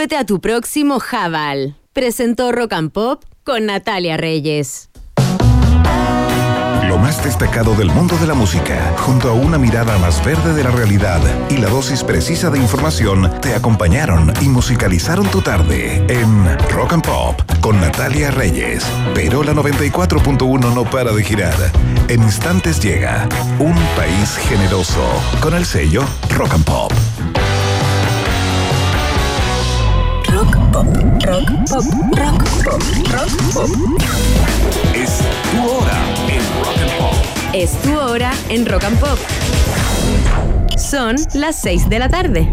súbete 0.00 0.16
a 0.16 0.24
tu 0.24 0.40
próximo 0.40 0.98
Jabal. 0.98 1.76
Presentó 1.92 2.52
Rock 2.52 2.72
and 2.72 2.90
Pop 2.90 3.22
con 3.44 3.66
Natalia 3.66 4.16
Reyes. 4.16 4.88
Lo 6.88 6.96
más 6.96 7.22
destacado 7.22 7.74
del 7.74 7.90
mundo 7.90 8.16
de 8.16 8.26
la 8.26 8.32
música, 8.32 8.94
junto 8.96 9.28
a 9.28 9.34
una 9.34 9.58
mirada 9.58 9.98
más 9.98 10.24
verde 10.24 10.54
de 10.54 10.64
la 10.64 10.70
realidad 10.70 11.20
y 11.50 11.58
la 11.58 11.68
dosis 11.68 12.02
precisa 12.02 12.48
de 12.48 12.58
información, 12.58 13.30
te 13.42 13.54
acompañaron 13.54 14.32
y 14.40 14.48
musicalizaron 14.48 15.30
tu 15.30 15.42
tarde 15.42 16.02
en 16.08 16.58
Rock 16.70 16.94
and 16.94 17.04
Pop 17.04 17.42
con 17.60 17.78
Natalia 17.78 18.30
Reyes. 18.30 18.82
Pero 19.14 19.42
la 19.42 19.52
94.1 19.52 20.74
no 20.74 20.84
para 20.88 21.12
de 21.12 21.22
girar. 21.22 21.56
En 22.08 22.22
instantes 22.22 22.80
llega 22.80 23.28
un 23.58 23.74
país 23.96 24.38
generoso 24.48 25.06
con 25.42 25.52
el 25.52 25.66
sello 25.66 26.06
Rock 26.30 26.54
and 26.54 26.64
Pop. 26.64 26.92
Pop, 30.72 30.86
rock 31.26 31.48
pop, 31.68 31.84
rock 32.16 32.44
pop, 32.64 32.82
rock 33.12 33.30
pop. 33.52 33.70
Es 34.94 35.18
tu 35.50 35.68
hora 35.68 36.02
en 36.28 36.44
Rock 36.54 36.78
and 36.78 36.98
Pop. 36.98 37.14
Es 37.52 37.72
tu 37.82 37.98
hora 37.98 38.32
en 38.48 38.66
Rock 38.66 38.84
and 38.84 39.00
Pop. 39.00 39.18
Son 40.76 41.16
las 41.34 41.56
6 41.56 41.88
de 41.88 41.98
la 41.98 42.08
tarde. 42.08 42.52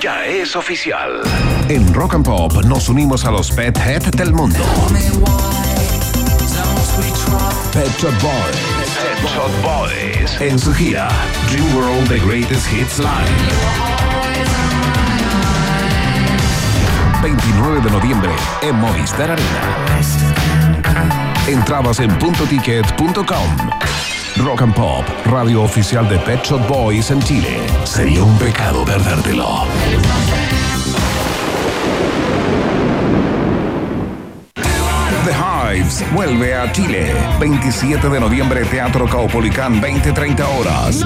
Ya 0.00 0.24
es 0.24 0.54
oficial. 0.54 1.22
En 1.68 1.92
Rock 1.92 2.14
and 2.14 2.24
Pop 2.24 2.52
nos 2.64 2.88
unimos 2.88 3.24
a 3.24 3.30
los 3.30 3.50
Pet 3.50 3.76
Head 3.76 4.02
del 4.14 4.32
mundo. 4.32 4.60
Pet 7.72 7.90
Shop 7.98 8.14
Boys. 8.22 8.56
Pet 9.02 9.18
Shop 9.34 9.50
Boys. 9.62 10.40
En 10.40 10.58
su 10.58 10.72
gira 10.72 11.08
Dream 11.50 11.76
World 11.76 12.08
The 12.08 12.20
Greatest 12.20 12.72
Hits 12.72 12.98
Live. 12.98 13.08
29 17.22 17.80
de 17.80 17.90
noviembre 17.90 18.30
en 18.62 18.76
Movistar 18.76 19.32
Arena. 19.32 19.60
Entrabas 21.48 21.98
en 22.00 22.16
puntoticket.com. 22.18 24.17
Rock 24.38 24.62
and 24.62 24.74
Pop, 24.74 25.04
radio 25.26 25.62
oficial 25.62 26.08
de 26.08 26.16
Pet 26.18 26.44
Shop 26.44 26.60
Boys 26.68 27.10
en 27.10 27.20
Chile. 27.22 27.58
Sería 27.84 28.22
un 28.22 28.38
pecado 28.38 28.84
perdértelo. 28.84 29.64
The 35.24 35.32
Hives 35.32 36.04
vuelve 36.12 36.54
a 36.54 36.70
Chile. 36.72 37.12
27 37.40 38.08
de 38.08 38.20
noviembre, 38.20 38.64
Teatro 38.64 39.06
Caupolicán, 39.06 39.80
20-30 39.80 40.44
horas. 40.58 41.04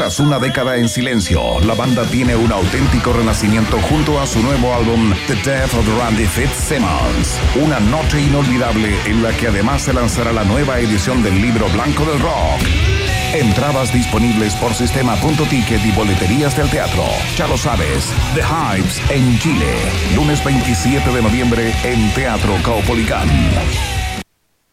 Tras 0.00 0.18
una 0.18 0.38
década 0.38 0.78
en 0.78 0.88
silencio, 0.88 1.60
la 1.60 1.74
banda 1.74 2.06
tiene 2.06 2.34
un 2.34 2.50
auténtico 2.50 3.12
renacimiento 3.12 3.78
junto 3.82 4.18
a 4.18 4.26
su 4.26 4.42
nuevo 4.42 4.72
álbum 4.74 5.12
The 5.26 5.34
Death 5.34 5.74
of 5.74 5.86
Randy 5.98 6.24
Fitzsimmons. 6.24 7.38
Una 7.62 7.78
noche 7.80 8.22
inolvidable 8.22 8.98
en 9.04 9.22
la 9.22 9.30
que 9.36 9.48
además 9.48 9.82
se 9.82 9.92
lanzará 9.92 10.32
la 10.32 10.44
nueva 10.44 10.80
edición 10.80 11.22
del 11.22 11.42
libro 11.42 11.68
blanco 11.68 12.06
del 12.06 12.18
rock. 12.18 12.62
Entradas 13.34 13.92
disponibles 13.92 14.56
por 14.56 14.72
sistema.ticket 14.72 15.84
y 15.84 15.92
boleterías 15.92 16.56
del 16.56 16.70
teatro. 16.70 17.04
Ya 17.36 17.46
lo 17.46 17.58
sabes, 17.58 18.10
The 18.34 18.40
Hives 18.40 19.02
en 19.10 19.38
Chile. 19.38 19.70
Lunes 20.16 20.42
27 20.42 21.10
de 21.10 21.20
noviembre 21.20 21.74
en 21.84 22.10
Teatro 22.14 22.54
Caupolicán. 22.64 23.28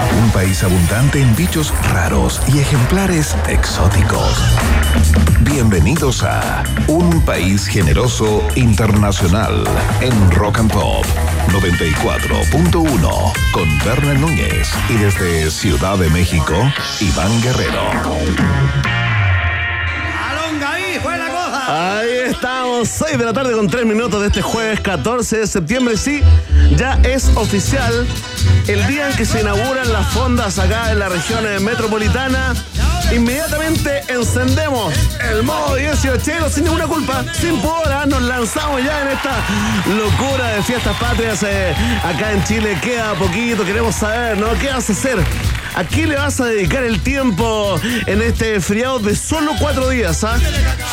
Un 0.00 0.30
país 0.30 0.62
abundante 0.62 1.20
en 1.20 1.34
bichos 1.34 1.72
raros 1.92 2.40
y 2.46 2.58
ejemplares 2.60 3.36
exóticos. 3.48 4.38
Bienvenidos 5.40 6.22
a 6.22 6.62
Un 6.86 7.20
País 7.22 7.66
Generoso 7.66 8.46
Internacional 8.54 9.64
en 10.00 10.30
Rock 10.30 10.60
and 10.60 10.72
Pop 10.72 11.04
94.1 11.48 13.32
con 13.52 13.68
Werner 13.86 14.20
Núñez 14.20 14.70
y 14.88 14.94
desde 14.94 15.50
Ciudad 15.50 15.98
de 15.98 16.08
México, 16.10 16.54
Iván 17.00 17.42
Guerrero. 17.42 19.07
Ahí 21.70 22.20
estamos, 22.30 22.88
6 22.88 23.18
de 23.18 23.24
la 23.26 23.34
tarde 23.34 23.52
con 23.52 23.68
3 23.68 23.84
minutos 23.84 24.22
de 24.22 24.28
este 24.28 24.40
jueves 24.40 24.80
14 24.80 25.40
de 25.40 25.46
septiembre. 25.46 25.98
Sí, 25.98 26.22
ya 26.78 26.98
es 27.02 27.30
oficial 27.34 28.06
el 28.68 28.86
día 28.86 29.10
en 29.10 29.16
que 29.16 29.26
se 29.26 29.42
inauguran 29.42 29.92
las 29.92 30.06
fondas 30.14 30.58
acá 30.58 30.90
en 30.92 30.98
la 30.98 31.10
región 31.10 31.44
eh, 31.46 31.60
metropolitana. 31.60 32.54
Inmediatamente 33.14 34.02
encendemos 34.08 34.94
el 35.30 35.42
modo 35.42 35.74
18 35.74 36.48
sin 36.48 36.64
ninguna 36.64 36.86
culpa, 36.86 37.22
sin 37.38 37.60
pudor. 37.60 37.88
Nos 38.06 38.22
lanzamos 38.22 38.82
ya 38.82 39.02
en 39.02 39.08
esta 39.08 39.32
locura 39.94 40.52
de 40.52 40.62
fiestas 40.62 40.96
patrias 40.98 41.42
eh, 41.42 41.74
acá 42.02 42.32
en 42.32 42.44
Chile. 42.44 42.78
Queda 42.80 43.12
poquito, 43.14 43.64
queremos 43.64 43.96
saber, 43.96 44.38
¿no? 44.38 44.46
¿Qué 44.58 44.68
vas 44.68 44.88
a 44.88 44.92
hacer? 44.92 45.18
¿A 45.74 45.84
qué 45.84 46.06
le 46.06 46.16
vas 46.16 46.40
a 46.40 46.46
dedicar 46.46 46.84
el 46.84 47.00
tiempo 47.00 47.78
en 48.06 48.22
este 48.22 48.60
feriado 48.60 48.98
de 48.98 49.14
solo 49.14 49.52
cuatro 49.60 49.88
días? 49.88 50.24
¿ah? 50.24 50.38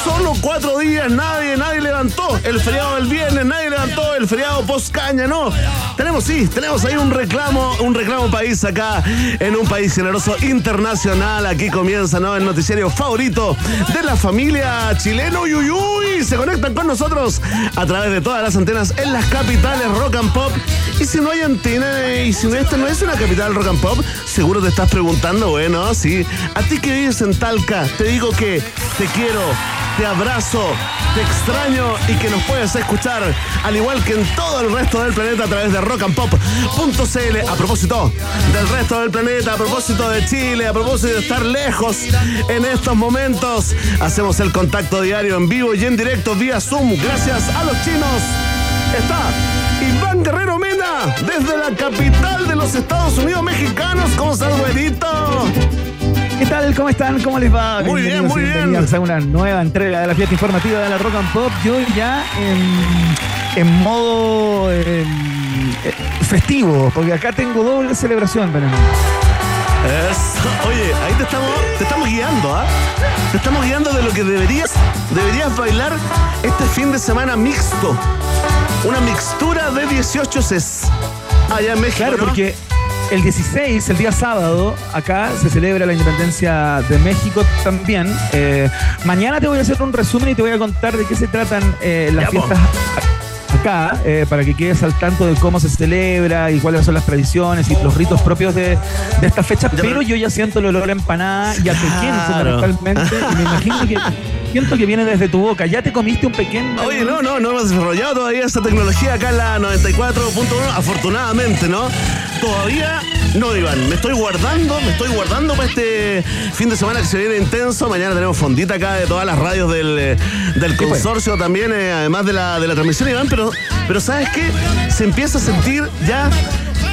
Solo 0.03 0.34
cuatro 0.42 0.65
días, 0.74 1.12
nadie, 1.12 1.56
nadie 1.58 1.81
levantó 1.81 2.40
el 2.44 2.59
feriado 2.59 2.96
del 2.96 3.08
viernes, 3.08 3.46
nadie 3.46 3.70
levantó 3.70 4.16
el 4.16 4.28
feriado 4.28 4.64
post 4.64 4.92
caña, 4.92 5.28
no. 5.28 5.52
Tenemos, 5.96 6.24
sí, 6.24 6.48
tenemos 6.48 6.84
ahí 6.86 6.96
un 6.96 7.12
reclamo, 7.12 7.76
un 7.81 7.94
reclamo 7.94 8.30
país 8.31 8.64
acá 8.64 9.04
en 9.40 9.56
un 9.56 9.68
país 9.68 9.94
generoso 9.94 10.36
internacional. 10.42 11.46
Aquí 11.46 11.70
comienza 11.70 12.20
¿no? 12.20 12.36
el 12.36 12.44
noticiario 12.44 12.90
favorito 12.90 13.56
de 13.94 14.04
la 14.04 14.16
familia 14.16 14.98
chileno. 14.98 15.42
Uy, 15.42 15.54
uy, 15.54 15.70
uy, 15.70 16.24
se 16.24 16.36
conectan 16.36 16.74
con 16.74 16.88
nosotros 16.88 17.42
a 17.75 17.86
través 17.86 18.12
de 18.12 18.22
todas 18.22 18.42
las 18.42 18.56
antenas 18.56 18.94
en 18.98 19.14
las 19.14 19.25
capitales 19.25 19.88
rock 19.98 20.16
and 20.16 20.34
pop. 20.34 20.52
Y 21.00 21.06
si 21.06 21.20
no 21.20 21.30
hay 21.30 21.42
antena, 21.42 22.16
y 22.24 22.34
si 22.34 22.48
esta 22.48 22.78
no 22.78 22.88
es 22.88 23.02
una 23.02 23.14
capital 23.14 23.54
rock 23.54 23.68
and 23.68 23.81
pop, 23.81 24.00
seguro 24.25 24.62
te 24.62 24.70
estás 24.70 24.90
preguntando, 24.90 25.52
bueno, 25.52 25.94
sí. 25.94 26.25
A 26.56 26.62
ti 26.64 26.80
que 26.80 26.92
vives 26.92 27.22
en 27.22 27.38
Talca, 27.38 27.86
te 27.98 28.06
digo 28.06 28.31
que 28.31 28.62
te 28.98 29.06
quiero, 29.08 29.42
te 29.97 30.06
abrazo, 30.06 30.61
te 31.13 31.21
extraño 31.21 31.95
y 32.07 32.15
que 32.15 32.30
nos 32.30 32.42
puedes 32.44 32.75
escuchar, 32.75 33.24
al 33.63 33.75
igual 33.75 34.03
que 34.03 34.13
en 34.13 34.36
todo 34.36 34.62
el 34.62 34.71
resto 34.71 35.01
del 35.03 35.13
planeta 35.13 35.45
a 35.45 35.47
través 35.47 35.71
de 35.71 35.81
rockandpop.cl. 35.81 37.50
A 37.50 37.56
propósito 37.56 38.12
del 38.53 38.68
resto 38.69 39.00
del 39.01 39.12
planeta, 39.12 39.53
a 39.53 39.57
propósito 39.57 40.09
de 40.09 40.25
Chile, 40.25 40.68
a 40.68 40.74
propósito 40.74 41.13
de 41.13 41.19
estar 41.19 41.45
lejos 41.45 41.97
en 42.50 42.65
estos 42.65 42.95
momentos, 42.95 43.75
hacemos 44.01 44.39
el 44.39 44.51
contacto 44.51 45.01
diario 45.01 45.38
en 45.38 45.47
vivo 45.47 45.74
y 45.74 45.86
en 45.86 45.95
directo 45.95 46.36
vía 46.36 46.59
Zoom. 46.59 46.95
Gracias 47.01 47.50
a 47.50 47.63
los 47.63 47.81
chinos. 47.83 48.21
Está 48.98 49.21
Iván 49.81 50.24
Guerrero 50.24 50.57
Mena, 50.57 51.15
desde 51.25 51.57
la 51.57 51.75
capital 51.75 52.48
de 52.48 52.56
los 52.56 52.75
Estados 52.75 53.18
Unidos 53.18 53.44
mexicanos, 53.44 54.09
con 54.12 54.38
Saludito. 54.38 55.45
¿Qué 56.40 56.46
tal? 56.46 56.76
¿Cómo 56.76 56.90
están? 56.90 57.22
¿Cómo 57.22 57.40
les 57.40 57.54
va? 57.54 57.82
Muy 57.82 58.02
bien, 58.02 58.28
muy 58.28 58.42
bien. 58.42 58.76
a 58.76 59.00
una 59.00 59.20
nueva 59.22 59.62
entrega 59.62 60.02
de 60.02 60.08
la 60.08 60.16
fiesta 60.16 60.34
informativa 60.34 60.82
de 60.82 60.90
la 60.90 60.98
Rock 60.98 61.16
and 61.16 61.32
Pop. 61.32 61.52
Yo 61.64 61.80
ya 61.96 62.26
en, 62.38 63.62
en 63.62 63.72
modo 63.82 64.70
eh, 64.72 65.04
eh, 65.04 65.06
festivo, 66.24 66.92
porque 66.94 67.14
acá 67.14 67.32
tengo 67.32 67.64
doble 67.64 67.96
celebración, 67.96 68.50
Eso. 68.50 70.68
Oye, 70.68 70.94
ahí 71.06 71.14
te 71.14 71.24
estamos, 71.24 71.50
te 71.78 71.84
estamos 71.86 72.10
guiando, 72.10 72.54
¿ah? 72.54 72.66
Te 73.32 73.38
estamos 73.38 73.64
guiando 73.64 73.94
de 73.94 74.04
lo 74.04 74.12
que 74.12 74.26
deberías, 74.26 74.74
deberías 75.12 75.56
bailar 75.56 75.94
este 76.44 76.66
fin 76.66 76.92
de 76.92 77.00
semana 77.00 77.38
mixto. 77.38 77.96
Una 78.84 79.00
mixtura 79.00 79.72
de 79.72 79.88
18 79.88 80.42
ses. 80.42 80.82
allá 81.56 81.74
en 81.74 81.82
México. 81.82 81.98
Claro, 81.98 82.18
porque 82.18 82.56
el 83.12 83.22
16, 83.22 83.90
el 83.90 83.98
día 83.98 84.12
sábado, 84.12 84.75
acá 84.94 85.30
se 85.42 85.50
celebra 85.50 85.86
la 85.86 85.94
independencia 85.94 86.81
de 86.90 86.98
México 87.00 87.44
también. 87.63 88.12
Eh, 88.34 88.69
mañana 89.06 89.40
te 89.40 89.48
voy 89.48 89.60
a 89.60 89.62
hacer 89.62 89.81
un 89.81 89.94
resumen 89.94 90.30
y 90.30 90.36
te 90.36 90.42
voy 90.42 90.52
a 90.52 90.57
contar 90.57 90.98
de 90.98 91.06
qué 91.06 91.16
se 91.16 91.28
tratan 91.28 91.63
eh, 91.81 92.12
las 92.13 92.30
fiestas 92.30 92.60
acá, 93.60 93.98
eh, 94.06 94.25
para 94.28 94.44
que 94.44 94.54
quedes 94.54 94.84
al 94.84 94.98
tanto 95.00 95.25
de 95.25 95.36
cómo 95.36 95.60
se 95.60 95.69
celebra 95.69 96.52
y 96.52 96.60
cuáles 96.60 96.86
son 96.86 96.94
las 96.94 97.06
tradiciones 97.06 97.69
y 97.69 97.75
los 97.84 97.96
ritos 97.96 98.22
propios 98.22 98.54
de, 98.54 98.78
de 99.22 99.28
esta 99.28 99.44
fecha. 99.44 99.69
pero 99.69 100.01
yo 100.01 100.16
ya 100.16 100.30
siento 100.30 100.60
el 100.60 100.68
olor 100.68 100.90
a 100.90 100.92
empanada 100.92 101.56
y 101.58 101.69
a 101.69 101.74
pequeño 101.74 102.22
fundamentalmente. 102.28 103.16
y 103.31 103.36
me 103.36 103.42
imagino 103.42 103.88
que 103.88 103.98
siento 104.51 104.78
que 104.78 104.86
viene 104.86 105.06
desde 105.06 105.30
tu 105.30 105.40
boca. 105.40 105.66
¿Ya 105.66 105.81
te 105.81 105.92
comiste 105.92 106.28
un 106.28 106.34
pequeño? 106.34 106.81
Oye, 106.86 107.04
no, 107.06 107.22
no, 107.22 107.40
no 107.40 107.51
hemos 107.51 107.69
desarrollado 107.69 108.16
todavía 108.16 108.46
esta 108.46 108.62
tecnología 108.62 109.13
acá 109.13 109.30
en 109.30 109.38
la 109.38 109.60
94.1, 109.60 110.13
afortunadamente, 110.75 111.68
¿no? 111.68 111.90
Todavía 112.45 113.01
no, 113.39 113.57
Iván, 113.57 113.89
me 113.89 113.95
estoy 113.95 114.13
guardando, 114.13 114.80
me 114.81 114.92
estoy 114.92 115.09
guardando 115.09 115.56
para 115.56 115.68
este 115.68 116.24
fin 116.53 116.69
de 116.69 116.77
semana 116.77 117.00
que 117.00 117.07
se 117.07 117.18
viene 117.18 117.38
intenso. 117.38 117.89
Mañana 117.89 118.13
tenemos 118.13 118.38
fondita 118.38 118.75
acá 118.75 118.94
de 118.94 119.07
todas 119.07 119.25
las 119.25 119.39
radios 119.39 119.71
del, 119.71 119.97
eh, 119.97 120.18
del 120.56 120.77
pues. 120.77 120.92
consorcio 120.92 121.39
también, 121.39 121.74
eh, 121.74 121.92
además 121.92 122.24
de 122.27 122.33
la, 122.33 122.59
de 122.59 122.68
la 122.68 122.75
transmisión, 122.75 123.09
Iván, 123.09 123.27
pero, 123.30 123.50
pero 123.88 124.00
¿sabes 124.00 124.30
qué? 124.30 124.51
Se 124.92 125.06
empieza 125.06 125.39
a 125.39 125.42
sentir 125.42 125.89
ya 126.07 126.30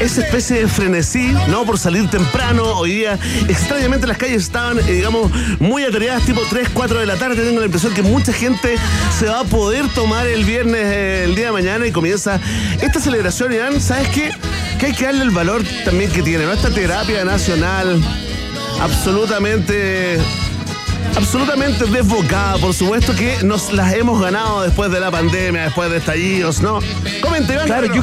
esa 0.00 0.22
especie 0.22 0.60
de 0.60 0.68
frenesí, 0.68 1.32
¿no? 1.48 1.64
Por 1.64 1.78
salir 1.78 2.08
temprano. 2.08 2.64
Hoy 2.64 2.94
día, 2.94 3.18
extrañamente, 3.46 4.06
las 4.06 4.16
calles 4.16 4.42
estaban, 4.42 4.78
eh, 4.78 4.82
digamos, 4.84 5.30
muy 5.60 5.84
atareadas, 5.84 6.24
tipo 6.24 6.40
3, 6.48 6.70
4 6.72 6.98
de 6.98 7.06
la 7.06 7.16
tarde. 7.16 7.36
Tengo 7.44 7.60
la 7.60 7.66
impresión 7.66 7.92
que 7.92 8.02
mucha 8.02 8.32
gente 8.32 8.76
se 9.16 9.26
va 9.26 9.40
a 9.40 9.44
poder 9.44 9.86
tomar 9.94 10.26
el 10.26 10.44
viernes, 10.44 10.82
eh, 10.82 11.24
el 11.24 11.34
día 11.34 11.46
de 11.46 11.52
mañana, 11.52 11.86
y 11.86 11.92
comienza 11.92 12.40
esta 12.80 13.00
celebración, 13.00 13.52
Iván. 13.52 13.80
¿Sabes 13.80 14.08
qué? 14.08 14.32
Que 14.82 14.86
hay 14.86 14.94
que 14.94 15.04
darle 15.04 15.22
el 15.22 15.30
valor 15.30 15.62
también 15.84 16.10
que 16.10 16.24
tiene, 16.24 16.44
¿no? 16.44 16.52
Esta 16.52 16.68
terapia 16.68 17.24
nacional 17.24 18.02
absolutamente 18.80 20.18
absolutamente 21.14 21.84
desbocada, 21.84 22.58
por 22.58 22.74
supuesto 22.74 23.14
que 23.14 23.44
nos 23.44 23.72
las 23.72 23.94
hemos 23.94 24.20
ganado 24.20 24.62
después 24.62 24.90
de 24.90 24.98
la 24.98 25.12
pandemia, 25.12 25.66
después 25.66 25.88
de 25.88 25.98
estallidos, 25.98 26.62
¿no? 26.62 26.80
Comente. 27.20 27.56
Claro, 27.64 27.94
yo, 27.94 28.02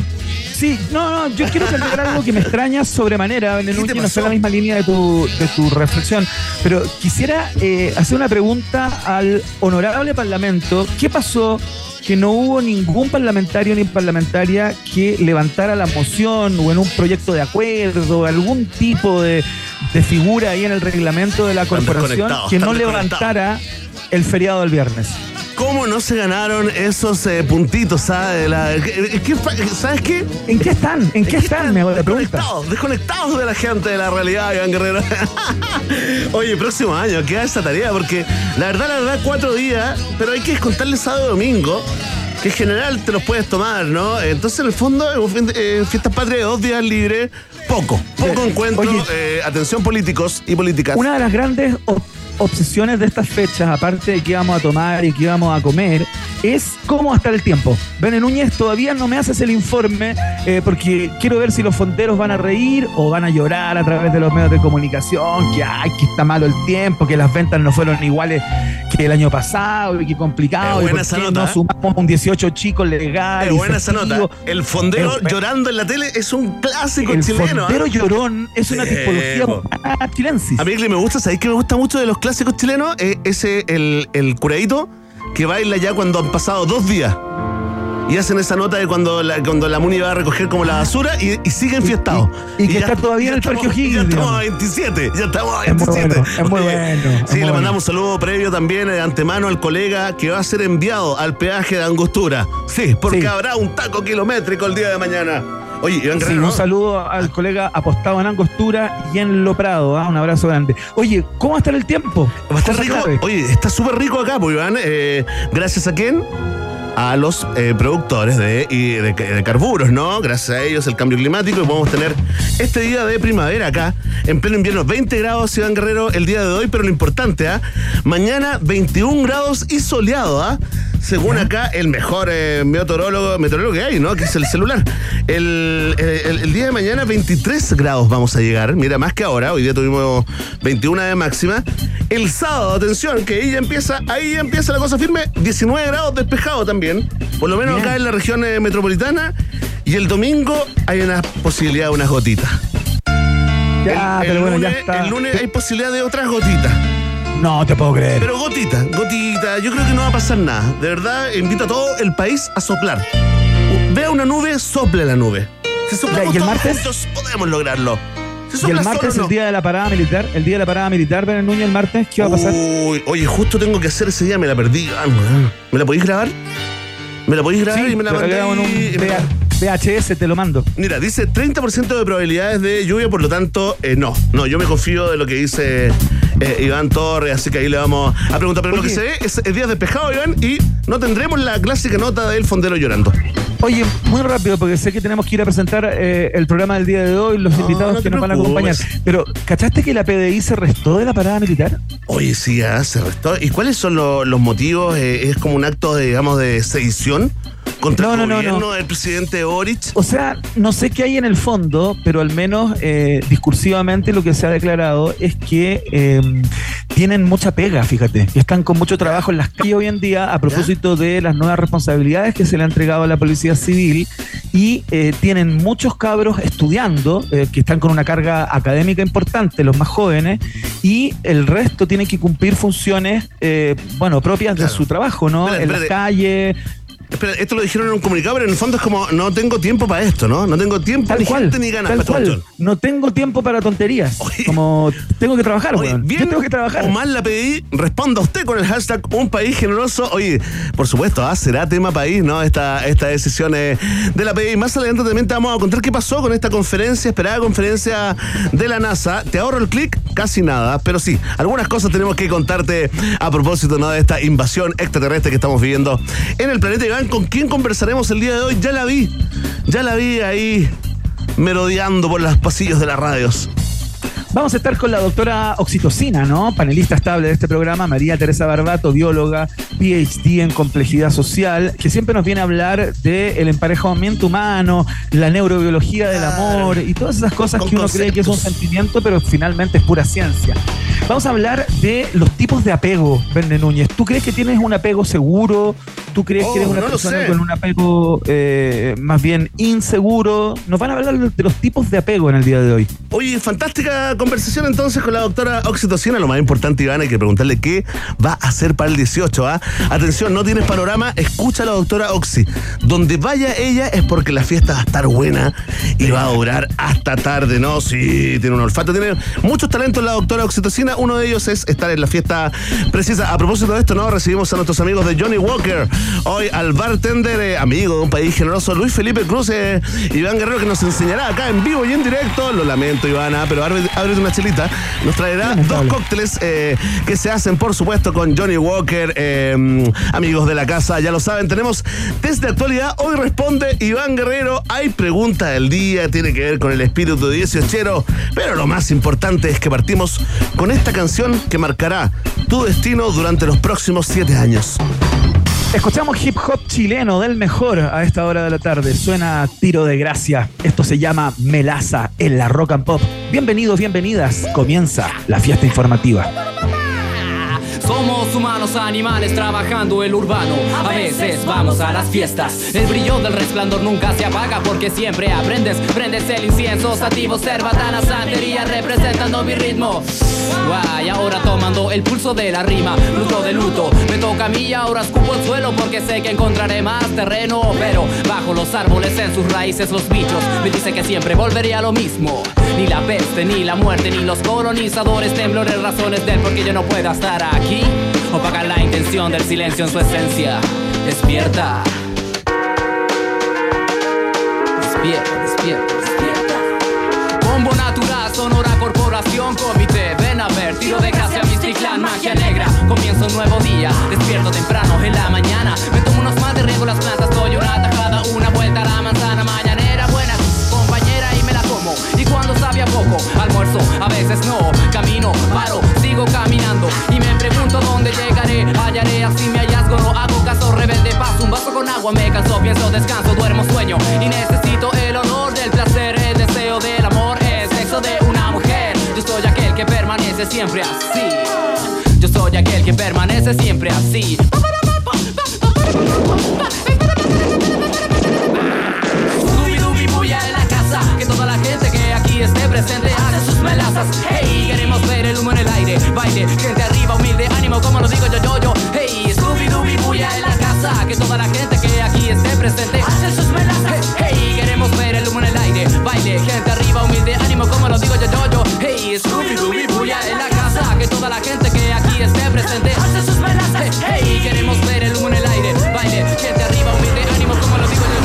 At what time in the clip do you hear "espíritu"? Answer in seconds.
346.82-347.30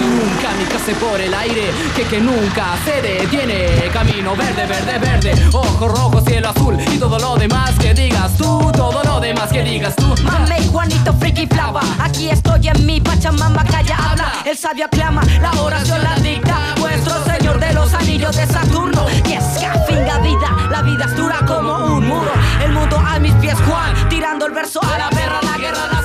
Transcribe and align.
Nunca 0.00 0.50
mi 0.58 0.64
casa 0.64 0.92
por 0.98 1.20
el 1.20 1.34
aire, 1.34 1.70
que 1.94 2.04
que 2.04 2.20
nunca 2.20 2.76
se 2.84 3.02
detiene. 3.02 3.90
Camino 3.92 4.34
verde, 4.34 4.66
verde, 4.66 4.98
verde, 4.98 5.48
ojo 5.52 5.88
rojo, 5.88 6.20
cielo 6.22 6.48
azul 6.48 6.76
y 6.80 6.98
todo 6.98 7.18
lo 7.18 7.36
demás 7.36 7.72
que 7.78 7.92
digas 7.92 8.36
tú, 8.36 8.70
todo 8.72 9.02
lo 9.04 9.20
demás 9.20 9.50
que 9.52 9.62
digas 9.62 9.94
tú. 9.96 10.14
Mame 10.22 10.66
Juanito 10.68 11.12
Friki 11.14 11.46
Flava, 11.46 11.82
aquí 11.98 12.30
estoy 12.30 12.68
en 12.68 12.86
mi 12.86 13.00
Pachamama, 13.00 13.64
calla, 13.64 13.96
habla, 13.96 14.32
el 14.44 14.56
sabio 14.56 14.86
aclama, 14.86 15.22
la 15.40 15.52
oración 15.60 16.02
la 16.02 16.14
dicta, 16.16 16.74
vuestro 16.78 17.22
señor 17.24 17.60
de 17.60 17.72
los 17.74 17.92
anillos 17.94 18.34
de 18.36 18.46
Saturno. 18.46 19.06
Y 19.28 19.32
es 19.34 19.44
finga 19.86 20.18
vida, 20.20 20.68
la 20.70 20.82
vida 20.82 21.04
es 21.04 21.16
dura 21.16 21.44
como 21.46 21.96
un 21.96 22.06
muro, 22.06 22.32
el 22.64 22.72
mundo 22.72 22.96
a 22.96 23.18
mis 23.18 23.34
pies 23.34 23.58
Juan, 23.68 24.08
tirando 24.08 24.46
el 24.46 24.52
verso 24.52 24.80
a 24.82 24.98
la 24.98 25.10
perra, 25.10 25.40
la 25.42 25.58
guerra, 25.58 25.88
la 25.92 26.00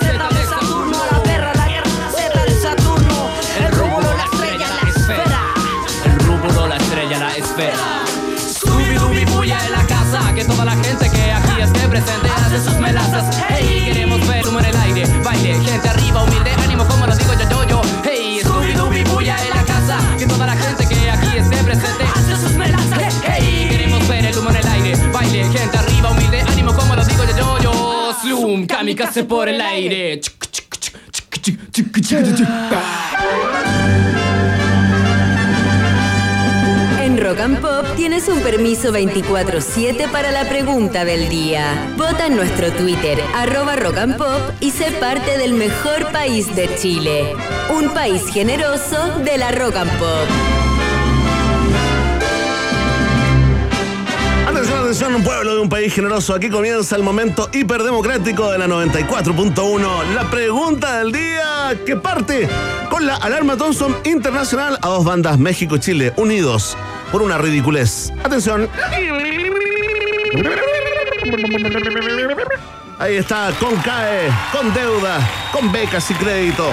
masas. 12.64 13.44
Hey, 13.50 13.82
queremos 13.86 14.26
ver 14.28 14.48
humo 14.48 14.60
en 14.60 14.66
el 14.66 14.76
aire, 14.78 15.06
baile, 15.24 15.56
gente 15.56 15.90
arriba, 15.90 16.24
humilde, 16.24 16.52
ánimo 16.52 16.86
como 16.88 17.06
lo 17.06 17.16
digo 17.16 17.34
yo, 17.34 17.50
yo, 17.50 17.64
yo. 17.68 17.82
Hey, 18.04 18.40
Scooby 18.44 18.74
Dooby, 18.74 19.04
bulla 19.04 19.36
en 19.44 19.50
la 19.50 19.64
casa, 19.66 19.98
que 20.18 20.26
toda 20.26 20.46
la 20.46 20.56
gente 20.56 20.88
que 20.88 21.12
aquí 21.12 21.38
esté 21.38 21.58
presente 21.58 22.04
hace 22.04 22.36
sus 22.38 22.52
melazas. 22.54 23.22
Hey, 23.26 23.68
queremos 23.70 24.08
ver 24.08 24.26
el 24.26 24.38
humo 24.38 24.52
en 24.52 24.56
el 24.56 24.68
aire, 24.68 24.96
baile, 25.12 25.44
gente 25.52 25.78
arriba, 25.78 26.12
humilde, 26.12 26.42
ánimo 26.42 26.74
como 26.74 26.96
lo 26.96 27.04
digo 27.04 27.24
yo, 27.26 27.38
yo, 27.38 27.60
yo. 27.62 28.16
Slum, 28.22 28.66
kamikaze 28.66 29.26
por 29.26 29.50
el 29.50 29.60
aire. 29.60 30.22
En 31.78 33.05
Rock 37.26 37.40
and 37.40 37.60
Pop 37.60 37.88
tienes 37.96 38.28
un 38.28 38.40
permiso 38.42 38.94
24-7 38.94 40.12
para 40.12 40.32
la 40.32 40.48
pregunta 40.48 41.06
del 41.06 41.28
día. 41.28 41.92
Vota 41.98 42.28
en 42.28 42.36
nuestro 42.36 42.72
Twitter, 42.72 43.20
arroba 43.34 43.76
Rock 43.76 43.98
and 43.98 44.16
Pop, 44.16 44.42
y 44.60 44.70
sé 44.70 44.92
parte 44.92 45.40
del 45.40 45.56
mejor 45.56 46.12
país 46.12 46.56
de 46.56 46.70
Chile. 46.76 47.36
Un 47.76 47.90
país 47.96 48.28
generoso 48.32 49.18
de 49.24 49.40
la 49.40 49.52
Rock 49.52 49.76
and 49.76 49.92
Pop. 49.98 50.28
Atención, 54.48 54.80
atención, 54.82 55.16
un 55.16 55.24
pueblo 55.24 55.56
de 55.56 55.62
un 55.62 55.70
país 55.70 55.96
generoso. 55.96 56.36
Aquí 56.36 56.52
comienza 56.52 56.96
el 56.96 57.02
momento 57.02 57.50
hiperdemocrático 57.52 58.52
de 58.52 58.60
la 58.60 58.68
94.1. 58.68 60.14
La 60.14 60.30
pregunta 60.30 61.00
del 61.00 61.12
día 61.12 61.76
que 61.88 61.96
parte 61.96 62.48
con 62.92 63.08
la 63.08 63.16
alarma 63.16 63.58
Thompson 63.58 63.98
Internacional 64.04 64.78
a 64.80 64.88
dos 64.90 65.04
bandas 65.04 65.40
México 65.40 65.78
y 65.78 65.80
Chile 65.80 66.14
unidos 66.18 66.78
por 67.16 67.22
una 67.22 67.38
ridiculez. 67.38 68.12
Atención. 68.26 68.68
Ahí 73.00 73.16
está, 73.16 73.52
con 73.58 73.74
CAE, 73.78 74.28
con 74.52 74.74
deuda, 74.74 75.20
con 75.54 75.72
becas 75.72 76.12
y 76.12 76.14
crédito. 76.16 76.70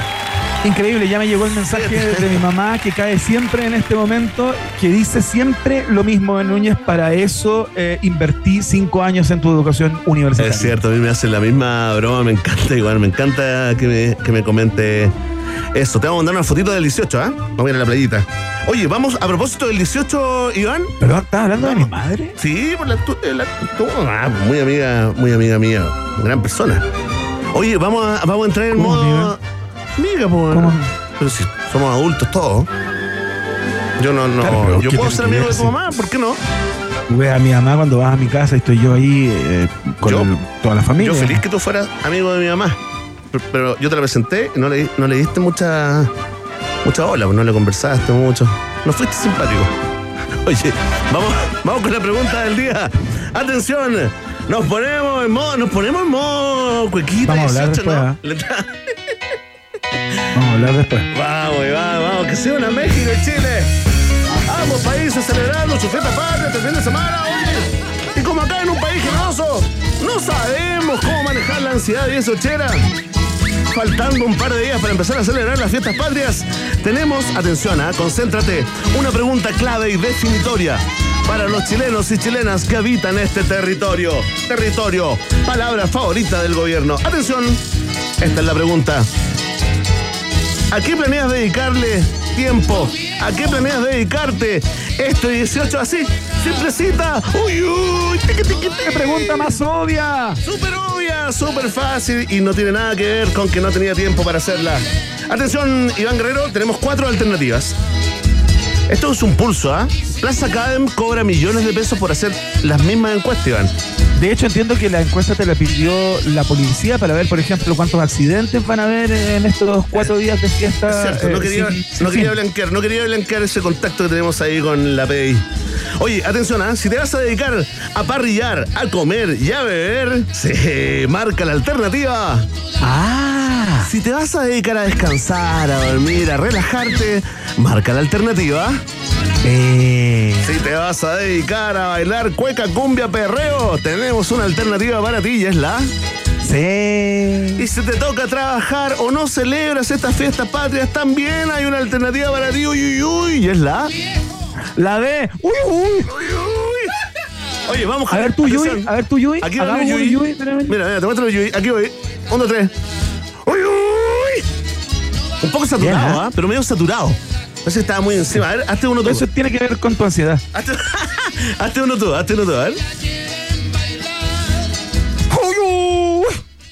Increíble, 0.65 1.09
ya 1.09 1.21
me 1.21 1.29
llegó 1.29 1.47
el 1.47 1.53
mensaje 1.53 1.97
de 1.97 2.29
mi 2.29 2.39
mamá 2.39 2.77
que 2.81 2.91
cae 2.91 3.21
siempre 3.21 3.67
en 3.67 3.75
este 3.75 3.95
momento, 3.95 4.53
que 4.81 4.89
dice 4.89 5.23
siempre 5.23 5.85
lo 5.89 6.03
mismo 6.03 6.41
en 6.41 6.49
Núñez, 6.49 6.77
para 6.77 7.15
eso 7.15 7.71
eh, 7.77 8.01
invertí 8.03 8.65
cinco 8.65 9.05
años 9.05 9.31
en 9.31 9.41
tu 9.41 9.49
educación 9.49 9.97
universitaria. 10.07 10.51
Es 10.51 10.61
cierto, 10.61 10.89
a 10.89 10.91
mí 10.91 10.99
me 10.99 11.09
hacen 11.09 11.31
la 11.31 11.39
misma 11.39 11.95
broma, 11.95 12.25
me 12.25 12.33
encanta 12.33 12.75
igual, 12.75 12.99
me 12.99 13.07
encanta 13.07 13.77
que 13.79 13.87
me, 13.87 14.25
que 14.25 14.33
me 14.33 14.43
comente 14.43 15.09
eso. 15.75 16.01
Te 16.01 16.07
vamos 16.07 16.21
a 16.21 16.23
mandar 16.23 16.35
una 16.37 16.45
fotito 16.45 16.71
del 16.73 16.83
18, 16.83 17.21
¿ah? 17.21 17.33
Vamos 17.37 17.67
a 17.67 17.71
ir 17.71 17.77
a 17.77 17.79
la 17.79 17.85
playita. 17.85 18.25
Oye, 18.69 18.87
vamos 18.87 19.17
a 19.21 19.27
propósito 19.27 19.67
del 19.67 19.77
18, 19.79 20.53
Iván. 20.55 20.83
¿Pero 21.01 21.19
estás 21.19 21.43
hablando 21.43 21.69
de 21.69 21.75
mi 21.77 21.85
madre? 21.87 22.35
Sí, 22.37 22.75
por 22.79 22.87
la, 22.89 22.97
tu- 23.05 23.17
la- 23.35 23.45
tu- 23.77 23.87
ah, 24.07 24.29
muy 24.47 24.61
amiga, 24.61 25.13
muy 25.17 25.33
amiga 25.33 25.59
mía, 25.59 25.83
gran 26.23 26.41
persona. 26.43 26.83
Oye, 27.55 27.77
vamos 27.77 28.07
a, 28.07 28.25
vamos 28.25 28.45
a 28.45 28.47
entrar 28.47 28.67
en 28.67 28.77
¿Cómo, 28.77 28.89
modo. 28.91 29.03
amiga? 29.03 29.39
Amiga, 29.99 30.29
pues. 30.29 30.55
¿Cómo? 30.55 30.73
Pero 31.19 31.31
si 31.31 31.45
somos 31.73 31.95
adultos 31.95 32.31
todos. 32.31 32.67
Yo 34.03 34.13
no, 34.13 34.27
no. 34.29 34.43
Claro, 34.43 34.81
yo 34.81 34.91
¿qué 34.91 34.97
puedo 34.97 35.11
ser 35.11 35.27
amigo 35.27 35.47
de 35.49 35.55
tu 35.55 35.65
mamá, 35.65 35.91
¿por 35.97 36.09
qué 36.09 36.19
no? 36.19 36.35
Ves 37.11 37.31
a 37.33 37.39
mi 37.39 37.53
mamá 37.53 37.77
cuando 37.77 37.99
vas 37.99 38.15
a 38.15 38.17
mi 38.17 38.27
casa 38.27 38.55
y 38.55 38.59
estoy 38.59 38.79
yo 38.81 38.95
ahí 38.95 39.29
eh, 39.31 39.69
con 40.01 40.13
Yo- 40.13 40.23
el- 40.23 40.39
toda 40.63 40.75
la 40.77 40.83
familia. 40.83 41.13
Yo 41.13 41.19
feliz 41.19 41.41
que 41.41 41.49
tú 41.49 41.59
fueras 41.59 41.89
amigo 42.05 42.33
de 42.33 42.41
mi 42.45 42.49
mamá. 42.49 42.75
Pero, 43.53 43.79
yo 43.79 43.89
te 43.89 43.97
la 43.97 44.03
presenté 44.03 44.51
y 44.55 44.59
no 44.59 44.69
le, 44.69 44.89
no 44.99 45.07
le 45.07 45.17
diste 45.17 45.41
mucha, 45.41 46.09
mucha 46.85 47.07
ola, 47.07 47.27
pues 47.27 47.37
no 47.37 47.45
le 47.45 47.53
conversaste 47.53 48.13
mucho. 48.13 48.49
No 48.85 48.93
fuiste 48.93 49.15
simpático. 49.15 49.63
Oye, 50.47 50.73
vamos, 51.13 51.33
vamos 51.65 51.83
con 51.83 51.93
la 51.93 52.01
pregunta 52.01 52.43
del 52.43 52.57
día. 52.57 52.91
Atención, 53.35 53.95
nos 54.49 54.67
ponemos 54.67 55.25
en 55.25 55.31
modo, 55.31 55.57
nos 55.57 55.71
ponemos 55.71 56.03
en 56.03 56.09
modo 56.09 56.91
cuequita 56.91 57.35
Vamos 57.35 57.57
a 57.57 57.63
hablar 57.63 57.75
18, 57.75 58.19
después, 58.23 58.45
Vamos 60.35 60.49
a 60.49 60.53
hablar 60.53 60.73
después. 60.75 61.03
Vamos, 61.19 61.59
vamos, 61.73 62.09
vamos, 62.09 62.27
que 62.27 62.37
sea 62.37 62.55
una 62.55 62.71
México 62.71 63.11
y 63.11 63.25
Chile. 63.25 63.63
Ambos 64.63 64.81
países 64.83 65.25
celebrando 65.25 65.79
su 65.79 65.89
fiesta 65.89 66.11
patria 66.11 66.49
este 66.49 66.59
fin 66.59 66.75
de 66.75 66.83
semana, 66.83 67.23
oye. 67.25 68.21
Y 68.21 68.23
como 68.23 68.43
acá 68.43 68.63
en 68.63 68.71
un 68.71 68.81
país 68.81 69.03
generoso, 69.03 69.61
no 70.03 70.19
sabemos 70.21 71.01
cómo 71.01 71.23
manejar 71.25 71.63
la 71.63 71.73
ansiedad 71.73 72.09
y 72.09 72.17
eso, 72.17 72.35
chera. 72.37 72.69
Faltando 73.75 74.25
un 74.25 74.37
par 74.37 74.53
de 74.53 74.65
días 74.65 74.81
para 74.81 74.93
empezar 74.93 75.19
a 75.19 75.25
celebrar 75.25 75.59
las 75.59 75.71
fiestas 75.71 75.97
patrias, 75.97 76.45
tenemos, 76.85 77.25
atención, 77.37 77.81
¿ah? 77.81 77.91
concéntrate, 77.97 78.65
una 78.99 79.11
pregunta 79.11 79.51
clave 79.53 79.91
y 79.91 79.97
definitoria 79.97 80.79
para 81.27 81.49
los 81.49 81.65
chilenos 81.65 82.11
y 82.11 82.19
chilenas 82.19 82.65
que 82.65 82.77
habitan 82.77 83.19
este 83.19 83.43
territorio. 83.45 84.13
Territorio, 84.49 85.19
palabra 85.47 85.87
favorita 85.87 86.43
del 86.43 86.55
gobierno. 86.55 86.97
Atención, 87.05 87.45
esta 88.21 88.41
es 88.41 88.47
la 88.47 88.55
pregunta. 88.55 89.03
¿A 90.71 90.81
qué 90.81 90.97
planeas 90.97 91.31
dedicarle 91.31 92.03
tiempo? 92.33 92.89
¿A 93.21 93.33
qué 93.33 93.49
planeas 93.49 93.83
dedicarte 93.85 94.61
este 94.99 95.29
18 95.29 95.79
así? 95.79 96.05
Simplecita. 96.43 97.23
Uy, 97.45 97.63
uy, 97.63 98.19
tiqui, 98.19 98.43
tiqui, 98.43 98.55
tiqui. 98.55 98.85
¿Qué 98.85 98.93
pregunta 98.93 99.37
más 99.37 99.61
obvia? 99.61 100.35
Súper 100.37 100.75
obvia, 100.75 101.33
súper 101.33 101.71
fácil 101.71 102.27
y 102.31 102.41
no 102.41 102.55
tiene 102.55 102.73
nada 102.73 102.97
que 102.97 103.05
ver 103.05 103.33
con 103.33 103.49
que 103.49 103.61
no 103.61 103.71
tenía 103.71 103.95
tiempo 103.95 104.23
para 104.23 104.39
hacerla. 104.39 104.79
Atención, 105.31 105.93
Iván 105.97 106.17
Guerrero, 106.17 106.51
tenemos 106.53 106.79
cuatro 106.79 107.07
alternativas. 107.09 107.75
Esto 108.89 109.13
es 109.13 109.23
un 109.23 109.37
pulso, 109.37 109.73
¿ah? 109.73 109.89
Plaza 110.21 110.47
Academ 110.47 110.87
cobra 110.87 111.25
millones 111.25 111.65
de 111.65 111.73
pesos 111.73 111.99
por 111.99 112.13
hacer 112.13 112.33
las 112.63 112.83
mismas 112.83 113.17
encuestas, 113.17 113.47
Iván. 113.47 113.71
De 114.23 114.31
hecho, 114.31 114.47
entiendo 114.47 114.77
que 114.79 114.89
la 114.89 115.01
encuesta 115.01 115.35
te 115.35 115.45
la 115.45 115.57
pidió 115.57 115.93
la 116.27 116.45
policía 116.45 116.97
para 116.97 117.13
ver, 117.13 117.29
por 117.29 117.41
ejemplo, 117.41 117.75
cuántos 117.75 118.01
accidentes 118.01 118.65
van 118.65 118.79
a 118.79 118.85
haber 118.85 119.11
en 119.11 119.45
estos 119.45 119.85
cuatro 119.91 120.17
días 120.17 120.41
de 120.41 120.49
fiesta. 120.49 121.03
Cierto, 121.03 121.29
no 121.29 121.39
eh, 121.39 121.41
quería, 121.41 122.31
blanquear, 122.31 122.71
no 122.71 122.81
quería 122.81 123.03
blanquear 123.03 123.43
ese 123.43 123.61
contacto 123.61 124.05
que 124.05 124.11
tenemos 124.11 124.41
ahí 124.41 124.61
con 124.61 124.95
la 124.95 125.09
PDI. 125.09 125.37
Oye, 125.99 126.25
atención, 126.25 126.63
¿ah? 126.63 126.77
si 126.77 126.89
te 126.89 126.99
vas 126.99 127.13
a 127.17 127.19
dedicar 127.19 127.67
a 127.95 128.05
parrillar, 128.05 128.65
a 128.77 128.87
comer 128.87 129.37
y 129.41 129.51
a 129.51 129.65
beber, 129.65 130.23
se 130.33 131.07
marca 131.09 131.45
la 131.45 131.53
alternativa. 131.55 132.47
Ah, 132.81 133.85
Si 133.91 134.01
te 134.03 134.13
vas 134.13 134.37
a 134.37 134.45
dedicar 134.45 134.77
a 134.77 134.83
descansar, 134.83 135.69
a 135.69 135.87
dormir, 135.87 136.31
a 136.31 136.37
relajarte, 136.37 137.25
marca 137.57 137.93
la 137.93 137.99
alternativa. 137.99 138.73
Eh, 139.45 140.35
Si 140.47 140.59
te 140.61 140.75
vas 140.75 141.03
a 141.05 141.17
dedicar 141.17 141.77
a 141.77 141.89
bailar 141.89 142.33
cueca, 142.33 142.69
cumbia, 142.69 143.09
perreo, 143.09 143.79
tenemos 143.83 144.31
una 144.31 144.45
alternativa 144.45 145.03
para 145.03 145.21
ti 145.21 145.31
y 145.31 145.45
es 145.47 145.57
la... 145.57 145.79
sí. 146.49 147.57
Y 147.59 147.67
si 147.67 147.81
te 147.83 147.93
toca 147.97 148.27
trabajar 148.27 148.97
o 148.99 149.11
no 149.11 149.27
celebras 149.27 149.91
estas 149.91 150.15
fiestas 150.17 150.49
patrias, 150.49 150.93
también 150.93 151.51
hay 151.51 151.65
una 151.65 151.79
alternativa 151.79 152.31
para 152.31 152.51
ti, 152.51 152.67
uy, 152.67 152.79
uy, 152.81 153.03
uy, 153.03 153.33
y 153.47 153.49
es 153.51 153.59
la... 153.59 153.89
La 154.77 155.01
de. 155.01 155.29
Uy, 155.43 155.53
uy. 155.67 155.89
Uy, 155.89 156.05
uy. 156.05 157.71
Oye, 157.71 157.87
vamos 157.87 158.13
A 158.13 158.19
ver 158.19 158.35
tú, 158.35 158.47
Yui. 158.49 158.59
atención. 158.69 158.89
A 158.89 158.93
ver 158.93 159.05
tú, 159.07 159.19
Yui. 159.19 159.41
Aquí 159.43 159.59
va 159.59 159.75
un 159.75 159.87
Yui. 159.87 160.11
Yui. 160.11 160.37
Mira, 160.39 160.57
mira, 160.69 161.01
te 161.01 161.07
muestro 161.07 161.27
el 161.27 161.35
Yui. 161.35 161.51
Aquí 161.55 161.71
voy. 161.71 161.91
Un, 162.31 162.39
dos, 162.39 162.49
tres. 162.49 162.71
Uy, 163.47 163.59
uy. 163.61 164.45
Un 165.43 165.51
poco 165.51 165.67
saturado, 165.67 165.99
Bien, 165.99 166.17
¿ah? 166.17 166.27
¿ah? 166.27 166.31
Pero 166.35 166.49
medio 166.49 166.63
saturado. 166.63 167.13
Parece 167.65 167.75
que 167.75 167.81
estaba 167.81 168.01
muy 168.01 168.17
encima. 168.17 168.51
A 168.51 168.57
ver, 168.57 168.65
hazte 168.69 168.89
uno 168.89 169.03
tú. 169.03 169.09
Eso 169.11 169.27
tiene 169.27 169.51
que 169.51 169.59
ver 169.59 169.79
con 169.79 169.95
tu 169.95 170.05
ansiedad. 170.05 170.41
Hazte, 170.53 170.73
hazte 171.59 171.83
uno 171.83 171.97
tú, 171.97 172.15
hazte 172.15 172.35
uno 172.35 172.45
tú, 172.45 172.55
a 172.55 172.65
ver. 172.65 172.75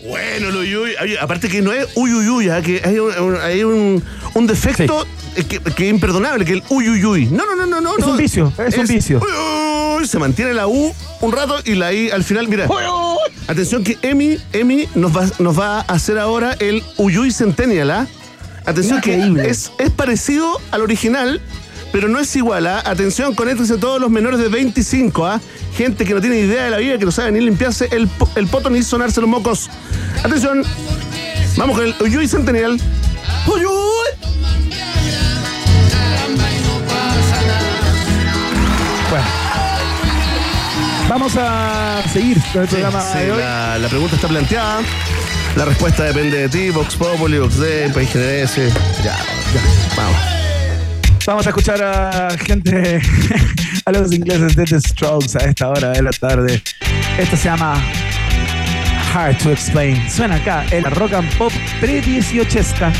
Bueno, 0.08 0.50
lo 0.50 0.64
Yui. 0.64 0.94
Oye, 1.02 1.18
aparte 1.20 1.48
que 1.48 1.62
no 1.62 1.72
es 1.72 1.86
uy, 1.94 2.12
uy, 2.12 2.28
uy, 2.28 2.48
¿ah? 2.48 2.62
que 2.62 2.80
hay 2.84 2.98
un, 2.98 3.16
un- 3.18 3.36
hay 3.40 3.62
un, 3.62 4.02
un 4.34 4.46
defecto 4.46 5.06
eh, 5.36 5.44
que, 5.44 5.60
que 5.60 5.84
es 5.86 5.90
imperdonable, 5.90 6.44
que 6.44 6.54
el 6.54 6.62
uy, 6.70 6.88
uy, 6.88 7.04
uy. 7.04 7.26
No, 7.26 7.44
no, 7.46 7.54
no, 7.54 7.66
no, 7.66 7.80
no. 7.80 7.96
Es 7.96 8.04
no. 8.06 8.12
un 8.12 8.16
vicio, 8.16 8.52
es 8.66 8.76
un 8.78 8.86
vicio. 8.86 9.20
Uy, 9.20 9.98
uy, 10.00 10.06
se 10.08 10.18
mantiene 10.18 10.54
la 10.54 10.66
U 10.66 10.94
un 11.20 11.32
rato 11.32 11.60
y 11.64 11.74
la 11.74 11.92
I 11.92 12.10
al 12.10 12.24
final, 12.24 12.48
mira. 12.48 12.66
Atención 13.46 13.84
que 13.84 13.98
Emi, 14.02 14.38
Emi 14.52 14.88
nos 14.94 15.14
va, 15.16 15.26
nos 15.38 15.58
va 15.58 15.78
a 15.78 15.80
hacer 15.82 16.18
ahora 16.18 16.56
el 16.60 16.82
Uyuy 16.96 17.30
Centennial, 17.30 17.90
¿ah? 17.90 18.06
Atención 18.66 18.98
Increíble. 18.98 19.42
que 19.42 19.50
es, 19.50 19.72
es 19.78 19.90
parecido 19.90 20.60
al 20.70 20.82
original, 20.82 21.40
pero 21.92 22.08
no 22.08 22.18
es 22.20 22.34
igual, 22.36 22.66
¿ah? 22.66 22.82
Atención, 22.84 23.34
conéctense 23.34 23.76
todos 23.78 24.00
los 24.00 24.10
menores 24.10 24.38
de 24.38 24.48
25, 24.48 25.26
¿ah? 25.26 25.40
Gente 25.76 26.04
que 26.04 26.14
no 26.14 26.20
tiene 26.20 26.38
idea 26.38 26.64
de 26.64 26.70
la 26.70 26.76
vida, 26.78 26.98
que 26.98 27.04
no 27.04 27.10
sabe 27.10 27.32
ni 27.32 27.40
limpiarse 27.40 27.88
el, 27.92 28.06
po- 28.08 28.28
el 28.36 28.46
poto 28.46 28.70
ni 28.70 28.82
sonarse 28.82 29.20
los 29.20 29.28
mocos. 29.30 29.68
Atención, 30.22 30.62
vamos 31.56 31.76
con 31.76 31.86
el 31.86 31.94
Uyuy 32.00 32.28
Centennial. 32.28 32.78
¡Uyuy! 33.46 33.70
Bueno. 39.10 39.24
Vamos 41.08 41.32
a 41.36 42.02
seguir 42.12 42.38
con 42.52 42.62
el 42.62 42.68
programa 42.68 43.00
Sí, 43.12 43.18
de 43.18 43.32
hoy. 43.32 43.38
la, 43.38 43.78
la 43.78 43.88
pregunta 43.88 44.14
está 44.14 44.28
planteada. 44.28 44.80
La 45.56 45.64
respuesta 45.64 46.04
depende 46.04 46.38
de 46.38 46.48
ti, 46.48 46.70
Vox 46.70 46.96
Populi, 46.96 47.38
Vox 47.38 47.58
Day, 47.58 47.90
País. 47.90 48.12
Ya, 48.14 48.46
ya, 49.04 49.16
vamos. 49.96 50.16
Vamos 51.26 51.46
a 51.46 51.50
escuchar 51.50 51.82
a 51.82 52.30
gente, 52.38 53.00
a 53.84 53.92
los 53.92 54.12
ingleses 54.12 54.56
de 54.56 54.64
The 54.64 54.80
Strokes 54.80 55.36
a 55.36 55.48
esta 55.48 55.68
hora 55.68 55.90
de 55.90 56.02
la 56.02 56.10
tarde. 56.10 56.62
Esto 57.18 57.36
se 57.36 57.44
llama 57.44 57.82
Hard 59.12 59.38
to 59.38 59.50
Explain. 59.50 60.08
Suena 60.08 60.36
acá 60.36 60.64
el 60.70 60.84
rock 60.84 61.14
and 61.14 61.36
pop 61.36 61.52
pre-18esca. 61.80 62.92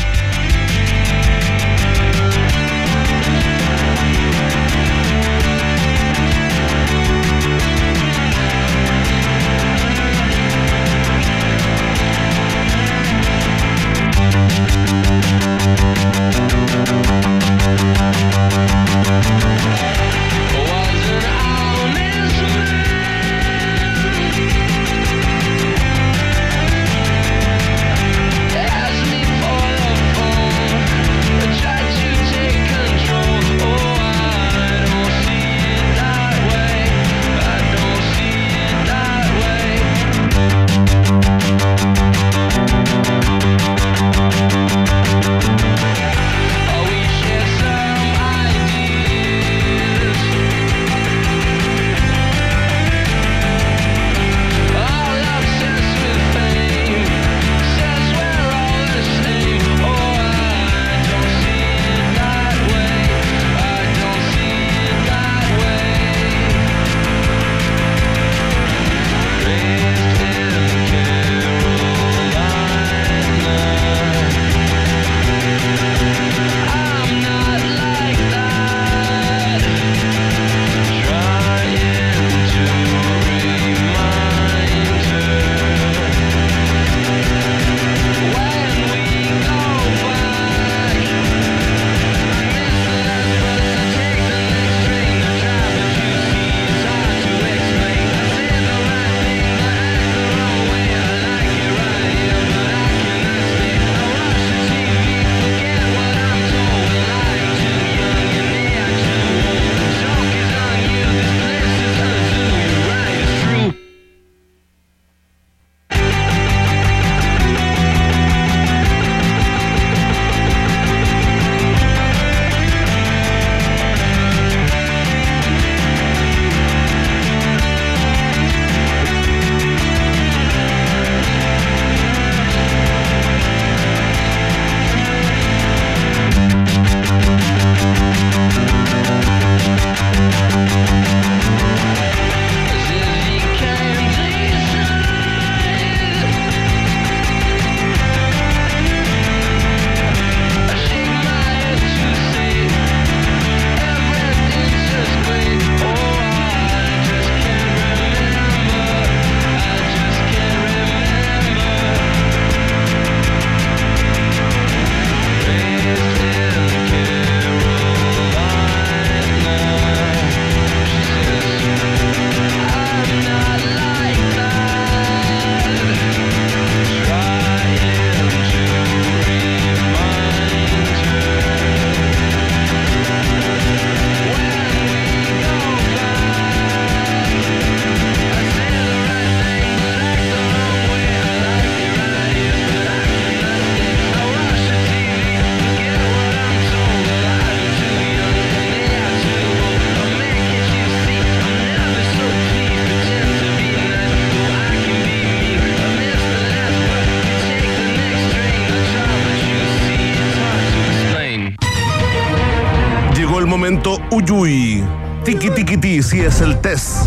El 216.41 216.59
test. 216.59 217.05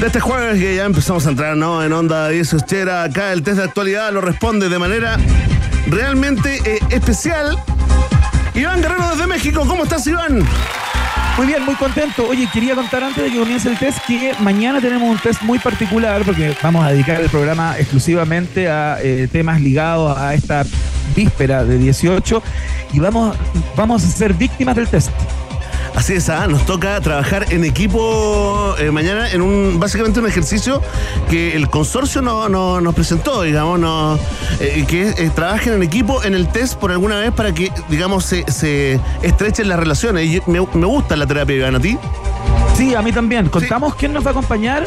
De 0.00 0.06
este 0.06 0.20
jueves 0.20 0.58
que 0.58 0.76
ya 0.76 0.84
empezamos 0.84 1.26
a 1.26 1.30
entrar 1.30 1.56
¿no? 1.56 1.82
en 1.82 1.92
onda 1.92 2.28
10 2.28 2.54
Ochera, 2.54 3.04
acá 3.04 3.32
el 3.32 3.42
test 3.42 3.58
de 3.58 3.64
actualidad 3.64 4.12
lo 4.12 4.20
responde 4.20 4.68
de 4.68 4.78
manera 4.78 5.18
realmente 5.86 6.60
eh, 6.64 6.78
especial. 6.90 7.58
Iván 8.54 8.82
Guerrero 8.82 9.08
desde 9.10 9.26
México, 9.26 9.64
¿cómo 9.66 9.84
estás 9.84 10.06
Iván? 10.06 10.44
Muy 11.36 11.46
bien, 11.46 11.64
muy 11.64 11.74
contento. 11.74 12.26
Oye, 12.28 12.48
quería 12.52 12.74
contar 12.74 13.04
antes 13.04 13.22
de 13.22 13.30
que 13.30 13.38
comience 13.38 13.68
el 13.68 13.78
test 13.78 13.98
que 14.06 14.34
mañana 14.40 14.80
tenemos 14.80 15.08
un 15.08 15.18
test 15.18 15.42
muy 15.42 15.58
particular 15.58 16.22
porque 16.24 16.54
vamos 16.62 16.84
a 16.84 16.90
dedicar 16.90 17.20
el 17.20 17.30
programa 17.30 17.78
exclusivamente 17.78 18.68
a 18.68 18.98
eh, 19.02 19.28
temas 19.30 19.60
ligados 19.60 20.16
a 20.18 20.34
esta 20.34 20.64
víspera 21.14 21.64
de 21.64 21.78
18 21.78 22.42
y 22.92 22.98
vamos, 22.98 23.36
vamos 23.76 24.04
a 24.04 24.06
ser 24.08 24.34
víctimas 24.34 24.76
del 24.76 24.88
test. 24.88 25.10
Así 26.02 26.14
es, 26.14 26.28
ah, 26.30 26.48
nos 26.48 26.66
toca 26.66 27.00
trabajar 27.00 27.46
en 27.52 27.64
equipo 27.64 28.74
eh, 28.76 28.90
mañana 28.90 29.30
en 29.30 29.40
un 29.40 29.78
básicamente 29.78 30.18
un 30.18 30.26
ejercicio 30.26 30.82
que 31.30 31.54
el 31.54 31.70
consorcio 31.70 32.20
no, 32.20 32.48
nos 32.80 32.92
presentó, 32.96 33.42
digamos, 33.42 33.78
no, 33.78 34.18
eh, 34.58 34.84
que 34.88 35.10
eh, 35.10 35.30
trabajen 35.32 35.74
en 35.74 35.82
equipo 35.84 36.24
en 36.24 36.34
el 36.34 36.48
test 36.48 36.74
por 36.74 36.90
alguna 36.90 37.20
vez 37.20 37.30
para 37.30 37.54
que, 37.54 37.70
digamos, 37.88 38.24
se, 38.24 38.98
estrechen 39.22 39.68
las 39.68 39.78
relaciones. 39.78 40.26
Y 40.26 40.42
me, 40.50 40.58
gusta 40.58 41.14
la 41.14 41.24
terapia, 41.28 41.68
¿a 41.68 41.78
ti? 41.78 41.96
Sí, 42.74 42.94
a 42.94 43.02
mí 43.02 43.12
también. 43.12 43.48
¿Contamos 43.48 43.94
quién 43.94 44.12
nos 44.12 44.24
va 44.24 44.28
a 44.28 44.32
acompañar 44.32 44.86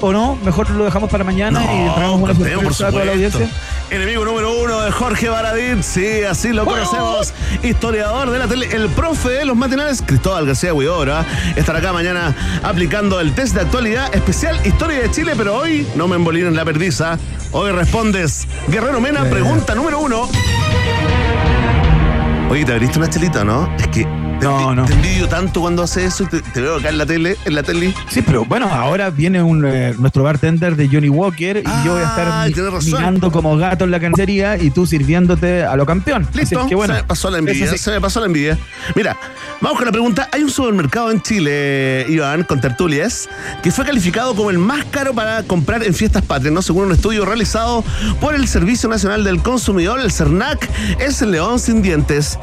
o 0.00 0.12
no? 0.12 0.36
Mejor 0.44 0.70
lo 0.70 0.84
dejamos 0.84 1.10
para 1.10 1.24
mañana 1.24 1.62
y 1.62 1.94
traemos 1.94 2.20
una 2.20 2.34
sorpresa 2.34 2.88
a 2.88 2.90
toda 2.90 3.04
la 3.04 3.12
audiencia. 3.12 3.48
Enemigo 3.90 4.24
número 4.24 4.58
uno 4.58 4.80
de 4.80 4.90
Jorge 4.90 5.28
Baradit, 5.28 5.82
sí, 5.82 6.22
así 6.22 6.52
lo 6.52 6.64
conocemos. 6.64 7.34
Historiador 7.62 8.30
de 8.30 8.38
la 8.38 8.48
tele, 8.48 8.68
el 8.72 8.88
profe 8.88 9.28
de 9.28 9.44
los 9.44 9.54
matinales, 9.54 10.00
Cristóbal 10.00 10.46
García 10.46 10.72
Huidora, 10.72 11.26
estará 11.56 11.80
acá 11.80 11.92
mañana 11.92 12.34
aplicando 12.62 13.20
el 13.20 13.34
test 13.34 13.54
de 13.54 13.60
actualidad 13.60 14.14
especial 14.14 14.58
Historia 14.64 15.02
de 15.02 15.10
Chile, 15.10 15.34
pero 15.36 15.56
hoy 15.56 15.86
no 15.94 16.08
me 16.08 16.16
en 16.16 16.56
la 16.56 16.64
perdiza. 16.64 17.18
Hoy 17.50 17.70
respondes, 17.72 18.48
Guerrero 18.68 19.00
Mena, 19.00 19.26
eh. 19.26 19.30
pregunta 19.30 19.74
número 19.74 20.00
uno. 20.00 20.28
Oye, 22.48 22.64
¿te 22.64 22.72
abriste 22.72 22.98
una 22.98 23.10
chelita, 23.10 23.44
no? 23.44 23.70
Es 23.78 23.88
que 23.88 24.06
No, 24.42 24.74
no. 24.74 24.84
Te 24.86 24.92
envidio 24.92 25.28
tanto 25.28 25.60
cuando 25.60 25.82
hace 25.82 26.04
eso 26.04 26.24
y 26.24 26.26
te, 26.26 26.60
veo 26.60 26.76
acá 26.76 26.88
en 26.88 26.98
la 26.98 27.06
tele, 27.06 27.36
en 27.44 27.54
la 27.54 27.62
tele. 27.62 27.94
Sí, 28.08 28.22
pero 28.22 28.44
bueno, 28.44 28.68
ahora 28.68 29.10
viene 29.10 29.42
un, 29.42 29.64
eh, 29.64 29.94
nuestro 29.98 30.24
bartender 30.24 30.74
de 30.76 30.88
Johnny 30.88 31.08
Walker 31.08 31.58
y 31.58 31.84
yo 31.86 31.92
voy 31.92 32.02
a 32.02 32.08
estar 32.08 32.82
mirando 32.84 33.30
como 33.30 33.56
gato 33.56 33.84
en 33.84 33.92
la 33.92 34.00
cancería 34.00 34.56
y 34.56 34.70
tú 34.70 34.84
sirviéndote 34.84 35.62
a 35.62 35.76
lo 35.76 35.86
campeón. 35.86 36.26
Listo, 36.34 36.68
se 36.68 36.74
me 36.74 37.04
pasó 37.04 37.30
la 37.30 37.38
envidia, 37.38 37.76
se 37.76 37.90
me 37.92 38.00
pasó 38.00 38.20
la 38.20 38.26
envidia. 38.26 38.58
Mira, 38.96 39.16
vamos 39.60 39.78
con 39.78 39.86
la 39.86 39.92
pregunta. 39.92 40.28
Hay 40.32 40.42
un 40.42 40.50
supermercado 40.50 41.10
en 41.12 41.22
Chile, 41.22 42.06
Iván, 42.08 42.42
con 42.42 42.60
tertulias, 42.60 43.28
que 43.62 43.70
fue 43.70 43.84
calificado 43.84 44.34
como 44.34 44.50
el 44.50 44.58
más 44.58 44.84
caro 44.86 45.14
para 45.14 45.44
comprar 45.44 45.84
en 45.84 45.94
fiestas 45.94 46.22
patrias, 46.22 46.52
¿no? 46.52 46.62
Según 46.62 46.86
un 46.86 46.92
estudio 46.92 47.24
realizado 47.24 47.84
por 48.20 48.34
el 48.34 48.48
Servicio 48.48 48.88
Nacional 48.88 49.22
del 49.22 49.40
Consumidor, 49.40 50.00
el 50.00 50.10
CERNAC, 50.10 50.68
es 50.98 51.22
el 51.22 51.30
León 51.30 51.60
sin 51.60 51.80
dientes, 51.80 52.38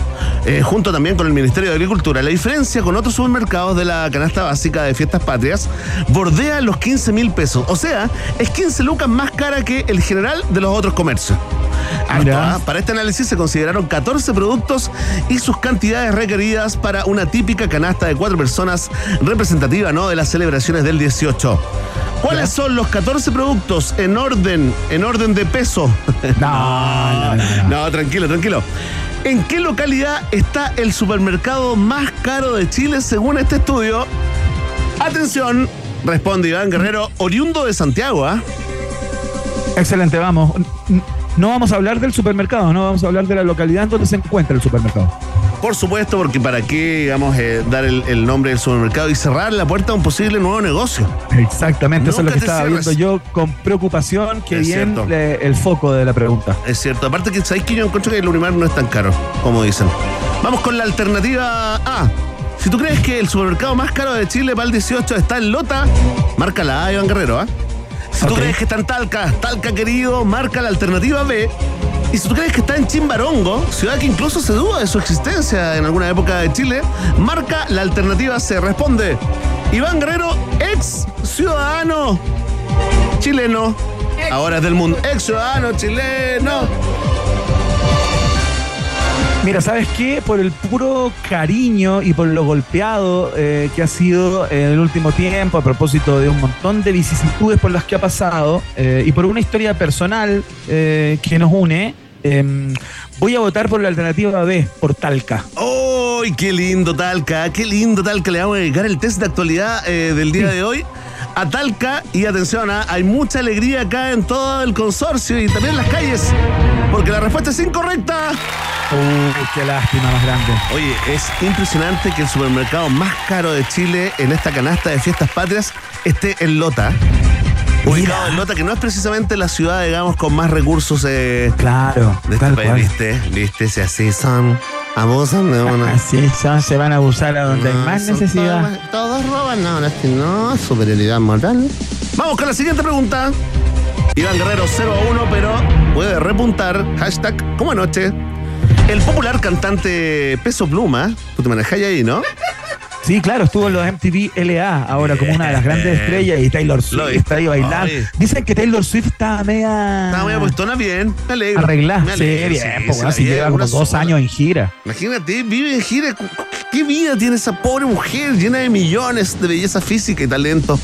eh, 0.45 0.62
junto 0.63 0.91
también 0.93 1.17
con 1.17 1.27
el 1.27 1.33
Ministerio 1.33 1.69
de 1.69 1.75
Agricultura. 1.75 1.88
La 1.89 2.30
diferencia 2.30 2.84
con 2.84 2.95
otros 2.95 3.15
supermercados 3.15 3.75
de 3.75 3.84
la 3.84 4.08
canasta 4.12 4.43
básica 4.43 4.84
de 4.84 4.93
fiestas 4.93 5.23
patrias 5.23 5.67
bordea 6.10 6.62
los 6.62 6.78
15 6.78 7.12
mil 7.13 7.32
pesos. 7.32 7.65
O 7.67 7.75
sea, 7.75 8.08
es 8.38 8.52
15 8.52 8.84
lucas 8.84 9.10
más 9.10 9.32
cara 9.32 9.65
que 9.65 9.86
el 9.88 9.99
general 9.99 10.43
de 10.52 10.62
los 10.62 10.78
otros 10.78 10.93
comercios. 10.93 11.39
¿ah? 12.08 12.60
Para 12.63 12.80
este 12.80 12.91
análisis 12.91 13.28
se 13.28 13.36
consideraron 13.36 13.88
14 13.88 14.34
productos 14.36 14.91
y 15.30 15.39
sus 15.39 15.58
cantidades 15.58 16.13
requeridas 16.13 16.78
para 16.78 17.06
una 17.06 17.25
típica 17.25 17.67
canasta 17.67 18.06
de 18.06 18.15
cuatro 18.15 18.38
personas 18.38 18.91
representativa 19.21 19.91
¿no? 19.91 20.10
de 20.10 20.15
las 20.15 20.30
celebraciones 20.30 20.84
del 20.84 20.99
18. 20.99 21.60
¿Cuáles 22.21 22.52
son 22.52 22.75
los 22.75 22.88
14 22.89 23.32
productos 23.32 23.95
en 23.97 24.15
orden, 24.15 24.71
en 24.91 25.04
orden 25.04 25.34
de 25.34 25.45
peso? 25.45 25.89
no, 26.39 27.36
no, 27.67 27.91
tranquilo, 27.91 28.28
tranquilo. 28.28 28.62
¿En 29.23 29.43
qué 29.43 29.60
localidad 29.60 30.21
está 30.32 30.73
el 30.77 30.93
supermercado 30.93 31.75
más 31.75 32.12
caro 32.21 32.53
de 32.55 32.69
Chile 32.69 33.01
según 33.01 33.38
este 33.38 33.58
estudio? 33.58 34.08
Atención, 34.99 35.69
responde 36.05 36.49
Iván 36.49 36.69
Guerrero, 36.69 37.10
oriundo 37.17 37.65
de 37.65 37.73
Santiago, 37.73 38.25
¿ah? 38.25 38.41
Excelente, 39.75 40.17
vamos. 40.17 40.53
No 41.37 41.49
vamos 41.49 41.71
a 41.71 41.75
hablar 41.75 41.99
del 41.99 42.13
supermercado, 42.13 42.73
no 42.73 42.85
vamos 42.85 43.03
a 43.03 43.07
hablar 43.07 43.27
de 43.27 43.35
la 43.35 43.43
localidad 43.43 43.83
en 43.83 43.89
donde 43.89 44.05
se 44.05 44.17
encuentra 44.17 44.55
el 44.55 44.61
supermercado. 44.61 45.11
Por 45.61 45.75
supuesto, 45.75 46.17
porque 46.17 46.39
para 46.39 46.61
qué, 46.61 47.01
digamos, 47.01 47.35
eh, 47.37 47.63
dar 47.69 47.83
el, 47.83 48.25
nombre 48.25 48.51
del 48.51 48.59
supermercado 48.59 49.09
y 49.09 49.15
cerrar 49.15 49.51
la 49.51 49.65
puerta 49.65 49.91
a 49.91 49.95
un 49.95 50.03
posible 50.03 50.39
nuevo 50.39 50.61
negocio. 50.61 51.07
Exactamente, 51.37 52.11
eso 52.11 52.19
es 52.19 52.25
lo 52.25 52.31
que 52.31 52.39
estaba 52.39 52.63
viendo 52.63 52.91
yo 52.93 53.19
con 53.31 53.51
preocupación, 53.51 54.41
que 54.41 54.59
bien 54.59 54.95
el 55.09 55.55
foco 55.55 55.91
de 55.91 56.05
la 56.05 56.13
pregunta. 56.13 56.55
Es 56.65 56.79
cierto, 56.79 57.07
aparte 57.07 57.31
que 57.31 57.41
sabéis 57.41 57.65
que 57.65 57.75
yo 57.75 57.85
encuentro 57.85 58.11
que 58.11 58.19
el 58.19 58.27
Unimar 58.27 58.53
no 58.53 58.65
es 58.65 58.73
tan 58.73 58.87
caro, 58.87 59.11
como 59.43 59.63
dicen. 59.63 59.87
Vamos 60.43 60.61
con 60.61 60.77
la 60.77 60.85
alternativa 60.85 61.75
A. 61.75 62.09
Si 62.57 62.69
tú 62.69 62.77
crees 62.77 62.99
que 62.99 63.19
el 63.19 63.27
supermercado 63.27 63.75
más 63.75 63.91
caro 63.91 64.13
de 64.13 64.27
Chile 64.27 64.55
para 64.55 64.65
el 64.65 64.71
18 64.71 65.15
está 65.15 65.37
en 65.37 65.51
Lota, 65.51 65.85
marca 66.37 66.63
la 66.63 66.85
A, 66.85 66.93
Iván 66.93 67.07
Guerrero, 67.07 67.39
¿ah? 67.39 67.45
Si 68.19 68.25
tú 68.25 68.36
crees 68.36 68.58
que 68.58 68.65
está 68.65 68.75
en 68.75 68.86
Talca, 68.86 69.32
Talca 69.39 69.71
querido, 69.71 70.25
marca 70.25 70.62
la 70.62 70.67
alternativa 70.67 71.23
B. 71.23 71.49
Y 72.12 72.17
si 72.17 72.27
tú 72.27 72.36
crees 72.36 72.51
que 72.51 72.60
está 72.60 72.75
en 72.75 72.86
Chimbarongo, 72.86 73.65
ciudad 73.71 73.97
que 73.97 74.08
incluso 74.08 74.41
se 74.41 74.51
duda 74.51 74.79
de 74.79 74.88
su 74.88 74.99
existencia 74.99 75.77
en 75.77 75.86
alguna 75.86 76.10
época 76.10 76.39
de 76.39 76.51
Chile, 76.51 76.82
marca 77.17 77.65
la 77.69 77.82
alternativa 77.82 78.38
C. 78.41 78.60
Responde 78.60 79.17
Iván 79.71 80.01
Guerrero, 80.01 80.36
ex 80.60 81.08
ciudadano 81.23 82.19
chileno. 83.19 83.73
Ahora 84.29 84.58
es 84.58 84.63
del 84.63 84.75
mundo. 84.75 84.97
Ex 85.13 85.23
ciudadano 85.23 85.71
chileno. 85.77 86.67
Mira, 89.45 89.62
¿sabes 89.62 89.88
qué? 89.95 90.21
Por 90.23 90.41
el 90.41 90.52
puro 90.52 91.13
cariño 91.30 92.02
y 92.02 92.13
por 92.13 92.28
lo 92.28 92.43
golpeado 92.43 93.32
eh, 93.38 93.69
que 93.73 93.82
ha 93.82 93.88
sido 93.88 94.45
en 94.52 94.73
el 94.73 94.80
último 94.80 95.13
tiempo, 95.13 95.58
a 95.58 95.63
propósito 95.63 96.19
de 96.19 96.28
un 96.28 96.39
montón 96.41 96.84
de 96.84 96.91
vicisitudes 96.91 97.58
por 97.60 97.71
las 97.71 97.86
que 97.86 97.95
ha 97.95 98.02
pasado, 98.02 98.62
eh, 98.75 99.04
y 99.06 99.12
por 99.13 99.25
una 99.25 99.39
historia 99.39 99.78
personal 99.78 100.43
eh, 100.67 101.19
que 101.21 101.39
nos 101.39 101.52
une, 101.54 101.95
em, 102.21 102.73
voy 103.17 103.36
a 103.36 103.39
votar 103.39 103.69
por 103.69 103.82
la 103.82 103.88
alternativa 103.88 104.43
B, 104.43 104.67
por 104.82 104.93
Talca. 104.93 105.45
¡Uy, 105.56 106.34
qué 106.34 106.52
lindo 106.52 106.93
Talca! 106.93 107.49
¡Qué 107.52 107.65
lindo 107.65 108.04
Talca! 108.04 108.32
Le 108.32 108.39
vamos 108.39 108.58
a 108.58 108.60
dedicar 108.60 108.86
el 108.86 108.99
test 108.99 109.19
de 109.19 109.28
actualidad 109.28 109.86
del 109.86 110.34
día 110.34 110.49
de 110.49 110.63
hoy 110.63 110.86
a 111.39 111.49
Talca 111.49 112.04
y 112.12 112.25
atención, 112.25 112.69
¿ah? 112.69 112.86
hay 112.89 113.02
mucha 113.02 113.39
alegría 113.39 113.84
acá 113.84 114.12
en 114.12 114.23
todo 114.23 114.62
el 114.62 114.73
consorcio 114.73 115.39
y 115.39 115.47
también 115.47 115.69
en 115.69 115.78
las 115.78 115.88
calles, 115.88 116.34
porque 116.91 117.12
la 117.12 117.21
respuesta 117.21 117.52
es 117.52 117.60
incorrecta. 117.60 118.32
Uy, 118.91 119.45
qué 119.54 119.63
lástima 119.63 120.12
más 120.12 120.25
grande. 120.25 120.52
Oye, 120.73 120.93
es 121.08 121.32
impresionante 121.41 122.12
que 122.12 122.23
el 122.23 122.28
supermercado 122.28 122.89
más 122.89 123.15
caro 123.30 123.54
de 123.54 123.65
Chile 123.69 124.12
en 124.17 124.34
esta 124.34 124.52
canasta 124.52 124.89
de 124.89 124.99
fiestas 124.99 125.32
patrias 125.32 125.71
esté 126.04 126.36
en 126.41 126.60
Lota. 126.60 126.91
Ubicado 127.86 128.28
en 128.28 128.36
Lota, 128.36 128.54
que 128.54 128.65
no 128.65 128.73
es 128.73 128.80
precisamente 128.80 129.38
la 129.38 129.47
ciudad, 129.47 129.86
digamos, 129.86 130.17
con 130.17 130.34
más 130.34 130.52
recursos 130.52 131.06
eh, 131.08 131.54
claro, 131.56 132.19
de 132.28 132.36
este 132.36 132.52
país, 132.52 132.73
¿viste? 132.73 133.21
¿Viste? 133.32 133.69
Si 133.69 133.80
así 133.80 134.12
son, 134.12 134.60
abusan 134.95 135.52
de 135.52 135.63
una. 135.63 135.93
Así 135.93 136.30
son, 136.30 136.62
se 136.62 136.78
van 136.78 136.93
a 136.93 136.97
abusar 136.97 137.38
a 137.38 137.43
donde 137.43 137.69
hay 137.69 137.75
más 137.86 138.08
necesidad. 138.08 138.80
Todos, 138.91 139.25
roban, 139.25 139.63
no, 139.63 139.80
no, 139.80 140.58
superioridad 140.58 141.19
moral. 141.19 141.69
Vamos 142.15 142.38
con 142.38 142.47
la 142.47 142.54
siguiente 142.54 142.84
pregunta. 142.84 143.32
Iván 144.15 144.38
Guerrero 144.38 144.65
0 144.67 144.93
a 144.93 145.12
1, 145.12 145.28
pero 145.32 145.54
puede 145.93 146.19
repuntar. 146.19 146.86
Hashtag 146.97 147.58
como 147.58 147.71
anoche. 147.71 148.12
El 148.88 149.02
popular 149.02 149.39
cantante 149.39 150.38
Peso 150.43 150.67
Pluma, 150.67 151.13
tú 151.36 151.43
te 151.43 151.49
manejas 151.49 151.73
ahí, 151.73 152.04
¿no? 152.04 152.21
Sí, 153.01 153.21
claro, 153.21 153.45
estuvo 153.45 153.67
en 153.67 153.73
los 153.73 153.85
MTV 153.85 154.31
LA 154.35 154.83
ahora 154.83 155.15
como 155.15 155.33
una 155.33 155.47
de 155.47 155.53
las 155.53 155.63
grandes 155.63 155.99
estrellas 155.99 156.39
y 156.41 156.49
Taylor 156.49 156.81
Swift 156.81 157.15
está 157.15 157.35
ahí 157.35 157.47
bailando. 157.47 157.91
Dicen 158.17 158.43
que 158.45 158.53
Taylor 158.53 158.83
Swift 158.83 159.07
está 159.07 159.43
media. 159.43 160.09
Está 160.09 160.23
media 160.23 160.39
puestona 160.39 160.75
bien, 160.75 161.15
me 161.27 161.33
alegro. 161.33 161.63
Arreglada, 161.63 162.17
sí, 162.17 162.23
bien, 162.23 162.83
pues 162.85 163.03
así 163.03 163.23
lleva 163.25 163.49
como 163.49 163.65
dos 163.65 163.93
años 163.93 164.19
en 164.19 164.27
gira. 164.27 164.73
Imagínate, 164.85 165.43
vive 165.43 165.73
en 165.73 165.81
gira. 165.81 166.15
¿Qué 166.71 166.83
vida 166.83 167.17
tiene 167.17 167.38
esa 167.38 167.53
pobre 167.53 167.85
mujer 167.85 168.33
llena 168.33 168.59
de 168.59 168.69
millones 168.69 169.39
de 169.41 169.47
belleza 169.47 169.81
física 169.81 170.23
y 170.23 170.27
talento? 170.27 170.79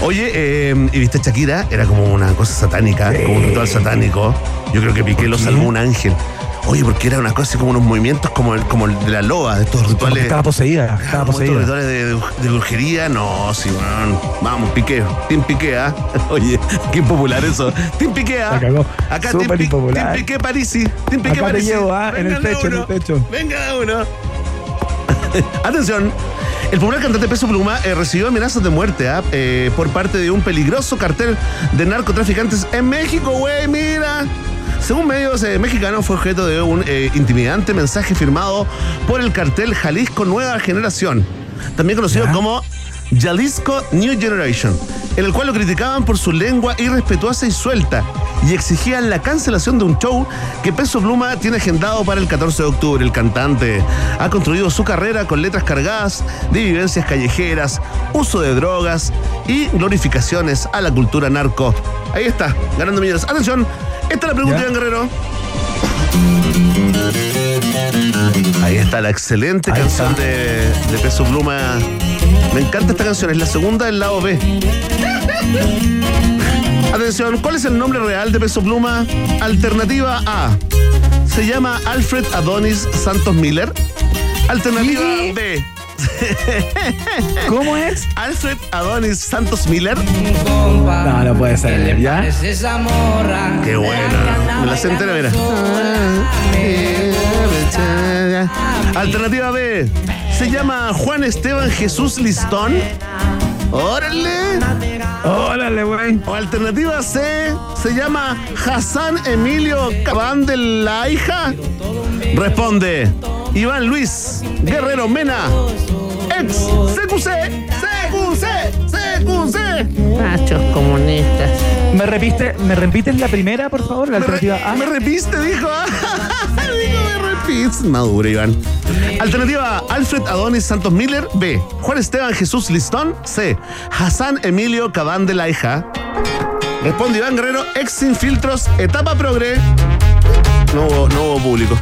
Oye, 0.00 0.30
eh, 0.32 0.88
¿y 0.92 0.98
viste 1.00 1.18
Shakira? 1.18 1.66
Era 1.70 1.84
como 1.86 2.04
una 2.04 2.32
cosa 2.34 2.54
satánica, 2.54 3.12
como 3.12 3.38
un 3.38 3.44
ritual 3.44 3.66
satánico. 3.66 4.32
Yo 4.72 4.80
creo 4.80 4.94
que 4.94 5.02
Piqué 5.02 5.26
lo 5.26 5.36
salvó 5.38 5.64
un 5.66 5.76
ángel. 5.76 6.14
Oye, 6.68 6.84
porque 6.84 7.06
era 7.06 7.18
una 7.18 7.32
cosa 7.32 7.56
como 7.56 7.70
unos 7.70 7.82
movimientos 7.82 8.30
como 8.30 8.54
el, 8.54 8.62
como 8.66 8.84
el 8.84 8.98
de 9.00 9.10
la 9.10 9.22
loba, 9.22 9.56
de 9.56 9.64
estos 9.64 9.88
rituales. 9.88 10.24
Estaba 10.24 10.42
poseída, 10.42 10.98
estaba 11.02 11.24
poseída. 11.24 11.60
rituales 11.60 11.86
de, 11.86 12.48
brujería, 12.50 13.08
no, 13.08 13.54
sí, 13.54 13.70
bueno. 13.70 14.20
Vamos, 14.42 14.70
Piqué, 14.72 15.02
Team 15.30 15.42
Piqué, 15.44 15.78
¿ah? 15.78 15.94
Oye, 16.30 16.60
qué 16.92 17.02
popular 17.02 17.42
eso. 17.42 17.72
Team 17.98 18.12
Piqué, 18.12 18.42
¿ah? 18.42 18.56
Acá 19.08 19.30
Team, 19.30 19.48
Team, 19.56 20.14
Piqué 20.14 20.38
Parisi. 20.38 20.84
Team 21.08 21.22
Piqué 21.22 21.38
Acá 21.38 21.46
Parisi. 21.46 21.68
te 21.68 21.72
llevo, 21.72 21.90
¿ah? 21.90 22.12
En 22.14 22.26
el 22.26 22.42
techo, 22.42 22.66
en 22.66 22.72
el 22.74 22.86
techo. 22.86 23.20
Venga 23.30 23.56
uno. 23.80 24.04
Atención. 25.64 26.12
El 26.70 26.80
popular 26.80 27.00
cantante 27.00 27.28
Peso 27.28 27.48
Pluma 27.48 27.78
eh, 27.82 27.94
recibió 27.94 28.28
amenazas 28.28 28.62
de 28.62 28.68
muerte 28.68 29.08
¿ah? 29.08 29.22
eh, 29.32 29.70
por 29.74 29.88
parte 29.88 30.18
de 30.18 30.30
un 30.30 30.42
peligroso 30.42 30.98
cartel 30.98 31.34
de 31.72 31.86
narcotraficantes 31.86 32.66
en 32.72 32.90
México, 32.90 33.30
güey, 33.30 33.66
mira. 33.68 34.26
Según 34.80 35.06
medios 35.06 35.42
eh, 35.42 35.58
mexicanos, 35.58 36.06
fue 36.06 36.16
objeto 36.16 36.46
de 36.46 36.62
un 36.62 36.82
eh, 36.86 37.10
intimidante 37.14 37.74
mensaje 37.74 38.14
firmado 38.14 38.66
por 39.06 39.20
el 39.20 39.32
cartel 39.32 39.74
Jalisco 39.74 40.24
Nueva 40.24 40.58
Generación, 40.60 41.26
también 41.76 41.96
conocido 41.96 42.26
como 42.32 42.62
Jalisco 43.16 43.82
New 43.92 44.18
Generation, 44.18 44.78
en 45.16 45.24
el 45.24 45.32
cual 45.32 45.48
lo 45.48 45.52
criticaban 45.52 46.04
por 46.04 46.18
su 46.18 46.32
lengua 46.32 46.74
irrespetuosa 46.78 47.46
y 47.46 47.50
suelta 47.50 48.04
y 48.46 48.54
exigían 48.54 49.10
la 49.10 49.20
cancelación 49.20 49.78
de 49.78 49.84
un 49.84 49.98
show 49.98 50.26
que 50.62 50.72
Peso 50.72 51.00
Pluma 51.00 51.36
tiene 51.36 51.56
agendado 51.56 52.04
para 52.04 52.20
el 52.20 52.28
14 52.28 52.62
de 52.62 52.68
octubre. 52.68 53.04
El 53.04 53.12
cantante 53.12 53.82
ha 54.18 54.30
construido 54.30 54.70
su 54.70 54.84
carrera 54.84 55.26
con 55.26 55.42
letras 55.42 55.64
cargadas 55.64 56.24
de 56.52 56.64
vivencias 56.64 57.04
callejeras, 57.04 57.80
uso 58.12 58.40
de 58.40 58.54
drogas 58.54 59.12
y 59.46 59.66
glorificaciones 59.68 60.68
a 60.72 60.80
la 60.80 60.90
cultura 60.90 61.28
narco. 61.28 61.74
Ahí 62.14 62.24
está, 62.24 62.54
ganando 62.78 63.00
millones. 63.00 63.24
Atención, 63.24 63.66
esta 64.10 64.14
es 64.14 64.26
la 64.26 64.34
pregunta, 64.34 64.60
Iván 64.60 64.74
Guerrero. 64.74 65.08
Ahí 68.62 68.76
está 68.76 69.00
la 69.00 69.10
excelente 69.10 69.72
canción 69.72 70.14
de, 70.16 70.70
Peso 71.02 71.24
Pluma. 71.24 71.78
Me 72.54 72.60
encanta 72.60 72.92
esta 72.92 73.04
canción, 73.04 73.30
es 73.30 73.38
la 73.38 73.46
segunda 73.46 73.86
del 73.86 73.98
lado 73.98 74.20
B. 74.20 74.38
Atención, 76.92 77.38
¿cuál 77.38 77.56
es 77.56 77.64
el 77.64 77.78
nombre 77.78 77.98
real 78.00 78.32
de 78.32 78.40
Peso 78.40 78.62
Pluma? 78.62 79.06
Alternativa 79.40 80.22
A. 80.26 80.56
Se 81.26 81.46
llama 81.46 81.80
Alfred 81.86 82.26
Adonis 82.32 82.86
Santos 82.92 83.34
Miller. 83.34 83.72
Alternativa 84.48 85.00
B. 85.34 85.64
¿Cómo 87.48 87.76
es? 87.76 88.06
Alfred 88.14 88.56
Adonis 88.70 89.18
Santos 89.18 89.66
Miller. 89.68 89.96
No, 91.04 91.24
no 91.24 91.34
puede 91.34 91.56
ser, 91.56 91.98
¿ya? 92.00 92.22
Qué 93.64 93.76
buena. 93.76 94.60
Me 94.60 94.66
la 94.66 94.76
sé 94.76 94.90
entera, 94.90 95.12
mira. 95.14 95.30
Alternativa 98.94 99.50
B. 99.50 99.88
Se 100.36 100.50
llama 100.50 100.92
Juan 100.92 101.24
Esteban 101.24 101.70
Jesús 101.70 102.18
Listón. 102.18 102.74
Órale. 103.72 104.58
Órale, 105.24 105.84
güey. 105.84 106.20
O 106.26 106.34
alternativa 106.34 107.02
C. 107.02 107.52
Se 107.80 107.94
llama 107.94 108.36
Hassan 108.66 109.16
Emilio 109.26 109.90
Cabán 110.04 110.46
de 110.46 110.56
la 110.56 111.08
hija. 111.08 111.52
Responde 112.34 113.10
Iván 113.54 113.86
Luis 113.86 114.42
Guerrero 114.62 115.08
Mena. 115.08 115.46
Ex 116.38 116.68
CQC. 116.94 117.28
CQC. 117.80 118.44
CQC. 118.90 120.18
Machos 120.20 120.62
comunistas. 120.72 121.50
¿Me 121.94 122.06
repite, 122.06 122.54
¿Me 122.64 122.74
repites 122.74 123.16
la 123.18 123.28
primera, 123.28 123.68
por 123.68 123.86
favor? 123.86 124.08
La 124.08 124.20
Me, 124.20 124.26
re- 124.26 124.32
alternativa 124.34 124.70
A. 124.70 124.76
me 124.76 124.86
repiste, 124.86 125.40
dijo. 125.40 125.68
dijo, 126.56 127.02
me 127.04 127.28
repites. 127.34 127.82
Maduro, 127.82 128.28
Iván. 128.28 128.56
Alternativa 129.20 129.82
Alfred 129.88 130.22
Adonis 130.26 130.64
Santos 130.64 130.92
Miller. 130.92 131.26
B. 131.34 131.60
Juan 131.80 131.98
Esteban 131.98 132.34
Jesús 132.34 132.70
Listón. 132.70 133.14
C. 133.24 133.56
Hassan 133.90 134.38
Emilio 134.44 134.92
Cabán 134.92 135.26
de 135.26 135.34
la 135.34 135.48
hija. 135.48 135.86
Responde 136.84 137.18
Iván 137.18 137.34
Guerrero, 137.34 137.64
ex 137.74 137.90
sin 137.92 138.14
filtros, 138.14 138.66
etapa 138.78 139.16
progre. 139.16 139.56
No 140.74 140.86
hubo, 140.86 141.08
no 141.08 141.22
hubo 141.24 141.38
público. 141.40 141.76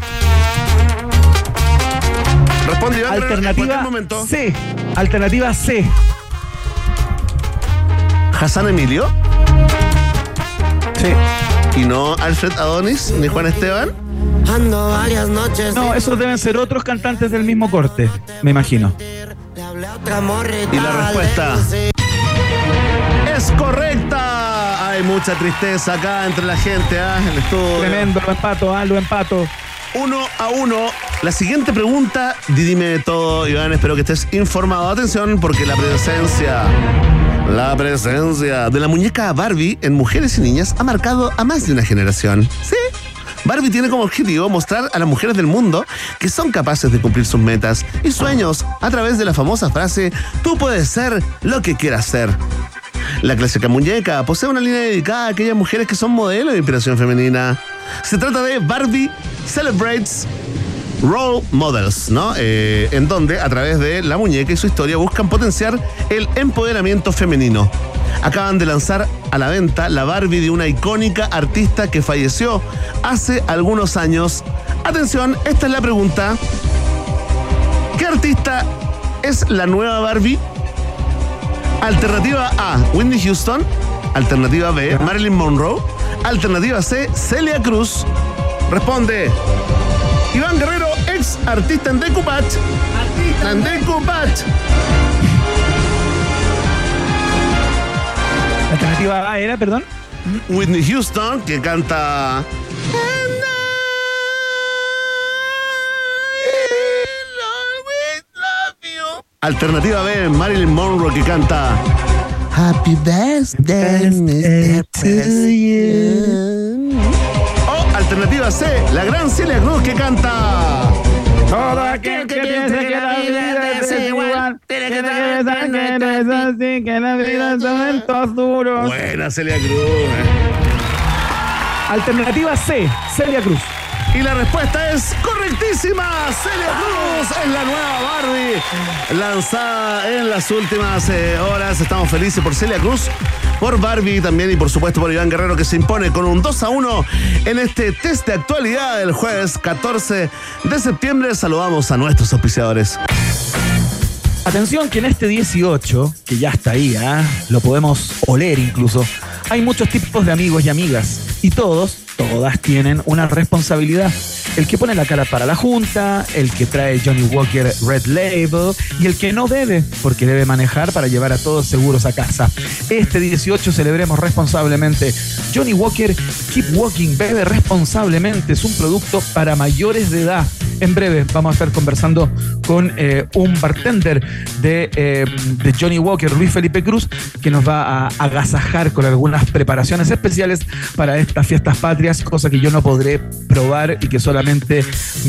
Responde 2.76 3.00
Iván 3.00 3.14
Alternativa 3.14 3.80
momento. 3.80 4.26
C. 4.26 4.52
Alternativa 4.96 5.54
C. 5.54 5.82
Hassan 8.38 8.68
Emilio. 8.68 9.08
Sí. 11.00 11.80
Y 11.80 11.84
no 11.86 12.14
Alfred 12.16 12.52
Adonis 12.58 13.12
ni 13.12 13.28
Juan 13.28 13.46
Esteban. 13.46 13.92
Ando 14.46 14.90
varias 14.90 15.26
noches. 15.28 15.74
No, 15.74 15.94
esos 15.94 16.18
deben 16.18 16.36
ser 16.36 16.58
otros 16.58 16.84
cantantes 16.84 17.30
del 17.30 17.44
mismo 17.44 17.70
corte, 17.70 18.10
me 18.42 18.50
imagino. 18.50 18.92
Y 19.00 20.76
la 20.76 20.92
respuesta 20.92 21.56
es 23.34 23.52
correcta. 23.52 24.90
Hay 24.90 25.02
mucha 25.02 25.32
tristeza 25.34 25.94
acá 25.94 26.26
entre 26.26 26.44
la 26.44 26.58
gente, 26.58 26.98
¿ah? 27.00 27.18
El 27.32 27.38
estudio. 27.38 27.78
Tremendo, 27.78 28.20
lo 28.20 28.32
empato, 28.32 28.76
ah, 28.76 28.84
lo 28.84 28.98
empato. 28.98 29.48
Uno 29.94 30.26
a 30.38 30.48
uno. 30.48 30.88
La 31.22 31.32
siguiente 31.32 31.72
pregunta, 31.72 32.36
dime 32.48 32.98
todo, 32.98 33.48
Iván, 33.48 33.72
espero 33.72 33.94
que 33.94 34.02
estés 34.02 34.28
informado. 34.32 34.90
Atención, 34.90 35.40
porque 35.40 35.64
la 35.64 35.74
presencia, 35.74 36.64
la 37.50 37.74
presencia 37.74 38.68
de 38.68 38.80
la 38.80 38.86
muñeca 38.86 39.32
Barbie 39.32 39.78
en 39.80 39.94
mujeres 39.94 40.36
y 40.38 40.42
niñas 40.42 40.74
ha 40.78 40.84
marcado 40.84 41.32
a 41.36 41.44
más 41.44 41.66
de 41.66 41.72
una 41.72 41.82
generación. 41.82 42.46
¿Sí? 42.62 42.76
Barbie 43.44 43.70
tiene 43.70 43.88
como 43.88 44.02
objetivo 44.02 44.48
mostrar 44.50 44.90
a 44.92 44.98
las 44.98 45.08
mujeres 45.08 45.36
del 45.36 45.46
mundo 45.46 45.86
que 46.18 46.28
son 46.28 46.52
capaces 46.52 46.92
de 46.92 47.00
cumplir 47.00 47.24
sus 47.24 47.40
metas 47.40 47.86
y 48.04 48.12
sueños 48.12 48.64
a 48.80 48.90
través 48.90 49.16
de 49.16 49.24
la 49.24 49.32
famosa 49.32 49.70
frase, 49.70 50.12
tú 50.42 50.58
puedes 50.58 50.88
ser 50.88 51.22
lo 51.42 51.62
que 51.62 51.76
quieras 51.76 52.04
ser. 52.04 52.30
La 53.22 53.36
clásica 53.36 53.68
muñeca 53.68 54.24
posee 54.26 54.50
una 54.50 54.60
línea 54.60 54.80
dedicada 54.80 55.26
a 55.26 55.30
aquellas 55.30 55.56
mujeres 55.56 55.86
que 55.86 55.94
son 55.94 56.10
modelos 56.10 56.52
de 56.52 56.58
inspiración 56.58 56.98
femenina. 56.98 57.58
Se 58.02 58.18
trata 58.18 58.42
de 58.42 58.58
Barbie 58.58 59.10
Celebrates 59.46 60.26
Role 61.02 61.42
Models, 61.52 62.10
¿no? 62.10 62.34
Eh, 62.36 62.88
en 62.92 63.08
donde, 63.08 63.40
a 63.40 63.48
través 63.48 63.78
de 63.78 64.02
la 64.02 64.16
muñeca 64.16 64.52
y 64.52 64.56
su 64.56 64.66
historia, 64.66 64.96
buscan 64.96 65.28
potenciar 65.28 65.78
el 66.10 66.28
empoderamiento 66.34 67.12
femenino. 67.12 67.70
Acaban 68.22 68.58
de 68.58 68.66
lanzar 68.66 69.06
a 69.30 69.38
la 69.38 69.48
venta 69.48 69.88
la 69.88 70.04
Barbie 70.04 70.40
de 70.40 70.50
una 70.50 70.66
icónica 70.66 71.26
artista 71.26 71.90
que 71.90 72.02
falleció 72.02 72.62
hace 73.02 73.42
algunos 73.46 73.96
años. 73.96 74.42
Atención, 74.84 75.36
esta 75.44 75.66
es 75.66 75.72
la 75.72 75.80
pregunta. 75.80 76.36
¿Qué 77.98 78.06
artista 78.06 78.64
es 79.22 79.48
la 79.50 79.66
nueva 79.66 80.00
Barbie? 80.00 80.38
Alternativa 81.82 82.50
A, 82.58 82.78
Whitney 82.94 83.20
Houston. 83.20 83.64
Alternativa 84.14 84.70
B, 84.70 84.98
Marilyn 84.98 85.34
Monroe. 85.34 85.80
Alternativa 86.24 86.80
C, 86.82 87.10
Celia 87.14 87.62
Cruz. 87.62 88.06
Responde 88.70 89.30
Iván 90.34 90.58
Guerrero, 90.58 90.85
ex 91.16 91.38
artista 91.46 91.90
en 91.90 92.00
Decoupage. 92.00 92.58
Artista 93.00 93.52
en. 93.52 94.44
La 98.66 98.72
alternativa 98.72 99.32
A 99.32 99.38
era, 99.38 99.56
perdón. 99.56 99.84
Whitney 100.48 100.84
Houston, 100.84 101.40
que 101.42 101.60
canta. 101.60 102.44
Alternativa 109.40 110.02
B, 110.02 110.28
Marilyn 110.28 110.74
Monroe, 110.74 111.14
que 111.14 111.22
canta. 111.22 111.76
Happy 112.52 112.96
birthday, 113.04 114.10
Mr. 114.10 114.84
President. 114.98 116.94
O 117.68 117.96
alternativa 117.96 118.50
C, 118.50 118.66
la 118.92 119.04
gran 119.04 119.30
Celia 119.30 119.60
Cruz, 119.60 119.82
que 119.82 119.94
canta. 119.94 120.95
Todo 121.48 121.80
aquel 121.80 122.26
que 122.26 122.40
piense 122.40 122.78
que 122.78 122.90
la 122.90 123.14
vida 123.14 123.70
es 123.80 124.00
igual, 124.08 124.60
tiene 124.66 124.88
que 124.88 125.02
pensar 125.02 125.70
que 125.70 125.98
no 125.98 126.10
es 126.10 126.28
así, 126.28 126.84
que 126.84 127.00
la 127.00 127.16
vida 127.16 127.60
son 127.60 127.78
momentos 127.78 128.34
duros. 128.34 128.86
Buena 128.86 129.30
Celia 129.30 129.56
Cruz. 129.56 130.10
Alternativa 131.88 132.56
C, 132.56 132.88
Celia 133.14 133.40
Cruz. 133.40 133.60
Y 134.14 134.22
la 134.22 134.34
respuesta 134.34 134.92
es 134.92 135.14
correctísima. 135.22 136.26
Celia 136.42 136.72
Cruz 136.78 137.30
es 137.44 137.50
la 137.50 137.64
nueva 137.64 138.02
Barbie 138.02 138.62
lanzada 139.18 140.10
en 140.10 140.30
las 140.30 140.50
últimas 140.50 141.08
eh, 141.08 141.38
horas. 141.38 141.80
Estamos 141.80 142.10
felices 142.10 142.42
por 142.42 142.54
Celia 142.54 142.78
Cruz, 142.78 143.08
por 143.60 143.78
Barbie 143.80 144.20
también 144.20 144.50
y 144.50 144.56
por 144.56 144.70
supuesto 144.70 145.00
por 145.00 145.12
Iván 145.12 145.28
Guerrero 145.28 145.56
que 145.56 145.64
se 145.64 145.76
impone 145.76 146.10
con 146.10 146.24
un 146.24 146.42
2 146.42 146.62
a 146.62 146.68
1 146.68 147.04
en 147.44 147.58
este 147.58 147.92
test 147.92 148.26
de 148.26 148.34
actualidad 148.34 148.98
del 148.98 149.12
jueves 149.12 149.58
14 149.58 150.30
de 150.64 150.78
septiembre. 150.78 151.34
Saludamos 151.34 151.90
a 151.90 151.96
nuestros 151.96 152.32
auspiciadores. 152.32 152.98
Atención 154.46 154.88
que 154.88 155.00
en 155.00 155.06
este 155.06 155.26
18, 155.26 156.14
que 156.24 156.38
ya 156.38 156.50
está 156.50 156.70
ahí, 156.70 156.94
¿ah? 156.94 157.24
lo 157.48 157.60
podemos 157.60 158.12
oler 158.28 158.60
incluso, 158.60 159.04
hay 159.50 159.60
muchos 159.60 159.88
tipos 159.88 160.24
de 160.24 160.30
amigos 160.30 160.64
y 160.64 160.68
amigas 160.68 161.20
y 161.42 161.50
todos, 161.50 161.98
todas 162.16 162.60
tienen 162.60 163.02
una 163.06 163.26
responsabilidad. 163.28 164.12
El 164.56 164.66
que 164.66 164.78
pone 164.78 164.94
la 164.94 165.04
cara 165.04 165.24
para 165.24 165.44
la 165.44 165.54
junta, 165.54 166.24
el 166.34 166.50
que 166.50 166.66
trae 166.66 166.98
Johnny 166.98 167.22
Walker 167.24 167.72
Red 167.86 168.06
Label 168.06 168.74
y 168.98 169.06
el 169.06 169.16
que 169.16 169.32
no 169.32 169.48
debe 169.48 169.84
porque 170.02 170.26
debe 170.26 170.46
manejar 170.46 170.92
para 170.92 171.08
llevar 171.08 171.32
a 171.32 171.38
todos 171.38 171.66
seguros 171.66 172.06
a 172.06 172.12
casa. 172.12 172.50
Este 172.88 173.20
18 173.20 173.70
celebremos 173.72 174.18
responsablemente. 174.18 175.12
Johnny 175.54 175.74
Walker 175.74 176.14
Keep 176.52 176.74
Walking 176.74 177.16
bebe 177.16 177.44
responsablemente. 177.44 178.54
Es 178.54 178.64
un 178.64 178.72
producto 178.74 179.22
para 179.34 179.56
mayores 179.56 180.10
de 180.10 180.22
edad. 180.22 180.46
En 180.80 180.94
breve 180.94 181.24
vamos 181.32 181.50
a 181.50 181.52
estar 181.54 181.72
conversando 181.72 182.30
con 182.66 182.92
eh, 182.96 183.26
un 183.34 183.58
bartender 183.60 184.22
de, 184.60 184.90
eh, 184.94 185.24
de 185.62 185.72
Johnny 185.72 185.98
Walker, 185.98 186.30
Luis 186.32 186.50
Felipe 186.50 186.84
Cruz, 186.84 187.08
que 187.40 187.50
nos 187.50 187.66
va 187.66 188.06
a 188.06 188.08
agasajar 188.18 188.92
con 188.92 189.06
algunas 189.06 189.50
preparaciones 189.50 190.10
especiales 190.10 190.60
para 190.94 191.16
estas 191.18 191.46
fiestas 191.46 191.78
patrias, 191.78 192.05
cosa 192.14 192.50
que 192.50 192.60
yo 192.60 192.70
no 192.70 192.82
podré 192.82 193.18
probar 193.18 193.98
y 194.00 194.08
que 194.08 194.20
solamente 194.20 194.84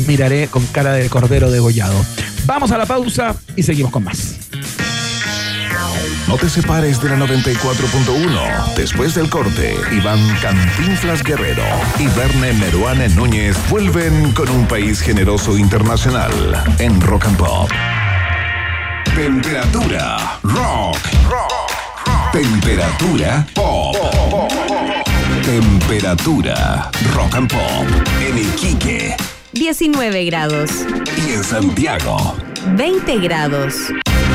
miraré 0.06 0.48
con 0.48 0.64
cara 0.66 0.92
de 0.92 1.08
cordero 1.08 1.50
degollado. 1.50 2.04
Vamos 2.46 2.70
a 2.70 2.78
la 2.78 2.86
pausa 2.86 3.34
y 3.56 3.62
seguimos 3.62 3.90
con 3.90 4.04
más. 4.04 4.36
No 6.28 6.36
te 6.36 6.48
separes 6.48 7.02
de 7.02 7.08
la 7.08 7.16
94.1. 7.16 8.74
Después 8.76 9.14
del 9.14 9.30
corte, 9.30 9.74
Iván 9.92 10.20
Cantinflas 10.42 11.22
Guerrero 11.22 11.64
y 11.98 12.06
Verne 12.08 12.52
Meruane 12.52 13.08
Núñez 13.08 13.56
vuelven 13.70 14.32
con 14.32 14.48
un 14.50 14.66
país 14.66 15.00
generoso 15.00 15.56
internacional 15.56 16.30
en 16.78 17.00
Rock 17.00 17.26
and 17.26 17.36
Pop. 17.38 17.70
Temperatura 19.14 20.38
rock. 20.42 20.98
Temperatura 22.30 23.46
pop. 23.54 24.57
Temperatura 25.48 26.90
rock 27.14 27.34
and 27.34 27.50
pop 27.50 27.86
en 28.20 28.36
Iquique 28.36 29.16
19 29.52 30.26
grados, 30.26 30.70
y 31.26 31.32
en 31.32 31.42
Santiago. 31.42 32.36
20 32.76 33.18
grados. 33.20 33.74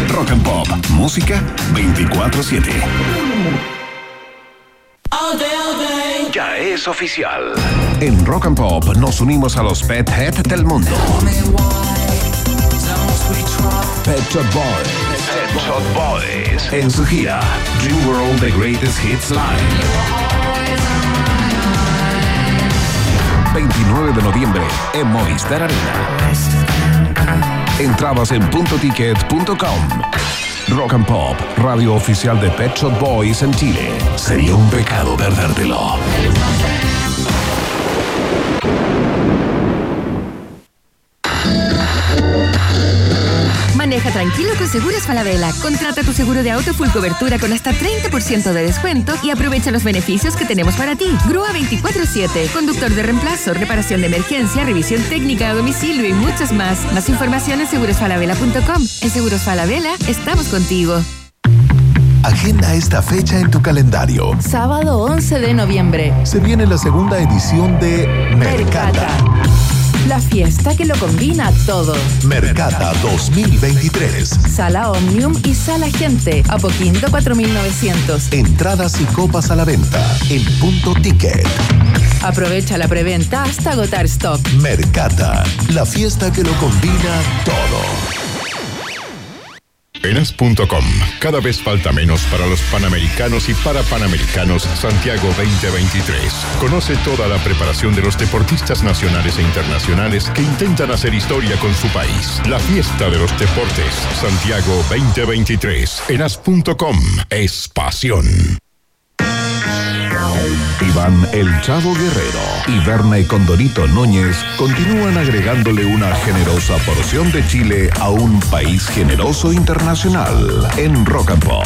Rock 0.09 0.31
and 0.31 0.43
Pop, 0.43 0.67
música 0.89 1.39
24/7. 1.75 2.71
Ya 6.33 6.57
es 6.57 6.87
oficial. 6.87 7.53
En 7.99 8.25
Rock 8.25 8.47
and 8.47 8.57
Pop 8.57 8.83
nos 8.97 9.21
unimos 9.21 9.55
a 9.55 9.61
los 9.61 9.83
Pet 9.83 10.09
Head 10.09 10.33
del 10.47 10.65
mundo. 10.65 10.89
Pet 14.03 14.19
Shop 14.31 14.51
Boys. 14.51 14.87
Pet 15.27 15.61
Shop 15.63 15.83
Boys. 15.93 16.73
En 16.73 16.89
su 16.89 17.05
gira 17.05 17.39
Dream 17.83 18.07
World 18.07 18.39
The 18.39 18.49
Greatest 18.49 18.97
Hits 19.05 19.29
Live. 19.29 20.52
29 23.53 24.13
de 24.13 24.21
noviembre 24.21 24.61
en 24.93 25.07
Movistar 25.07 25.63
Arena. 25.63 25.93
Entrabas 27.79 28.31
en 28.31 28.41
puntoticket.com. 28.49 30.01
Rock 30.69 30.93
and 30.93 31.05
Pop, 31.05 31.35
radio 31.57 31.93
oficial 31.93 32.39
de 32.39 32.49
Pet 32.51 32.75
Shop 32.75 32.97
Boys 32.99 33.41
en 33.43 33.53
Chile. 33.53 33.91
Sería 34.15 34.55
un 34.55 34.69
pecado 34.69 35.15
perdértelo. 35.17 35.97
Maneja 43.83 44.11
tranquilo 44.11 44.51
con 44.57 44.69
Seguros 44.69 45.01
Falabella. 45.01 45.51
Contrata 45.61 46.03
tu 46.03 46.13
seguro 46.13 46.41
de 46.41 46.51
auto 46.51 46.73
full 46.73 46.87
cobertura 46.87 47.37
con 47.37 47.51
hasta 47.51 47.73
30% 47.73 48.53
de 48.53 48.63
descuento 48.63 49.13
y 49.21 49.29
aprovecha 49.29 49.71
los 49.71 49.83
beneficios 49.83 50.37
que 50.37 50.45
tenemos 50.45 50.75
para 50.75 50.95
ti. 50.95 51.07
Grúa 51.27 51.49
24-7, 51.49 52.49
conductor 52.53 52.89
de 52.89 53.03
reemplazo, 53.03 53.53
reparación 53.53 53.99
de 53.99 54.07
emergencia, 54.07 54.63
revisión 54.63 55.03
técnica 55.09 55.49
a 55.49 55.53
domicilio 55.53 56.07
y 56.07 56.13
muchos 56.13 56.53
más. 56.53 56.79
Más 56.93 57.09
información 57.09 57.59
en 57.59 57.67
segurosfalabella.com. 57.67 58.81
En 59.01 59.09
Seguros 59.09 59.41
Falabella 59.41 59.95
estamos 60.07 60.47
contigo. 60.47 61.01
Agenda 62.23 62.73
esta 62.75 63.01
fecha 63.01 63.37
en 63.37 63.51
tu 63.51 63.61
calendario. 63.61 64.31
Sábado 64.39 64.99
11 64.99 65.39
de 65.41 65.53
noviembre. 65.53 66.13
Se 66.23 66.39
viene 66.39 66.65
la 66.65 66.77
segunda 66.77 67.19
edición 67.19 67.77
de 67.81 68.07
Mercata. 68.37 69.09
La 70.07 70.19
fiesta 70.19 70.75
que 70.75 70.83
lo 70.83 70.95
combina 70.97 71.49
todo. 71.65 71.95
Mercata 72.25 72.91
2023. 73.01 74.27
Sala 74.53 74.91
Omnium 74.91 75.33
y 75.45 75.55
Sala 75.55 75.89
Gente. 75.89 76.43
Apoquindo 76.49 77.09
4900. 77.09 78.33
Entradas 78.33 78.99
y 78.99 79.05
copas 79.05 79.49
a 79.49 79.55
la 79.55 79.63
venta 79.63 80.17
en 80.29 80.43
punto 80.59 80.93
ticket. 80.95 81.47
Aprovecha 82.21 82.77
la 82.77 82.89
preventa 82.89 83.43
hasta 83.43 83.71
agotar 83.71 84.05
stock. 84.05 84.41
Mercata, 84.61 85.43
la 85.69 85.85
fiesta 85.85 86.31
que 86.31 86.43
lo 86.43 86.51
combina 86.57 87.21
todo. 87.45 88.22
Enas.com. 90.03 90.83
Cada 91.19 91.39
vez 91.39 91.61
falta 91.61 91.91
menos 91.91 92.23
para 92.25 92.45
los 92.45 92.61
panamericanos 92.63 93.49
y 93.49 93.53
para 93.55 93.81
panamericanos 93.83 94.63
Santiago 94.63 95.27
2023. 95.37 96.33
Conoce 96.59 96.95
toda 96.97 97.27
la 97.27 97.37
preparación 97.43 97.95
de 97.95 98.01
los 98.01 98.17
deportistas 98.17 98.83
nacionales 98.83 99.37
e 99.37 99.41
internacionales 99.41 100.29
que 100.35 100.41
intentan 100.41 100.91
hacer 100.91 101.13
historia 101.13 101.57
con 101.57 101.73
su 101.73 101.87
país. 101.89 102.41
La 102.47 102.59
fiesta 102.59 103.09
de 103.09 103.17
los 103.17 103.31
deportes 103.39 103.93
Santiago 104.19 104.75
2023. 104.89 106.03
Enas.com 106.09 106.97
es 107.29 107.67
pasión. 107.69 108.62
Iván 110.81 111.27
El 111.31 111.47
Chavo 111.61 111.93
Guerrero 111.93 112.39
y 112.67 112.79
Verne 112.85 113.25
Condorito 113.25 113.87
Núñez 113.87 114.37
continúan 114.57 115.17
agregándole 115.17 115.85
una 115.85 116.13
generosa 116.15 116.77
porción 116.85 117.31
de 117.31 117.45
Chile 117.47 117.89
a 117.99 118.09
un 118.09 118.39
país 118.51 118.87
generoso 118.87 119.53
internacional 119.53 120.67
en 120.77 121.05
Rock 121.05 121.31
and 121.31 121.43
Pop. 121.43 121.65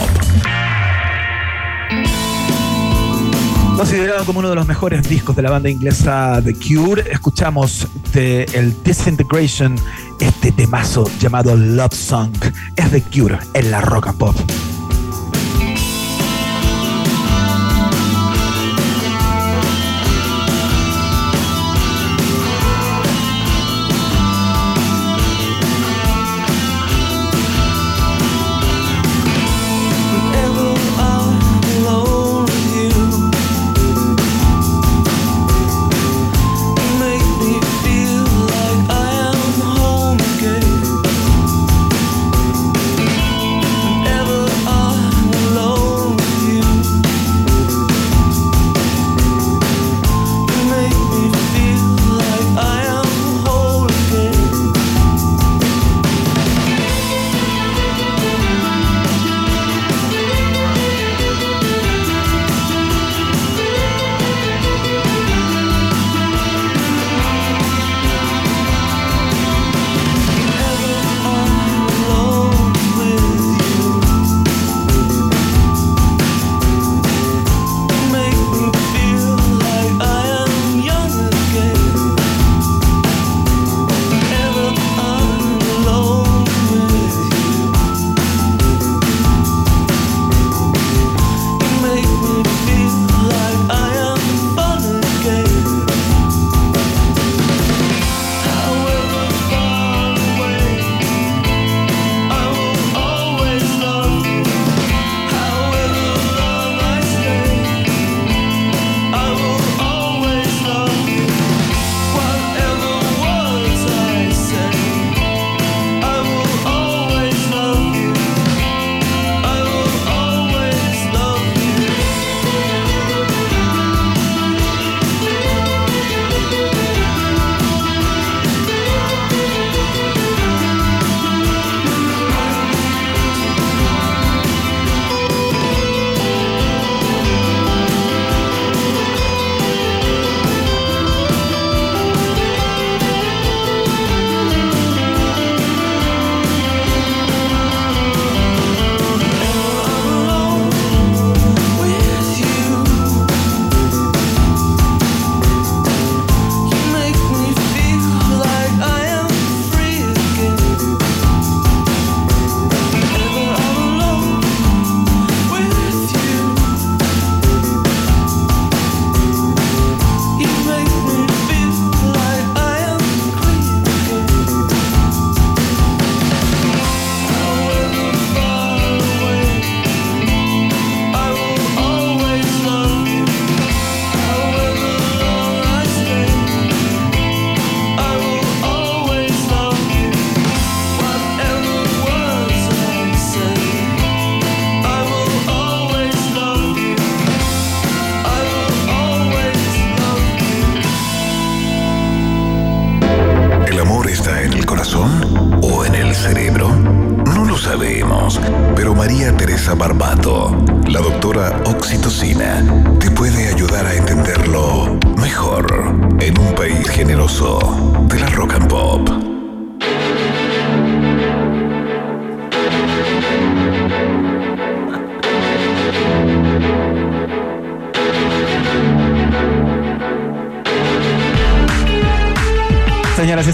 Considerado 3.78 4.26
como 4.26 4.40
uno 4.40 4.50
de 4.50 4.56
los 4.56 4.68
mejores 4.68 5.08
discos 5.08 5.36
de 5.36 5.44
la 5.44 5.52
banda 5.52 5.70
inglesa 5.70 6.42
The 6.44 6.56
Cure, 6.56 7.04
escuchamos 7.12 7.88
de 8.12 8.44
el 8.54 8.76
Disintegration 8.84 9.76
este 10.20 10.52
temazo 10.52 11.10
llamado 11.20 11.56
Love 11.56 11.94
Song. 11.94 12.34
Es 12.76 12.90
The 12.90 13.04
Cure 13.04 13.38
en 13.54 13.70
la 13.70 13.82
Rock 13.82 14.08
and 14.08 14.18
Pop. 14.18 14.36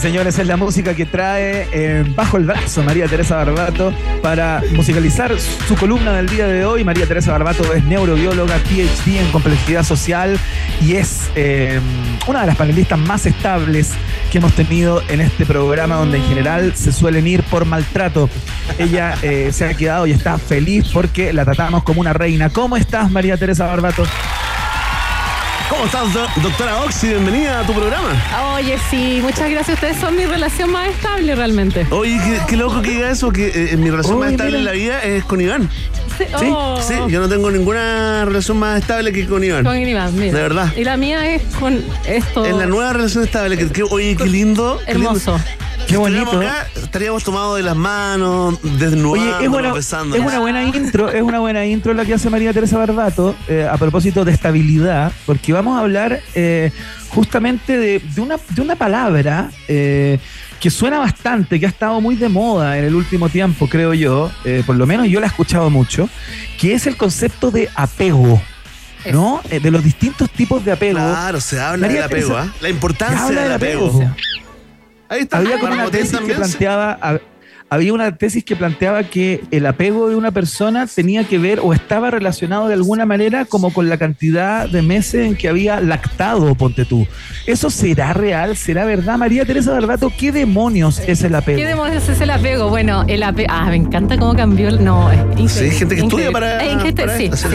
Señores, 0.04 0.38
es 0.38 0.48
la 0.48 0.58
música 0.58 0.94
que 0.94 1.06
trae 1.06 1.66
eh, 1.72 2.04
bajo 2.14 2.36
el 2.36 2.44
brazo 2.44 2.84
María 2.84 3.08
Teresa 3.08 3.38
Barbato 3.38 3.94
para 4.22 4.62
musicalizar 4.76 5.34
su 5.40 5.76
columna 5.78 6.12
del 6.18 6.28
día 6.28 6.46
de 6.46 6.66
hoy. 6.66 6.84
María 6.84 7.08
Teresa 7.08 7.32
Barbato 7.32 7.74
es 7.74 7.86
neurobióloga, 7.86 8.58
PhD 8.58 9.20
en 9.22 9.32
complejidad 9.32 9.84
social 9.84 10.38
y 10.82 10.96
es 10.96 11.32
eh, 11.36 11.80
una 12.28 12.42
de 12.42 12.48
las 12.48 12.58
panelistas 12.58 13.00
más 13.00 13.26
estables 13.26 13.92
que 14.30 14.40
hemos 14.40 14.52
tenido 14.52 15.02
en 15.08 15.22
este 15.22 15.46
programa 15.46 15.96
donde 15.96 16.18
en 16.18 16.26
general 16.26 16.74
se 16.76 16.92
suelen 16.92 17.26
ir 17.26 17.42
por 17.44 17.64
maltrato. 17.64 18.30
Ella 18.78 19.16
eh, 19.22 19.52
se 19.54 19.64
ha 19.70 19.74
quedado 19.74 20.06
y 20.06 20.12
está 20.12 20.38
feliz 20.38 20.90
porque 20.92 21.32
la 21.32 21.46
tratamos 21.46 21.82
como 21.84 22.02
una 22.02 22.12
reina. 22.12 22.50
¿Cómo 22.50 22.76
estás, 22.76 23.10
María 23.10 23.38
Teresa 23.38 23.68
Barbato? 23.68 24.04
¿Cómo 25.74 25.86
estás, 25.86 26.14
do- 26.14 26.28
doctora 26.44 26.82
Oxy? 26.84 27.08
Bienvenida 27.08 27.62
a 27.62 27.66
tu 27.66 27.74
programa. 27.74 28.10
Oye, 28.56 28.78
sí, 28.92 29.20
muchas 29.24 29.50
gracias. 29.50 29.76
Ustedes 29.76 29.98
son 29.98 30.16
mi 30.16 30.24
relación 30.26 30.70
más 30.72 30.88
estable 30.88 31.34
realmente. 31.34 31.88
Oye, 31.90 32.20
qué, 32.24 32.40
qué 32.48 32.58
loco 32.58 32.84
que 32.84 32.92
diga 32.92 33.10
eso, 33.10 33.32
que 33.32 33.72
eh, 33.72 33.76
mi 33.78 33.90
relación 33.90 34.20
más 34.20 34.32
estable 34.32 34.60
en 34.60 34.66
la 34.66 34.72
vida 34.72 35.02
es 35.02 35.24
con 35.26 35.42
Iván. 35.42 35.68
Sí, 36.18 36.26
oh. 36.36 36.80
Sí, 36.80 36.94
yo 37.10 37.20
no 37.20 37.28
tengo 37.28 37.50
ninguna 37.50 38.24
relación 38.24 38.58
más 38.60 38.82
estable 38.82 39.12
que 39.12 39.26
con 39.26 39.44
Iván. 39.44 39.64
Con 39.66 39.76
Iván, 39.76 40.16
mira. 40.16 40.36
De 40.38 40.42
verdad. 40.44 40.72
Y 40.78 40.84
la 40.84 40.96
mía 40.96 41.34
es 41.34 41.42
con 41.60 41.84
esto. 42.06 42.46
Es 42.46 42.56
la 42.56 42.68
nueva 42.68 42.94
relación 42.94 43.24
estable. 43.24 43.58
Que, 43.58 43.68
que- 43.70 43.82
oye, 43.84 44.16
qué 44.16 44.26
lindo. 44.28 44.80
qué 44.86 44.94
lindo. 44.94 45.10
Hermoso. 45.10 45.40
Qué 45.88 45.98
bonito. 45.98 46.40
acá, 46.40 46.68
estaríamos 46.94 47.24
tomados 47.24 47.58
de 47.58 47.64
las 47.64 47.76
manos, 47.76 48.60
desnudados, 48.62 49.38
Oye, 49.38 49.46
es 49.46 49.50
buena, 49.50 49.74
besándonos. 49.74 50.16
es 50.20 50.24
una 50.32 50.40
buena 50.40 50.64
intro, 50.64 51.10
es 51.10 51.24
una 51.24 51.40
buena 51.40 51.66
intro 51.66 51.92
la 51.96 52.06
que 52.06 52.14
hace 52.14 52.30
María 52.30 52.54
Teresa 52.54 52.78
Barbato 52.78 53.36
eh, 53.48 53.68
a 53.68 53.76
propósito 53.78 54.24
de 54.24 54.32
estabilidad, 54.32 55.12
porque 55.26 55.52
vamos 55.54 55.76
a 55.76 55.80
hablar 55.82 56.22
eh, 56.36 56.70
justamente 57.10 57.80
de, 57.80 57.98
de 57.98 58.22
una, 58.22 58.36
de 58.48 58.62
una 58.62 58.76
palabra 58.76 59.50
eh, 59.68 60.20
que 60.60 60.70
suena 60.70 61.00
bastante, 61.00 61.60
que 61.60 61.66
ha 61.66 61.70
estado 61.70 62.00
muy 62.00 62.16
de 62.16 62.30
moda 62.30 62.78
en 62.78 62.84
el 62.86 62.94
último 62.94 63.28
tiempo, 63.28 63.68
creo 63.68 63.96
yo, 63.96 64.32
eh, 64.46 64.62
por 64.64 64.76
lo 64.76 64.86
menos 64.86 65.08
yo 65.08 65.20
la 65.20 65.26
he 65.26 65.30
escuchado 65.30 65.72
mucho, 65.72 66.08
que 66.60 66.76
es 66.76 66.86
el 66.86 66.96
concepto 66.96 67.50
de 67.50 67.70
apego. 67.74 68.40
¿No? 69.12 69.42
Eh, 69.50 69.60
de 69.60 69.70
los 69.70 69.84
distintos 69.84 70.30
tipos 70.30 70.64
de 70.64 70.72
apego. 70.72 70.98
Claro, 70.98 71.42
se 71.42 71.60
habla 71.60 71.88
María 71.88 72.04
del 72.04 72.06
apego, 72.06 72.28
Teresa, 72.36 72.50
¿ah? 72.50 72.58
La 72.62 72.68
Se 72.68 72.74
importancia 72.74 73.26
habla 73.26 73.42
del 73.44 73.52
apego. 73.52 74.16
Ahí 75.10 75.22
está. 75.22 75.38
Había 75.38 75.52
como 75.60 75.64
para 75.64 75.76
una 75.84 75.92
tesis 75.92 76.20
que 76.20 76.34
planteaba, 76.34 77.00
hab- 77.00 77.22
había 77.70 77.92
una 77.94 78.16
tesis 78.16 78.44
que 78.44 78.56
planteaba 78.56 79.04
que 79.04 79.44
el 79.50 79.66
apego 79.66 80.08
de 80.08 80.16
una 80.16 80.30
persona 80.32 80.86
tenía 80.86 81.24
que 81.24 81.40
ver 81.40 81.60
o 81.60 81.74
estaba 81.74 82.12
relacionado 82.12 82.68
de 82.68 82.76
alguna 82.76 83.06
manera 83.08 83.46
como 83.46 83.74
con 83.74 83.90
la 83.90 83.98
cantidad 83.98 84.70
de 84.70 84.82
meses 84.84 85.26
en 85.26 85.36
que 85.36 85.50
había 85.50 85.80
lactado, 85.82 86.54
ponte 86.54 86.86
tú. 86.86 87.08
¿Eso 87.48 87.72
será 87.72 88.14
real? 88.14 88.56
¿Será 88.58 88.86
verdad? 88.86 89.18
María 89.18 89.44
Teresa 89.46 89.72
Barbato, 89.72 90.12
¿qué 90.16 90.32
demonios 90.32 91.00
es 91.00 91.24
el 91.24 91.34
apego? 91.34 91.58
¿Qué 91.58 91.66
demonios 91.66 92.08
es 92.10 92.22
el 92.22 92.30
apego? 92.30 92.70
Bueno, 92.70 93.06
el 93.08 93.24
apego. 93.24 93.48
Ah, 93.52 93.66
me 93.70 93.76
encanta 93.78 94.18
cómo 94.20 94.36
cambió 94.36 94.68
el. 94.70 94.84
No, 94.84 95.12
es 95.12 95.20
increíble. 95.20 95.50
Sí, 95.50 95.64
hay 95.66 95.72
gente 95.72 95.96
que 95.96 96.02
estudia 96.02 96.32
para- 96.32 96.60
gente- 96.60 96.94
para 97.06 97.18
sí, 97.18 97.30
sí, 97.34 97.48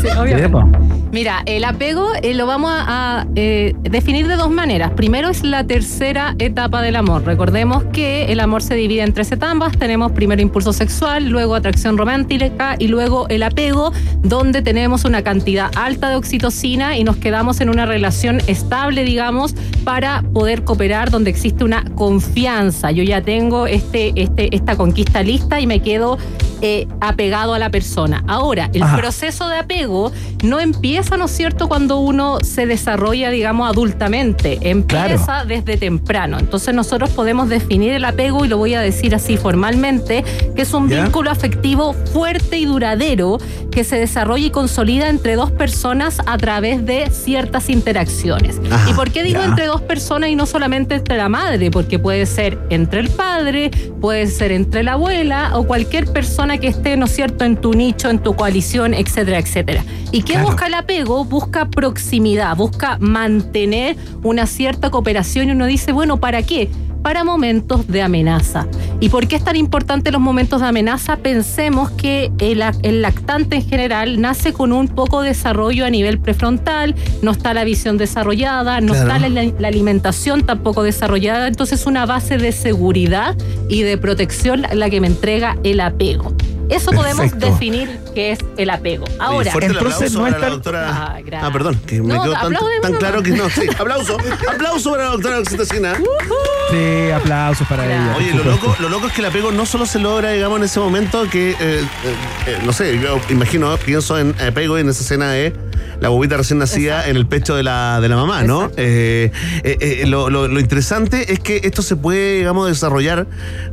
sí. 0.00 0.08
obviamente. 0.18 1.01
Mira, 1.12 1.42
el 1.44 1.64
apego 1.64 2.08
eh, 2.22 2.32
lo 2.32 2.46
vamos 2.46 2.70
a, 2.72 3.20
a, 3.20 3.26
eh, 3.36 3.74
definir 3.82 4.26
de 4.28 4.36
dos 4.36 4.50
maneras. 4.50 4.92
Primero 4.92 5.28
es 5.28 5.44
la 5.44 5.62
tercera 5.62 6.34
etapa 6.38 6.80
del 6.80 6.96
amor. 6.96 7.26
Recordemos 7.26 7.84
que 7.92 8.32
el 8.32 8.40
amor 8.40 8.62
se 8.62 8.74
divide 8.76 9.02
en 9.02 9.12
tres 9.12 9.30
etapas. 9.30 9.76
Tenemos 9.76 10.12
primero 10.12 10.40
impulso 10.40 10.72
sexual, 10.72 11.28
luego 11.28 11.54
atracción 11.54 11.98
romántica 11.98 12.76
y 12.78 12.88
luego 12.88 13.28
el 13.28 13.42
apego, 13.42 13.92
donde 14.22 14.62
tenemos 14.62 15.04
una 15.04 15.22
cantidad 15.22 15.70
alta 15.76 16.08
de 16.08 16.16
oxitocina 16.16 16.96
y 16.96 17.04
nos 17.04 17.18
quedamos 17.18 17.60
en 17.60 17.68
una 17.68 17.84
relación 17.84 18.40
estable, 18.46 19.04
digamos, 19.04 19.54
para 19.84 20.22
poder 20.32 20.64
cooperar 20.64 21.10
donde 21.10 21.28
existe 21.28 21.62
una 21.62 21.84
confianza. 21.94 22.90
Yo 22.90 23.02
ya 23.02 23.20
tengo 23.20 23.66
este, 23.66 24.14
este, 24.16 24.56
esta 24.56 24.76
conquista 24.76 25.22
lista 25.22 25.60
y 25.60 25.66
me 25.66 25.80
quedo 25.80 26.16
eh, 26.64 26.86
apegado 27.00 27.54
a 27.54 27.58
la 27.58 27.70
persona. 27.70 28.22
Ahora, 28.28 28.70
el 28.72 28.84
Ajá. 28.84 28.96
proceso 28.96 29.48
de 29.48 29.56
apego 29.56 30.12
no 30.44 30.60
empieza, 30.60 31.01
¿no 31.10 31.24
es 31.26 31.30
cierto?, 31.30 31.68
cuando 31.68 31.98
uno 31.98 32.38
se 32.42 32.66
desarrolla, 32.66 33.30
digamos, 33.30 33.68
adultamente. 33.68 34.58
Empieza 34.62 35.24
Claro. 35.24 35.46
desde 35.48 35.76
temprano. 35.76 36.38
Entonces 36.38 36.74
nosotros 36.74 37.10
podemos 37.10 37.48
definir 37.48 37.92
el 37.92 38.04
apego, 38.04 38.44
y 38.44 38.48
lo 38.48 38.56
voy 38.58 38.74
a 38.74 38.80
decir 38.80 39.14
así 39.14 39.36
formalmente, 39.36 40.24
que 40.54 40.62
es 40.62 40.72
un 40.72 40.88
¿Ya? 40.88 41.02
vínculo 41.02 41.30
afectivo 41.30 41.92
fuerte 42.12 42.58
y 42.58 42.64
duradero 42.64 43.38
que 43.70 43.84
se 43.84 43.96
desarrolla 43.98 44.46
y 44.46 44.50
consolida 44.50 45.08
entre 45.08 45.34
dos 45.34 45.50
personas 45.50 46.20
a 46.26 46.36
través 46.38 46.84
de 46.86 47.10
ciertas 47.10 47.68
interacciones. 47.70 48.60
Ajá, 48.70 48.90
¿Y 48.90 48.94
por 48.94 49.10
qué 49.10 49.22
digo 49.22 49.40
ya. 49.40 49.46
entre 49.46 49.66
dos 49.66 49.80
personas 49.82 50.30
y 50.30 50.36
no 50.36 50.46
solamente 50.46 50.94
entre 50.94 51.16
la 51.16 51.28
madre? 51.28 51.70
Porque 51.70 51.98
puede 51.98 52.26
ser 52.26 52.58
entre 52.70 53.00
el 53.00 53.08
padre, 53.10 53.70
puede 54.00 54.26
ser 54.26 54.52
entre 54.52 54.82
la 54.82 54.92
abuela 54.92 55.52
o 55.54 55.64
cualquier 55.66 56.06
persona 56.12 56.58
que 56.58 56.68
esté, 56.68 56.96
¿no 56.96 57.06
es 57.06 57.12
cierto?, 57.14 57.44
en 57.44 57.56
tu 57.56 57.72
nicho, 57.72 58.10
en 58.10 58.18
tu 58.18 58.34
coalición, 58.34 58.92
etcétera, 58.94 59.38
etcétera. 59.38 59.84
¿Y 60.10 60.22
qué 60.22 60.34
Claro. 60.34 60.48
busca 60.48 60.66
el 60.66 60.74
apego? 60.74 60.91
Busca 61.02 61.68
proximidad, 61.70 62.54
busca 62.54 62.98
mantener 63.00 63.96
una 64.22 64.46
cierta 64.46 64.90
cooperación 64.90 65.48
y 65.48 65.52
uno 65.52 65.64
dice, 65.66 65.90
bueno, 65.92 66.18
¿para 66.18 66.42
qué? 66.42 66.68
Para 67.02 67.24
momentos 67.24 67.88
de 67.88 68.02
amenaza. 68.02 68.66
¿Y 69.00 69.08
por 69.08 69.26
qué 69.26 69.36
es 69.36 69.42
tan 69.42 69.56
importante 69.56 70.12
los 70.12 70.20
momentos 70.20 70.60
de 70.60 70.66
amenaza? 70.68 71.16
Pensemos 71.16 71.90
que 71.92 72.30
el, 72.38 72.60
ac- 72.60 72.78
el 72.82 73.00
lactante 73.02 73.56
en 73.56 73.66
general 73.66 74.20
nace 74.20 74.52
con 74.52 74.70
un 74.70 74.86
poco 74.86 75.22
desarrollo 75.22 75.86
a 75.86 75.90
nivel 75.90 76.20
prefrontal, 76.20 76.94
no 77.22 77.30
está 77.30 77.54
la 77.54 77.64
visión 77.64 77.96
desarrollada, 77.96 78.80
no 78.82 78.92
Claro. 78.92 79.14
está 79.14 79.28
la, 79.28 79.42
la 79.58 79.68
alimentación 79.68 80.42
tampoco 80.44 80.82
desarrollada, 80.82 81.48
entonces 81.48 81.86
una 81.86 82.04
base 82.06 82.36
de 82.36 82.52
seguridad 82.52 83.34
y 83.70 83.82
de 83.82 83.96
protección 83.96 84.62
la 84.72 84.90
que 84.90 85.00
me 85.00 85.06
entrega 85.06 85.56
el 85.64 85.80
apego. 85.80 86.34
Eso 86.68 86.90
podemos 86.90 87.20
Perfecto. 87.30 87.46
definir 87.46 87.98
qué 88.14 88.32
es 88.32 88.38
el 88.56 88.70
apego. 88.70 89.04
Ahora, 89.18 89.50
fuerte 89.52 89.70
el 89.70 89.76
entonces 89.76 90.12
no 90.14 90.26
es 90.26 90.32
para 90.34 90.38
la 90.38 90.46
tan- 90.48 90.56
doctora. 90.56 90.88
Ah, 90.90 91.20
gracias. 91.24 91.42
Ah, 91.48 91.52
perdón, 91.52 91.80
que 91.86 92.00
me 92.00 92.14
No, 92.14 92.22
quedó 92.22 92.32
tan, 92.80 92.94
claro 92.94 93.22
que 93.22 93.30
no. 93.30 93.50
Sí, 93.50 93.62
aplauso. 93.78 94.16
aplauso 94.52 94.90
para 94.92 95.04
la 95.04 95.10
doctora 95.10 95.38
Oxitocina. 95.40 95.96
Sí, 96.70 97.10
aplausos 97.14 97.66
para 97.68 97.84
ella. 97.86 98.14
Oye, 98.16 98.32
lo 98.34 98.44
loco, 98.44 98.74
lo 98.78 98.88
loco 98.88 99.06
es 99.08 99.12
que 99.12 99.20
el 99.20 99.26
apego 99.26 99.52
no 99.52 99.66
solo 99.66 99.84
se 99.86 99.98
logra, 99.98 100.30
digamos, 100.30 100.58
en 100.58 100.64
ese 100.64 100.80
momento 100.80 101.28
que, 101.28 101.50
eh, 101.50 101.56
eh, 101.60 101.84
eh, 102.46 102.58
no 102.64 102.72
sé, 102.72 102.98
yo 102.98 103.20
imagino, 103.28 103.76
pienso 103.78 104.18
en 104.18 104.34
apego 104.40 104.78
en 104.78 104.88
esa 104.88 105.02
escena 105.02 105.30
de 105.30 105.52
la 106.00 106.08
bobita 106.08 106.36
recién 106.36 106.58
nacida 106.58 107.08
en 107.08 107.16
el 107.16 107.26
pecho 107.26 107.54
de 107.56 107.62
la, 107.62 108.00
de 108.00 108.08
la 108.08 108.16
mamá, 108.16 108.42
¿no? 108.42 108.70
Eh, 108.76 109.30
eh, 109.64 109.76
eh, 109.80 110.06
lo, 110.06 110.30
lo- 110.30 110.48
lo 110.48 110.60
interesante 110.60 111.32
es 111.32 111.38
que 111.38 111.60
esto 111.64 111.82
se 111.82 111.96
puede, 111.96 112.38
digamos, 112.38 112.68
desarrollar 112.68 113.26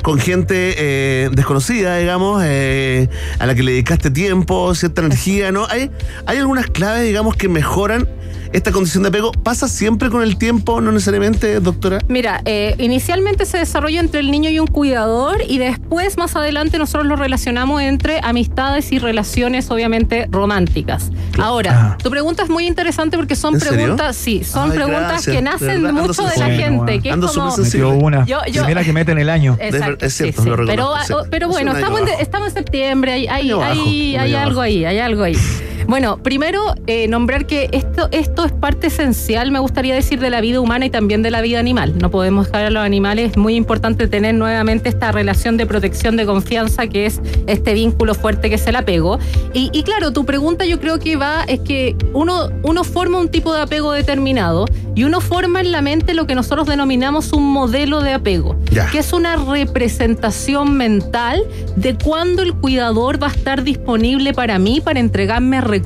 con 0.03 0.20
gente 0.20 1.30
desconocida, 1.34 1.97
digamos, 1.97 2.41
a 2.41 3.45
la 3.45 3.55
que 3.55 3.64
le 3.64 3.72
dedicaste 3.72 4.12
tiempo, 4.12 4.74
cierta 4.76 5.01
energía, 5.01 5.51
¿no? 5.51 5.66
Hay, 5.70 5.89
hay 6.26 6.38
algunas 6.38 6.68
claves, 6.68 7.03
digamos, 7.05 7.36
que 7.36 7.49
mejoran 7.49 8.07
esta 8.54 8.72
condición 8.72 9.04
de 9.04 9.10
apego. 9.10 9.32
¿Pasa 9.32 9.68
siempre 9.68 10.10
con 10.10 10.22
el 10.24 10.38
tiempo, 10.38 10.82
no 10.82 10.91
necesariamente, 10.91 11.60
doctora? 11.60 12.00
Mira, 12.08 12.41
eh, 12.45 12.76
inicialmente 12.80 13.45
se 13.45 13.58
desarrolla 13.58 14.00
entre 14.00 14.20
el 14.20 14.32
niño 14.32 14.50
y 14.50 14.60
un 14.60 14.68
cuidador 14.68 15.38
y 15.47 15.58
después, 15.58 16.18
más 16.18 16.36
adelante, 16.36 16.78
nosotros 16.78 17.06
lo 17.08 17.16
relacionamos 17.16 17.82
entre 17.82 18.20
amistades 18.24 18.91
y 18.91 19.00
relaciones, 19.00 19.70
obviamente, 19.72 20.28
románticas. 20.30 21.12
Ahora, 21.38 21.93
Ah. 21.93 21.97
tu 22.02 22.10
pregunta 22.10 22.43
es 22.43 22.50
muy 22.50 22.68
interesante 22.68 23.18
porque 23.18 23.36
son 23.36 23.58
preguntas, 23.60 24.16
sí, 24.16 24.43
son 24.43 24.72
Ay, 24.72 24.78
preguntas 24.78 25.08
gracias. 25.26 25.36
que 25.36 25.41
nacen 25.41 25.84
mucho 25.93 26.24
de 26.24 26.28
la 26.38 26.47
sensible. 26.47 26.70
Bueno, 26.70 26.86
gente, 26.86 27.02
que 27.02 27.10
es 27.10 27.14
ando 27.14 27.28
como... 27.28 27.52
súper 27.52 27.64
sensible. 27.66 27.88
Metió 27.91 28.06
una. 28.06 28.26
Yo- 28.26 28.39
yo- 28.52 28.62
Primera 28.64 28.84
que 28.84 28.93
mete 28.93 29.12
en 29.12 29.18
el 29.20 29.30
año. 29.30 29.58
Exacto, 29.62 30.06
Es 30.06 30.14
cierto, 30.16 30.41
sí, 30.41 30.43
sí. 30.43 30.50
lo 30.50 30.56
Pero, 30.58 30.68
reconozco, 30.93 31.24
sí. 31.24 31.28
pero 31.32 31.45
Es 31.47 31.52
bueno, 31.52 31.72
estamos 31.74 32.02
en, 32.02 32.08
estamos 32.20 32.47
en 32.50 32.54
septiembre, 32.56 33.12
hay, 33.14 33.28
hay, 33.28 33.52
hay- 33.52 34.16
hay 34.18 34.36
algo 34.36 34.62
ahí, 34.62 34.86
hay 34.86 35.00
algo 35.00 35.24
ahí. 35.24 35.38
Bueno, 35.89 36.21
primero, 36.21 36.75
eh, 36.85 37.07
nombrar 37.07 37.47
que 37.47 37.67
esto, 37.71 38.09
esto 38.11 38.45
es 38.45 38.51
parte 38.51 38.87
esencial, 38.87 39.49
me 39.49 39.57
gustaría 39.57 39.95
decir, 39.95 40.19
de 40.19 40.29
la 40.29 40.39
vida 40.39 40.59
humana 40.59 40.85
y 40.85 40.91
también 40.91 41.23
de 41.23 41.31
la 41.31 41.41
vida 41.41 41.57
animal. 41.57 41.97
No 41.97 42.11
podemos 42.11 42.45
dejar 42.45 42.65
a 42.65 42.69
los 42.69 42.83
animales. 42.83 43.31
Es 43.31 43.37
muy 43.37 43.55
importante 43.55 44.07
tener 44.07 44.35
nuevamente 44.35 44.87
esta 44.87 45.11
relación 45.11 45.57
de 45.57 45.65
protección, 45.65 46.15
de 46.15 46.27
confianza, 46.27 46.85
que 46.85 47.07
es 47.07 47.19
este 47.47 47.73
vínculo 47.73 48.13
fuerte 48.13 48.49
que 48.49 48.55
es 48.57 48.67
el 48.67 48.75
apego. 48.75 49.17
Y, 49.51 49.71
y 49.73 49.81
claro, 49.81 50.13
tu 50.13 50.25
pregunta 50.25 50.63
yo 50.63 50.79
creo 50.79 50.99
que 50.99 51.15
va, 51.15 51.43
es 51.47 51.61
que 51.61 51.95
uno, 52.13 52.51
uno 52.61 52.83
forma 52.83 53.17
un 53.17 53.29
tipo 53.29 53.51
de 53.51 53.61
apego 53.61 53.91
determinado 53.91 54.67
y 54.99 55.05
uno 55.05 55.21
forma 55.21 55.61
en 55.61 55.71
la 55.71 55.81
mente 55.81 56.13
lo 56.13 56.27
que 56.27 56.35
nosotros 56.35 56.67
denominamos 56.67 57.31
un 57.31 57.51
modelo 57.51 58.01
de 58.01 58.11
apego, 58.11 58.57
que 58.91 58.99
es 58.99 59.13
una 59.13 59.37
representación 59.37 60.75
mental 60.75 61.41
de 61.77 61.95
cuándo 61.95 62.41
el 62.41 62.53
cuidador 62.53 63.21
va 63.21 63.27
a 63.27 63.31
estar 63.31 63.63
disponible 63.63 64.33
para 64.33 64.59
mí 64.59 64.81
para 64.81 64.99
entregarme 64.99 65.61
recursos, 65.61 65.78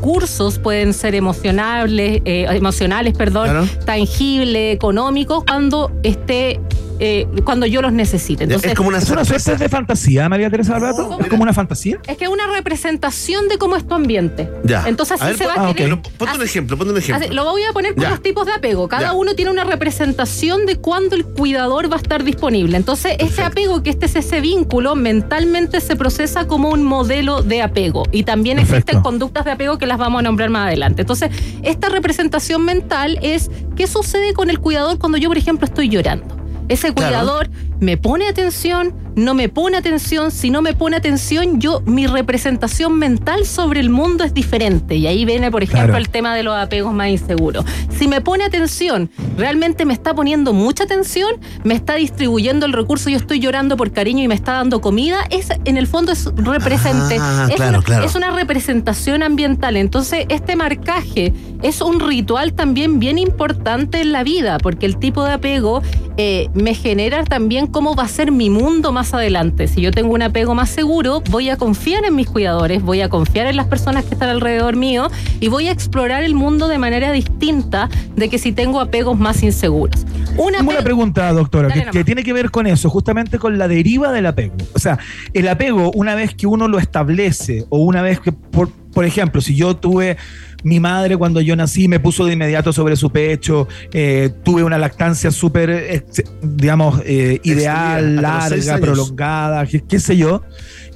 pueden 0.59 0.93
ser 0.93 1.15
emocionales, 1.15 2.21
eh, 2.25 2.45
emocionales, 2.49 3.13
perdón, 3.17 3.49
Claro. 3.49 3.67
tangibles, 3.85 4.75
económicos, 4.75 5.43
cuando 5.45 5.91
esté 6.03 6.59
eh, 6.99 7.27
cuando 7.43 7.65
yo 7.65 7.81
los 7.81 7.91
necesite. 7.93 8.43
Entonces, 8.45 8.71
es 8.71 8.77
como 8.77 8.89
una 8.89 8.97
Es 8.99 9.09
una 9.09 9.25
certeza. 9.25 9.45
suerte 9.45 9.63
de 9.65 9.69
fantasía, 9.69 10.29
María 10.29 10.49
Teresa 10.49 10.73
Barbato. 10.73 11.07
¿Cómo? 11.07 11.19
Es 11.21 11.27
como 11.27 11.43
una 11.43 11.53
fantasía. 11.53 11.99
Es 12.07 12.17
que 12.17 12.25
es 12.25 12.29
una 12.29 12.47
representación 12.47 13.47
de 13.47 13.57
cómo 13.57 13.75
es 13.75 13.87
tu 13.87 13.93
ambiente. 13.95 14.49
Ya. 14.63 14.83
Entonces 14.87 15.21
A 15.21 15.25
así 15.25 15.33
ver, 15.33 15.37
se 15.37 15.45
va 15.47 15.55
pon- 15.55 15.63
a 15.65 15.69
ah, 15.69 15.73
tener. 15.73 15.93
ok. 15.93 15.99
Pero 16.03 16.17
ponte 16.17 16.35
un 16.35 16.41
así- 16.41 16.49
ejemplo, 16.49 16.77
ponte 16.77 16.91
un 16.93 16.97
ejemplo. 16.99 17.25
así- 17.25 17.33
lo 17.33 17.43
voy 17.45 17.63
a 17.63 17.73
poner 17.73 17.93
con 17.95 18.03
Ya. 18.03 18.09
los 18.11 18.21
tipos 18.21 18.45
de 18.45 18.53
apego. 18.53 18.87
Cada 18.87 19.01
Ya. 19.07 19.13
uno 19.13 19.35
tiene 19.35 19.51
una 19.51 19.63
representación 19.63 20.65
de 20.65 20.77
cuándo 20.77 21.15
el 21.15 21.25
cuidador 21.25 21.91
va 21.91 21.95
a 21.95 21.99
estar 21.99 22.23
disponible. 22.23 22.77
Entonces, 22.77 23.15
ese 23.19 23.41
apego, 23.43 23.83
que 23.83 23.89
este 23.89 24.05
es 24.05 24.15
ese 24.15 24.41
vínculo, 24.41 24.95
mentalmente 24.95 25.81
se 25.81 25.95
procesa 25.95 26.47
como 26.47 26.69
un 26.69 26.83
modelo 26.83 27.41
de 27.41 27.61
apego. 27.61 28.03
Y 28.11 28.23
también 28.23 28.57
Perfecto. 28.57 28.77
existen 28.77 29.01
conductas 29.01 29.45
de 29.45 29.51
apego 29.51 29.77
que 29.77 29.85
las 29.85 29.97
vamos 29.97 30.19
a 30.19 30.23
nombrar 30.23 30.49
más 30.49 30.67
adelante. 30.67 31.01
Entonces, 31.01 31.29
esta 31.63 31.89
representación 31.89 32.63
mental 32.65 33.17
es 33.21 33.49
qué 33.75 33.87
sucede 33.87 34.33
con 34.33 34.49
el 34.49 34.59
cuidador 34.59 34.99
cuando 34.99 35.17
yo, 35.17 35.29
por 35.29 35.37
ejemplo, 35.37 35.65
estoy 35.65 35.89
llorando. 35.89 36.35
Ese 36.70 36.93
Claro. 36.93 37.09
cuidador 37.09 37.49
me 37.80 37.97
pone 37.97 38.28
atención, 38.28 38.93
no 39.16 39.34
me 39.34 39.49
pone 39.49 39.78
atención, 39.78 40.32
si 40.32 40.49
no 40.49 40.61
me 40.61 40.74
pone 40.74 40.95
atención, 40.97 41.59
yo 41.59 41.82
mi 41.86 42.07
representación 42.07 42.97
mental 42.97 43.45
sobre 43.45 43.80
el 43.80 43.89
mundo 43.89 44.24
es 44.24 44.34
diferente. 44.34 44.95
Y 44.95 45.07
ahí 45.07 45.26
viene, 45.26 45.51
por 45.51 45.64
ejemplo, 45.64 45.84
Claro. 45.88 45.97
el 45.97 46.09
tema 46.09 46.36
de 46.36 46.43
los 46.43 46.55
apegos 46.55 46.93
más 46.93 47.09
inseguros. 47.09 47.66
Si 47.97 48.07
me 48.07 48.22
pone 48.22 48.43
atención, 48.43 49.09
realmente 49.38 49.86
me 49.86 49.93
está 49.93 50.14
poniendo 50.14 50.53
mucha 50.53 50.84
atención, 50.86 51.32
me 51.64 51.74
está 51.74 51.95
distribuyendo 51.95 52.66
el 52.66 52.74
recurso, 52.74 53.09
yo 53.09 53.18
estoy 53.18 53.39
llorando 53.39 53.78
por 53.78 53.91
cariño 53.91 54.24
y 54.24 54.28
me 54.28 54.36
está 54.36 54.53
dando 54.53 54.82
comida, 54.82 55.18
es 55.30 55.49
en 55.66 55.78
el 55.78 55.88
fondo 55.88 56.11
es 56.11 56.26
represente, 56.36 57.18
Ah, 57.20 57.47
es, 57.49 57.55
claro, 57.55 57.78
una, 57.78 57.82
claro. 57.84 58.05
es 58.05 58.16
una 58.16 58.32
representación 58.32 59.24
ambiental. 59.24 59.78
Entonces, 59.78 60.26
este 60.30 60.55
marcaje 60.55 61.34
es 61.61 61.82
un 61.82 61.99
ritual 61.99 62.53
también 62.53 62.99
bien 62.99 63.18
importante 63.18 64.01
en 64.01 64.11
la 64.11 64.24
vida, 64.24 64.57
porque 64.57 64.86
el 64.86 64.97
tipo 64.97 65.24
de 65.24 65.32
apego 65.34 65.82
eh, 66.18 66.49
me 66.53 66.74
genera 66.76 67.24
también 67.24 67.68
cómo 67.68 67.95
va 67.95 68.03
a 68.03 68.07
ser 68.07 68.32
mi 68.32 68.49
mundo 68.49 68.91
más 68.91 69.02
adelante. 69.11 69.67
Si 69.67 69.81
yo 69.81 69.89
tengo 69.89 70.13
un 70.13 70.21
apego 70.21 70.53
más 70.53 70.69
seguro, 70.69 71.23
voy 71.31 71.49
a 71.49 71.57
confiar 71.57 72.05
en 72.05 72.15
mis 72.15 72.27
cuidadores, 72.27 72.83
voy 72.83 73.01
a 73.01 73.09
confiar 73.09 73.47
en 73.47 73.55
las 73.55 73.65
personas 73.65 74.05
que 74.05 74.13
están 74.13 74.29
alrededor 74.29 74.75
mío 74.75 75.09
y 75.39 75.47
voy 75.47 75.67
a 75.67 75.71
explorar 75.71 76.23
el 76.23 76.35
mundo 76.35 76.67
de 76.67 76.77
manera 76.77 77.11
distinta 77.11 77.89
de 78.15 78.29
que 78.29 78.37
si 78.37 78.51
tengo 78.51 78.79
apegos 78.79 79.17
más 79.17 79.41
inseguros. 79.41 80.05
Un 80.37 80.53
Tengo 80.53 80.71
una 80.71 80.81
pregunta, 80.81 81.31
doctora, 81.33 81.69
que, 81.91 82.03
tiene 82.03 82.23
que 82.23 82.33
ver 82.33 82.51
con 82.51 82.67
eso, 82.67 82.89
justamente 82.89 83.39
con 83.39 83.57
la 83.57 83.67
deriva 83.67 84.11
del 84.11 84.27
apego. 84.27 84.55
O 84.73 84.79
sea, 84.79 84.99
el 85.33 85.47
apego, 85.47 85.91
una 85.93 86.13
vez 86.13 86.35
que 86.35 86.45
uno 86.45 86.67
lo 86.67 86.77
establece, 86.77 87.65
o 87.69 87.79
una 87.79 88.01
vez 88.01 88.19
que, 88.19 88.31
por, 88.31 88.69
por 88.69 89.05
ejemplo, 89.05 89.41
si 89.41 89.55
yo 89.55 89.75
tuve 89.75 90.17
mi 90.64 90.80
madre 90.80 91.18
cuando 91.18 91.41
yo 91.41 91.55
nací 91.55 91.88
me 91.88 91.99
puso 91.99 92.26
de 92.26 92.34
inmediato 92.34 92.74
sobre 92.74 92.95
su 92.95 93.11
pecho, 93.11 93.68
eh, 93.91 94.32
tuve 94.43 94.64
una 94.64 94.78
lactancia 94.78 95.32
súper, 95.32 95.70
eh, 95.70 96.05
digamos, 96.41 97.01
eh, 97.05 97.39
ideal, 97.43 98.16
larga, 98.16 98.78
prolongada, 98.78 99.66
qué, 99.66 99.82
qué 99.82 99.99
sé 99.99 100.18
yo. 100.18 100.41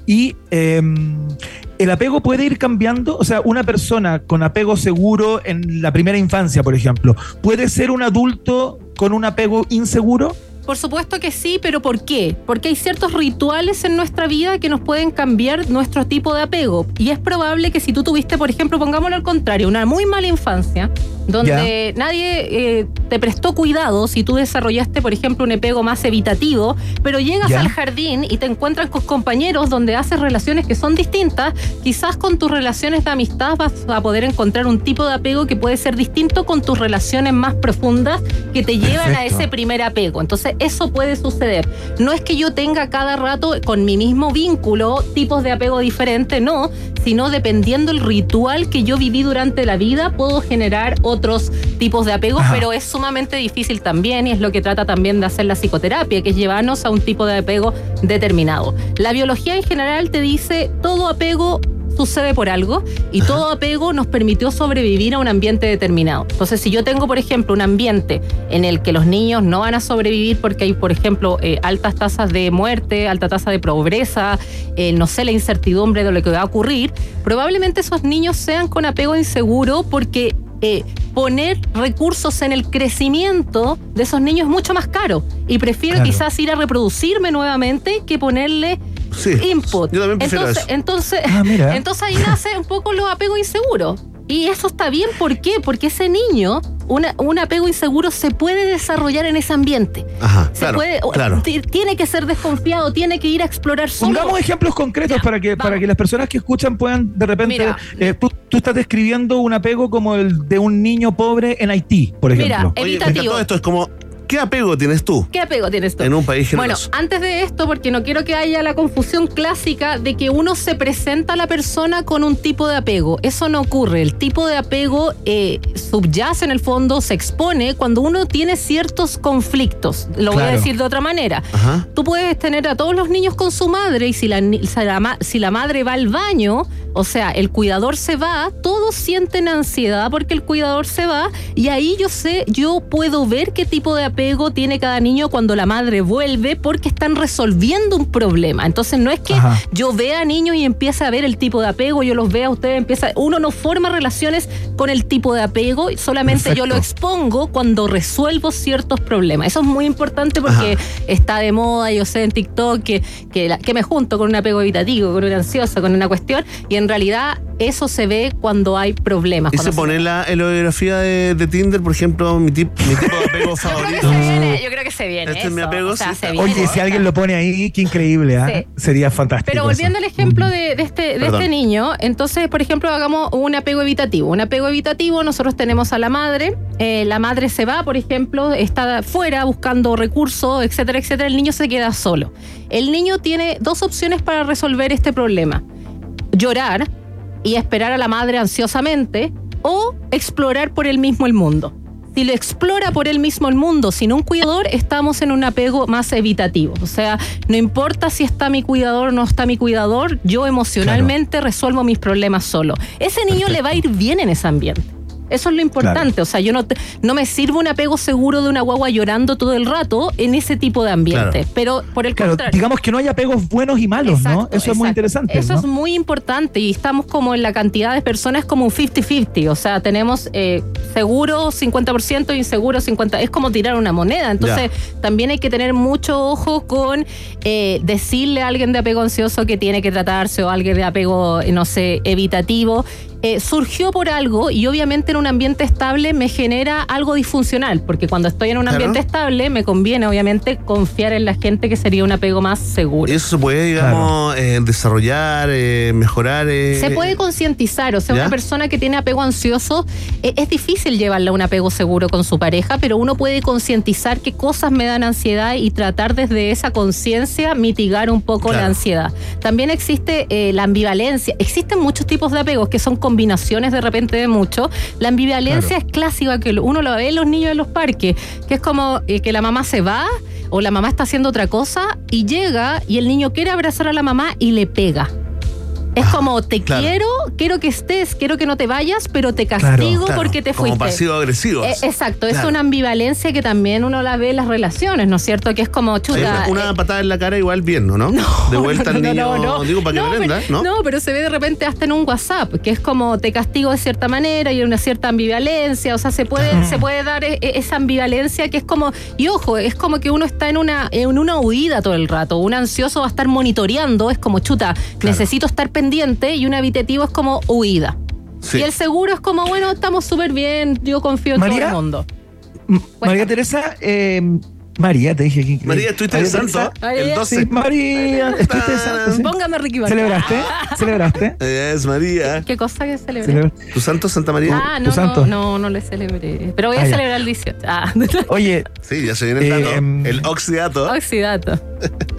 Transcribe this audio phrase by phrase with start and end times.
[0.05, 0.81] Y eh,
[1.77, 6.17] el apego puede ir cambiando, o sea, una persona con apego seguro en la primera
[6.17, 10.35] infancia, por ejemplo, puede ser un adulto con un apego inseguro.
[10.67, 12.35] Por supuesto que sí, pero ¿por qué?
[12.45, 16.85] Porque hay ciertos rituales en nuestra vida que nos pueden cambiar nuestro tipo de apego.
[16.97, 20.27] Y es probable que si tú tuviste, por ejemplo, pongámoslo al contrario, una muy mala
[20.27, 20.91] infancia,
[21.25, 26.75] donde nadie eh, te prestó cuidado, si tú desarrollaste, por ejemplo, un apego más evitativo,
[27.03, 27.61] pero llegas Ya.
[27.61, 31.53] al jardín y te encuentras con compañeros donde haces relaciones que son distintas,
[31.83, 35.55] quizás con tus relaciones de amistad vas a poder encontrar un tipo de apego que
[35.55, 38.21] puede ser distinto con tus relaciones más profundas
[38.53, 40.21] que te llevan a ese primer apego.
[40.21, 41.67] Entonces, eso puede suceder.
[41.99, 46.41] No es que yo tenga cada rato con mi mismo vínculo tipos de apego diferentes,
[46.41, 46.69] no,
[47.03, 52.13] sino dependiendo el ritual que yo viví durante la vida, puedo generar otros tipos de
[52.13, 52.53] apego, Ajá.
[52.53, 56.23] pero es sumamente difícil también y es lo que trata también de hacer la psicoterapia,
[56.23, 57.71] que es llevarnos a un tipo de apego
[58.01, 58.73] determinado.
[58.97, 61.61] La biología en general te dice todo apego
[61.95, 66.25] sucede por algo y todo apego nos permitió sobrevivir a un ambiente determinado.
[66.29, 69.75] Entonces, si yo tengo, por ejemplo, un ambiente en el que los niños no van
[69.75, 74.39] a sobrevivir porque hay, por ejemplo, eh, altas tasas de muerte, alta tasa de pobreza,
[74.75, 76.93] eh, no sé, la incertidumbre de lo que va a ocurrir,
[77.23, 80.83] probablemente esos niños sean con apego inseguro porque eh,
[81.13, 85.23] poner recursos en el crecimiento de esos niños es mucho más caro.
[85.47, 86.09] Y prefiero Claro.
[86.09, 88.79] quizás ir a reproducirme nuevamente que ponerle
[89.15, 89.91] Sí, input.
[89.91, 90.73] yo también prefiero entonces, eso.
[90.73, 91.43] entonces, Ah,
[91.75, 94.01] entonces ahí nace un poco los apegos inseguros.
[94.27, 95.53] Y eso está bien, ¿por qué?
[95.63, 100.05] Porque ese niño, una- un apego inseguro se puede desarrollar en ese ambiente.
[100.19, 101.41] Ajá, Se claro, puede, claro.
[101.71, 104.13] tiene que ser desconfiado, tiene que ir a explorar solo.
[104.19, 107.57] Pongamos ejemplos concretos Ya, para que para que las personas que escuchan puedan de repente.
[107.57, 107.77] Mira.
[107.99, 112.13] eh, tú, tú estás describiendo un apego como el de un niño pobre en Haití,
[112.19, 112.57] por ejemplo.
[112.57, 113.23] Mira, Oye, me evitativo.
[113.23, 113.89] encantó esto, es como,
[114.27, 116.03] ¿qué apego tienes tú ¿Qué apego tienes tú?
[116.03, 116.89] en un país Bueno, generoso?
[116.93, 120.75] antes de esto, porque no quiero que haya la confusión clásica de que uno se
[120.75, 123.19] presenta a la persona con un tipo de apego.
[123.23, 124.01] Eso no ocurre.
[124.01, 129.17] El tipo de apego eh, subyace en el fondo, se expone cuando uno tiene ciertos
[129.17, 130.07] conflictos.
[130.17, 131.41] Lo voy a decir de otra manera.
[131.53, 131.87] Ajá.
[131.93, 135.17] Tú puedes tener a todos los niños con su madre y si la, si la
[135.21, 140.09] si la madre va al baño, o sea, el cuidador se va, todos sienten ansiedad
[140.11, 144.03] porque el cuidador se va y ahí yo sé, yo puedo ver qué tipo de
[144.03, 144.16] apego
[144.53, 148.65] tiene cada niño cuando la madre vuelve porque están resolviendo un problema.
[148.65, 149.59] Entonces no es que Ajá.
[149.71, 152.47] yo vea a niños y empiece a ver el tipo de apego, yo los vea
[152.47, 156.75] a ustedes, empieza, uno no forma relaciones con el tipo de apego, solamente yo lo
[156.75, 159.47] expongo cuando resuelvo ciertos problemas.
[159.47, 163.59] Eso es muy importante porque está de moda, yo sé en TikTok que, que, la-
[163.59, 166.87] que me junto con un apego evitativo, con una ansiosa, con una cuestión, y en
[166.89, 169.53] realidad eso se ve cuando hay problemas.
[169.53, 172.95] ¿Y se pone la, en la biografía de, de Tinder, por ejemplo, mi, tip- mi
[172.95, 174.11] tipo de apego favorito?
[174.11, 175.31] Se viene, yo creo que se viene.
[175.31, 176.53] Este es mi apego, o sea, sí, se está viene.
[176.53, 178.47] Oye, si alguien lo pone ahí, qué increíble, ¿ah?
[178.47, 178.67] Sí.
[178.77, 179.51] Sería fantástico.
[179.51, 179.69] Pero eso.
[179.69, 183.81] volviendo al ejemplo de, de este, de este niño, entonces, por ejemplo, hagamos un apego
[183.81, 184.29] evitativo.
[184.29, 188.53] Un apego evitativo, nosotros tenemos a la madre, eh, la madre se va, por ejemplo,
[188.53, 192.31] está fuera buscando recursos, etcétera, etcétera, el niño se queda solo.
[192.69, 195.63] El niño tiene dos opciones para resolver este problema.
[196.31, 196.87] Llorar
[197.43, 199.31] y esperar a la madre ansiosamente
[199.61, 201.73] o explorar por él mismo el mundo.
[202.17, 205.85] Si lo explora por él mismo el mundo sin un cuidador, estamos en un apego
[205.85, 206.73] más evitativo.
[206.81, 211.41] O sea, no importa si está mi cuidador o no está mi cuidador, yo emocionalmente
[211.41, 212.73] resuelvo mis problemas solo.
[212.97, 214.96] Ese niño le va a ir bien en ese ambiente.
[215.29, 216.21] Eso es lo importante.
[216.21, 219.35] O sea, yo no, te- no me sirve un apego seguro de una guagua llorando
[219.37, 221.39] todo el rato en ese tipo de ambiente.
[221.39, 221.47] Claro.
[221.53, 222.51] Pero por el Claro, contrario.
[222.53, 224.31] digamos que no hay apegos buenos y malos, ¿no?
[224.31, 225.37] Exacto, Eso es muy interesante.
[225.37, 225.59] Eso ¿no?
[225.59, 229.49] es muy importante y estamos como en la cantidad de personas como un 50-50.
[229.49, 230.63] O sea, tenemos eh,
[230.93, 233.19] seguro 50% e inseguro 50%.
[233.19, 234.31] Es como tirar una moneda.
[234.31, 234.71] Entonces,
[235.01, 237.05] también hay que tener mucho ojo con
[237.43, 240.83] eh, decirle a alguien de apego ansioso que tiene que tratarse o a alguien de
[240.83, 242.85] apego, eh, no sé, evitativo.
[243.23, 248.07] Eh, surgió por algo y obviamente en un ambiente estable me genera algo disfuncional, porque
[248.07, 248.75] cuando estoy en un Claro.
[248.75, 253.11] ambiente estable me conviene obviamente confiar en la gente que sería un apego más seguro.
[253.11, 256.47] ¿Y eso se puede, digamos, eh, desarrollar, eh, mejorar?
[256.49, 256.77] eh?
[256.79, 258.21] Se puede concientizar, o sea, ¿Ya?
[258.23, 259.85] una persona que tiene apego ansioso,
[260.21, 264.19] eh, es difícil llevarla a un apego seguro con su pareja, pero uno puede concientizar
[264.19, 268.59] qué cosas me dan ansiedad y tratar desde esa conciencia mitigar un poco Claro.
[268.61, 269.11] la ansiedad.
[269.41, 274.17] También existe eh, la ambivalencia, existen muchos tipos de apegos que son combinaciones de repente
[274.17, 274.69] de muchos.
[274.99, 278.17] La ambivalencia es clásica, que uno lo ve en los niños en los parques,
[278.49, 280.05] que es como eh, que la mamá se va
[280.49, 283.93] o la mamá está haciendo otra cosa y llega y el niño quiere abrazar a
[283.93, 285.09] la mamá y le pega.
[285.99, 286.83] Es como, te claro.
[286.83, 287.05] quiero,
[287.37, 290.67] quiero que estés, quiero que no te vayas, pero te castigo Claro, porque te como
[290.67, 290.79] fuiste.
[290.85, 291.63] pasivo-agresivo.
[291.63, 295.21] Eh, exacto, es una ambivalencia que también uno la ve en las relaciones, ¿no es
[295.23, 295.53] cierto?
[295.55, 296.19] Que es como chuta.
[296.19, 297.97] una, una eh, patada en la cara igual bien, ¿no?
[298.51, 299.63] de vuelta al no, niño, no, no.
[299.63, 300.73] digo, para que No, aprenda, pero, ¿no?
[300.83, 303.77] pero se ve de repente hasta en un WhatsApp, que es como te castigo de
[303.77, 307.57] cierta manera y una cierta ambivalencia, o sea, se puede, se puede dar e- e-
[307.57, 311.17] esa ambivalencia que es como, y ojo, es como que uno está en una, en
[311.17, 314.73] una huida todo el rato, un ansioso va a estar monitoreando, es como chuta,
[315.03, 317.97] necesito estar pendiente y un habitativo es como huida.
[318.39, 318.59] Sí.
[318.59, 322.05] Y el seguro es como, bueno, estamos súper bien, yo confío en todo el mundo.
[322.69, 324.21] M- María Teresa, eh,
[324.79, 327.01] María, te dije que María, estuviste de santo María.
[327.01, 327.35] el 12.
[327.39, 329.11] Sí, María, estuviste de santo.
[329.15, 329.23] sí.
[329.23, 329.97] Póngame Ricky Martin.
[329.97, 330.35] ¿Celebraste?
[330.77, 331.35] ¿Celebraste?
[331.73, 332.43] Es María.
[332.45, 333.25] ¿Qué cosa que celebré?
[333.25, 333.73] ¿Celebraste?
[333.73, 334.61] ¿Tu santo, Santa María?
[334.63, 335.25] Ah, ¿Tu no, no, santo?
[335.25, 336.53] no, no le celebré.
[336.55, 337.57] Pero voy a Ah, celebrar el 18.
[337.67, 337.91] Ah,
[338.27, 339.69] Oye, Sí, ya se viene el dato.
[339.75, 340.91] Eh, el oxidato.
[340.91, 341.59] oxidato.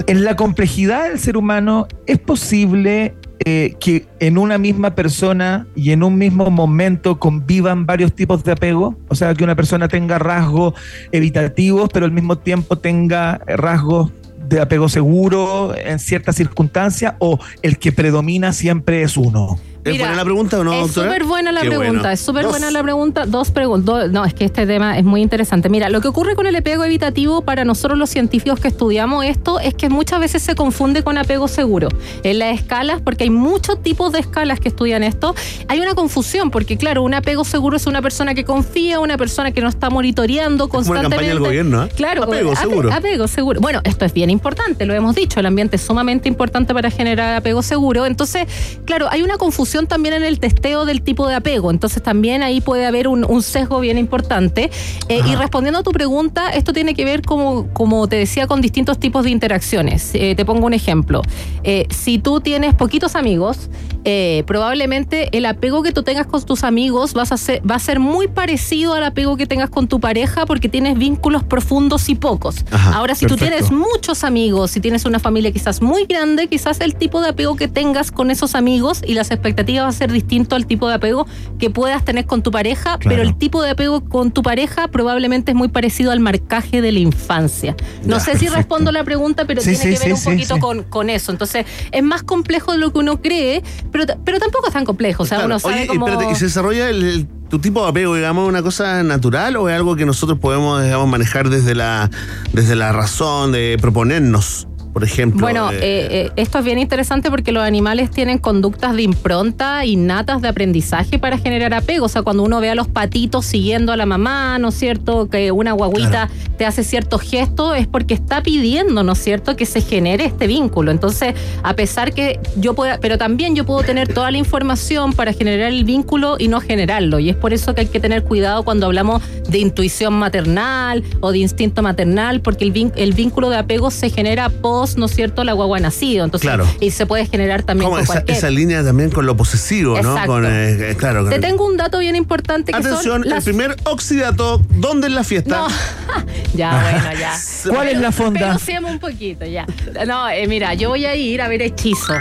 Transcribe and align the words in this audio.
en 0.09 0.25
la 0.25 0.35
complejidad 0.35 1.09
del 1.11 1.21
ser 1.21 1.37
humano, 1.37 1.87
¿es 2.07 2.19
posible 2.19 3.15
eh, 3.45 3.75
que 3.79 4.07
en 4.21 4.39
una 4.39 4.59
misma 4.59 4.95
persona 4.95 5.67
y 5.77 5.93
en 5.93 6.03
un 6.03 6.19
mismo 6.19 6.51
momento 6.51 7.19
convivan 7.19 7.87
varios 7.87 8.13
tipos 8.13 8.45
de 8.45 8.53
apego? 8.53 8.97
O 9.09 9.15
sea, 9.15 9.35
que 9.35 9.45
una 9.45 9.55
persona 9.55 9.89
tenga 9.89 10.19
rasgos 10.19 10.75
evitativos, 11.13 11.89
pero 11.93 12.07
al 12.07 12.13
mismo 12.13 12.39
tiempo 12.39 12.79
tenga 12.79 13.41
rasgos 13.47 14.11
de 14.49 14.61
apego 14.61 14.89
seguro 14.89 15.75
en 15.77 15.99
ciertas 15.99 16.37
circunstancias, 16.37 17.15
o 17.19 17.39
el 17.63 17.79
que 17.79 17.93
predomina 17.93 18.53
siempre 18.53 19.03
es 19.03 19.17
uno. 19.17 19.59
¿Es 19.85 19.93
Mira, 19.93 20.05
buena 20.07 20.17
la 20.17 20.25
pregunta 20.25 20.59
o 20.61 20.65
no, 20.65 20.73
es 20.73 20.81
doctora? 20.89 21.07
súper 21.13 21.25
buena 21.25 21.53
la 21.53 21.61
Qué 21.63 21.69
pregunta, 21.69 21.93
bueno. 21.93 22.11
es 22.11 22.21
súper 22.21 22.47
buena 22.47 22.71
la 22.71 22.83
pregunta. 22.83 23.27
Dos 23.27 23.51
preguntas. 23.53 24.11
No, 24.11 24.25
es 24.25 24.35
que 24.35 24.45
este 24.45 24.67
tema 24.67 24.99
es 24.99 25.05
muy 25.05 25.23
interesante. 25.23 25.69
Mira, 25.71 25.89
lo 25.89 26.01
que 26.01 26.09
ocurre 26.09 26.35
con 26.35 26.47
el 26.47 26.57
apego 26.57 26.85
evitativo 26.85 27.43
para 27.43 27.65
nosotros 27.65 27.97
los 27.99 28.11
científicos 28.11 28.59
que 28.61 28.69
estudiamos 28.69 29.25
esto 29.25 29.61
es 29.61 29.75
que 29.75 29.89
muchas 29.89 30.21
veces 30.21 30.43
se 30.43 30.55
confunde 30.57 31.03
con 31.03 31.17
apego 31.17 31.49
seguro. 31.49 31.89
En 32.23 32.39
las 32.41 32.55
escalas, 32.59 33.01
porque 33.01 33.25
hay 33.25 33.31
muchos 33.31 33.83
tipos 33.83 34.13
de 34.13 34.19
escalas 34.19 34.59
que 34.61 34.69
estudian 34.69 35.03
esto, 35.05 35.35
hay 35.69 35.79
una 35.81 35.95
confusión, 35.95 36.51
porque 36.51 36.77
claro, 36.77 37.03
un 37.03 37.15
apego 37.15 37.45
seguro 37.45 37.77
es 37.77 37.87
una 37.87 38.03
persona 38.03 38.35
que 38.35 38.45
confía, 38.45 38.99
una 39.01 39.17
persona 39.17 39.53
que 39.53 39.61
no 39.61 39.69
está 39.69 39.91
monitoreando 39.91 40.69
como 40.69 40.81
una 40.91 41.03
constantemente. 41.03 41.15
campaña 41.17 41.29
del 41.35 41.39
gobierno, 41.39 41.85
¿eh? 41.85 41.89
Claro, 41.97 42.25
Apego 42.25 42.51
ape- 42.53 42.61
seguro. 42.61 42.93
Apego 42.93 43.29
seguro. 43.29 43.61
Bueno, 43.61 43.81
esto 43.85 44.05
es 44.05 44.13
bien 44.13 44.29
importante, 44.29 44.85
lo 44.87 44.93
hemos 44.93 45.15
dicho, 45.15 45.39
el 45.41 45.47
ambiente 45.47 45.77
es 45.77 45.83
sumamente 45.83 46.29
importante 46.29 46.75
para 46.75 46.91
generar 46.91 47.37
apego 47.37 47.63
seguro. 47.63 48.05
Entonces, 48.07 48.47
claro, 48.85 49.07
hay 49.11 49.23
una 49.23 49.39
confusión 49.39 49.68
también 49.87 50.15
en 50.15 50.25
el 50.25 50.41
testeo 50.41 50.85
del 50.85 51.03
tipo 51.03 51.27
de 51.29 51.35
apego. 51.35 51.71
Entonces, 51.71 52.03
también 52.03 52.43
ahí 52.43 52.61
puede 52.61 52.87
haber 52.87 53.09
un, 53.09 53.25
un 53.25 53.43
sesgo 53.43 53.81
bien 53.81 53.99
importante. 53.99 54.71
Eh, 55.09 55.21
y 55.27 55.35
respondiendo 55.37 55.81
a 55.81 55.83
tu 55.83 55.93
pregunta, 55.93 56.51
esto 56.51 56.73
tiene 56.73 56.95
que 56.95 57.05
ver, 57.05 57.23
como, 57.23 57.69
como 57.73 58.07
te 58.09 58.17
decía, 58.17 58.47
con 58.47 58.61
distintos 58.61 58.99
tipos 58.99 59.25
de 59.25 59.31
interacciones. 59.31 60.11
Eh, 60.15 60.35
te 60.35 60.45
pongo 60.45 60.67
un 60.67 60.75
ejemplo. 60.75 61.23
Eh, 61.65 61.87
si 61.91 62.19
tú 62.19 62.41
tienes 62.41 62.75
poquitos 62.75 63.15
amigos, 63.15 63.69
eh, 64.05 64.45
probablemente 64.47 65.37
el 65.37 65.45
apego 65.45 65.83
que 65.83 65.93
tú 65.93 66.03
tengas 66.03 66.27
con 66.27 66.43
tus 66.43 66.65
amigos 66.65 67.15
vas 67.15 67.33
a 67.33 67.37
ser, 67.37 67.61
va 67.69 67.75
a 67.75 67.79
ser 67.79 68.01
muy 68.01 68.29
parecido 68.29 68.95
al 68.95 69.05
apego 69.05 69.37
que 69.37 69.47
tengas 69.47 69.71
con 69.71 69.89
tu 69.89 70.01
pareja 70.01 70.47
porque 70.47 70.69
tienes 70.69 70.97
vínculos 70.97 71.43
profundos 71.43 72.09
y 72.09 72.15
pocos. 72.15 72.65
Ajá, 72.71 72.93
Ahora, 72.97 73.15
si 73.15 73.27
tú 73.27 73.37
tienes 73.37 73.71
muchos 73.71 74.25
amigos, 74.25 74.71
si 74.71 74.81
tienes 74.81 75.05
una 75.05 75.19
familia 75.19 75.53
quizás 75.53 75.83
muy 75.83 76.07
grande, 76.07 76.47
quizás 76.47 76.81
el 76.81 76.95
tipo 76.95 77.21
de 77.21 77.31
apego 77.31 77.57
que 77.57 77.69
tengas 77.69 78.11
con 78.11 78.31
esos 78.31 78.55
amigos 78.55 79.03
y 79.07 79.15
las 79.15 79.31
expectativas 79.31 79.58
va 79.65 79.89
a 79.89 79.93
ser 79.93 80.11
distinto 80.13 80.57
al 80.57 80.67
tipo 80.67 80.89
de 80.89 80.95
apego 80.95 81.27
que 81.59 81.71
puedas 81.71 82.05
tener 82.05 82.27
con 82.27 82.43
tu 82.43 82.51
pareja, 82.51 82.99
Claro. 82.99 83.01
pero 83.17 83.23
el 83.23 83.37
tipo 83.37 83.63
de 83.63 83.71
apego 83.71 84.03
con 84.03 84.31
tu 84.31 84.43
pareja 84.43 84.89
probablemente 84.89 85.53
es 85.53 85.57
muy 85.57 85.69
parecido 85.69 86.11
al 86.13 86.21
marcaje 86.21 86.81
de 86.81 86.93
la 86.93 86.99
infancia. 86.99 87.77
No 88.05 88.19
Ya, 88.19 88.21
sé 88.25 88.39
si 88.39 88.49
respondo 88.49 88.93
la 88.93 89.05
pregunta, 89.05 89.45
pero 89.47 89.61
Sí, 89.61 89.71
tiene 89.71 89.79
sí, 89.79 90.03
que 90.03 90.09
ver 90.11 90.17
sí, 90.17 90.29
un 90.29 90.35
poquito. 90.37 90.59
Con, 90.59 90.83
con 90.85 91.11
eso. 91.11 91.33
Entonces, 91.33 91.67
es 91.93 92.03
más 92.03 92.23
complejo 92.23 92.73
de 92.73 92.79
lo 92.79 92.93
que 92.93 92.99
uno 92.99 93.21
cree, 93.21 93.63
pero, 93.93 94.05
pero 94.25 94.39
tampoco 94.39 94.67
es 94.69 94.73
tan 94.73 94.85
complejo. 94.85 95.23
O 95.23 95.27
sea, 95.27 95.39
Claro. 95.39 95.47
uno 95.47 95.59
sabe 95.59 95.75
Oye, 95.75 95.85
y 95.85 95.87
cómo... 95.89 96.09
espérate, 96.09 96.33
¿y 96.33 96.37
se 96.37 96.45
desarrolla 96.47 96.89
el, 96.89 97.03
el- 97.03 97.29
tu 97.49 97.59
tipo 97.59 97.83
de 97.83 97.89
apego, 97.89 98.15
digamos, 98.15 98.47
una 98.47 98.63
cosa 98.63 99.03
natural 99.03 99.57
o 99.57 99.71
es 99.71 99.75
algo 99.75 99.97
que 99.97 100.05
nosotros 100.05 100.39
podemos, 100.39 100.83
digamos, 100.83 101.09
manejar 101.09 101.49
desde 101.49 101.75
la, 101.75 102.11
desde 102.53 102.77
la 102.77 102.93
razón 102.93 103.53
de 103.53 103.79
proponernos? 103.81 104.69
Por 104.99 105.05
ejemplo. 105.05 105.41
Bueno, 105.41 105.71
eh, 105.71 105.77
eh, 105.81 106.09
eh, 106.11 106.31
esto 106.35 106.59
es 106.59 106.65
bien 106.65 106.79
interesante 106.79 107.31
porque 107.31 107.53
los 107.53 107.63
animales 107.63 108.11
tienen 108.11 108.39
conductas 108.39 108.97
de 108.97 109.03
impronta 109.03 109.85
innatas 109.85 110.43
de 110.43 110.49
aprendizaje 110.49 111.21
para 111.21 111.39
generar 111.39 111.73
apego. 111.73 112.07
O 112.07 112.09
sea, 112.09 112.23
cuando 112.23 112.43
uno 112.43 112.59
ve 112.61 112.69
a 112.71 112.75
los 112.75 112.89
patitos 112.89 113.47
siguiendo 113.47 113.93
a 113.93 113.97
la 113.97 114.07
mamá, 114.07 114.59
¿no 114.59 114.71
es 114.71 114.75
cierto? 114.75 115.29
Que 115.29 115.53
una 115.53 115.73
guaguita 115.73 116.29
te 116.57 116.67
hace 116.67 116.83
ciertos 116.83 117.23
gestos, 117.23 117.77
es 117.77 117.87
porque 117.87 118.15
está 118.15 118.43
pidiendo, 118.43 119.05
¿no 119.05 119.13
es 119.13 119.19
cierto?, 119.19 119.55
que 119.55 119.67
se 119.67 119.81
genere 119.81 120.25
este 120.25 120.49
vínculo. 120.49 120.91
Entonces, 120.91 121.35
a 121.63 121.75
pesar 121.75 122.13
que 122.13 122.41
yo 122.57 122.75
pueda, 122.75 122.99
pero 122.99 123.19
también 123.19 123.55
yo 123.55 123.65
puedo 123.65 123.85
tener 123.85 124.13
toda 124.13 124.33
la 124.33 124.39
información 124.39 125.13
para 125.13 125.33
generar 125.33 125.71
el 125.73 125.85
vínculo 125.85 126.37
y 126.41 126.49
no 126.49 126.61
generarlo. 126.61 127.21
Y 127.21 127.31
es 127.31 127.37
por 127.37 127.53
eso 127.53 127.75
que 127.75 127.83
hay 127.83 127.87
que 127.87 128.01
tener 128.01 128.25
cuidado 128.25 128.65
cuando 128.65 128.87
hablamos 128.87 129.23
de 129.49 129.59
intuición 129.59 130.15
maternal 130.15 131.05
o 131.21 131.31
de 131.31 131.39
instinto 131.39 131.83
maternal, 131.83 132.41
porque 132.41 132.65
el, 132.65 132.73
vin- 132.73 132.93
el 132.97 133.13
vínculo 133.13 133.51
de 133.51 133.59
apego 133.59 133.91
se 133.91 134.11
genera 134.11 134.49
post, 134.49 134.88
¿no 134.97 135.07
es 135.07 135.15
cierto?, 135.15 135.45
la 135.45 135.53
guagua 135.53 135.79
nacido. 135.81 136.25
Entonces, 136.25 136.49
Claro. 136.49 136.67
y 136.81 136.91
se 136.91 137.07
puede 137.07 137.27
generar 137.27 137.63
también 137.63 137.87
como 137.87 137.97
con 137.97 138.05
esa, 138.05 138.13
cualquier. 138.15 138.39
esa 138.39 138.51
línea 138.51 138.83
también 138.85 139.11
con 139.11 139.27
lo 139.27 139.37
posesivo, 139.37 140.01
¿no? 140.01 140.17
Con, 140.27 140.45
eh, 140.47 140.95
claro, 140.99 141.23
con 141.23 141.31
Te 141.31 141.39
tengo 141.39 141.67
un 141.67 141.77
dato 141.77 141.99
bien 141.99 142.17
importante 142.17 142.73
que 142.73 142.79
Atención, 142.79 143.23
son 143.23 143.29
las... 143.29 143.47
el 143.47 143.55
primer 143.55 143.77
oxidato, 143.85 144.63
¿dónde 144.71 145.09
en 145.09 145.15
la 145.15 145.25
fiesta? 145.25 145.57
No, 145.61 145.69
ya, 146.55 146.81
bueno, 146.83 147.19
ya. 147.21 147.35
¿Cuál 147.69 147.89
es 147.89 148.01
la 148.01 148.13
fonda? 148.13 148.41
Pelucemos 148.49 148.91
un 148.93 148.99
poquito, 148.99 149.45
ya. 149.45 149.67
No, 150.07 150.29
eh, 150.29 150.47
mira, 150.47 150.75
yo 150.75 150.91
voy 150.91 151.05
a 151.05 151.15
ir 151.15 151.43
a 151.43 151.49
ver 151.49 151.63
Hechizo. 151.63 152.15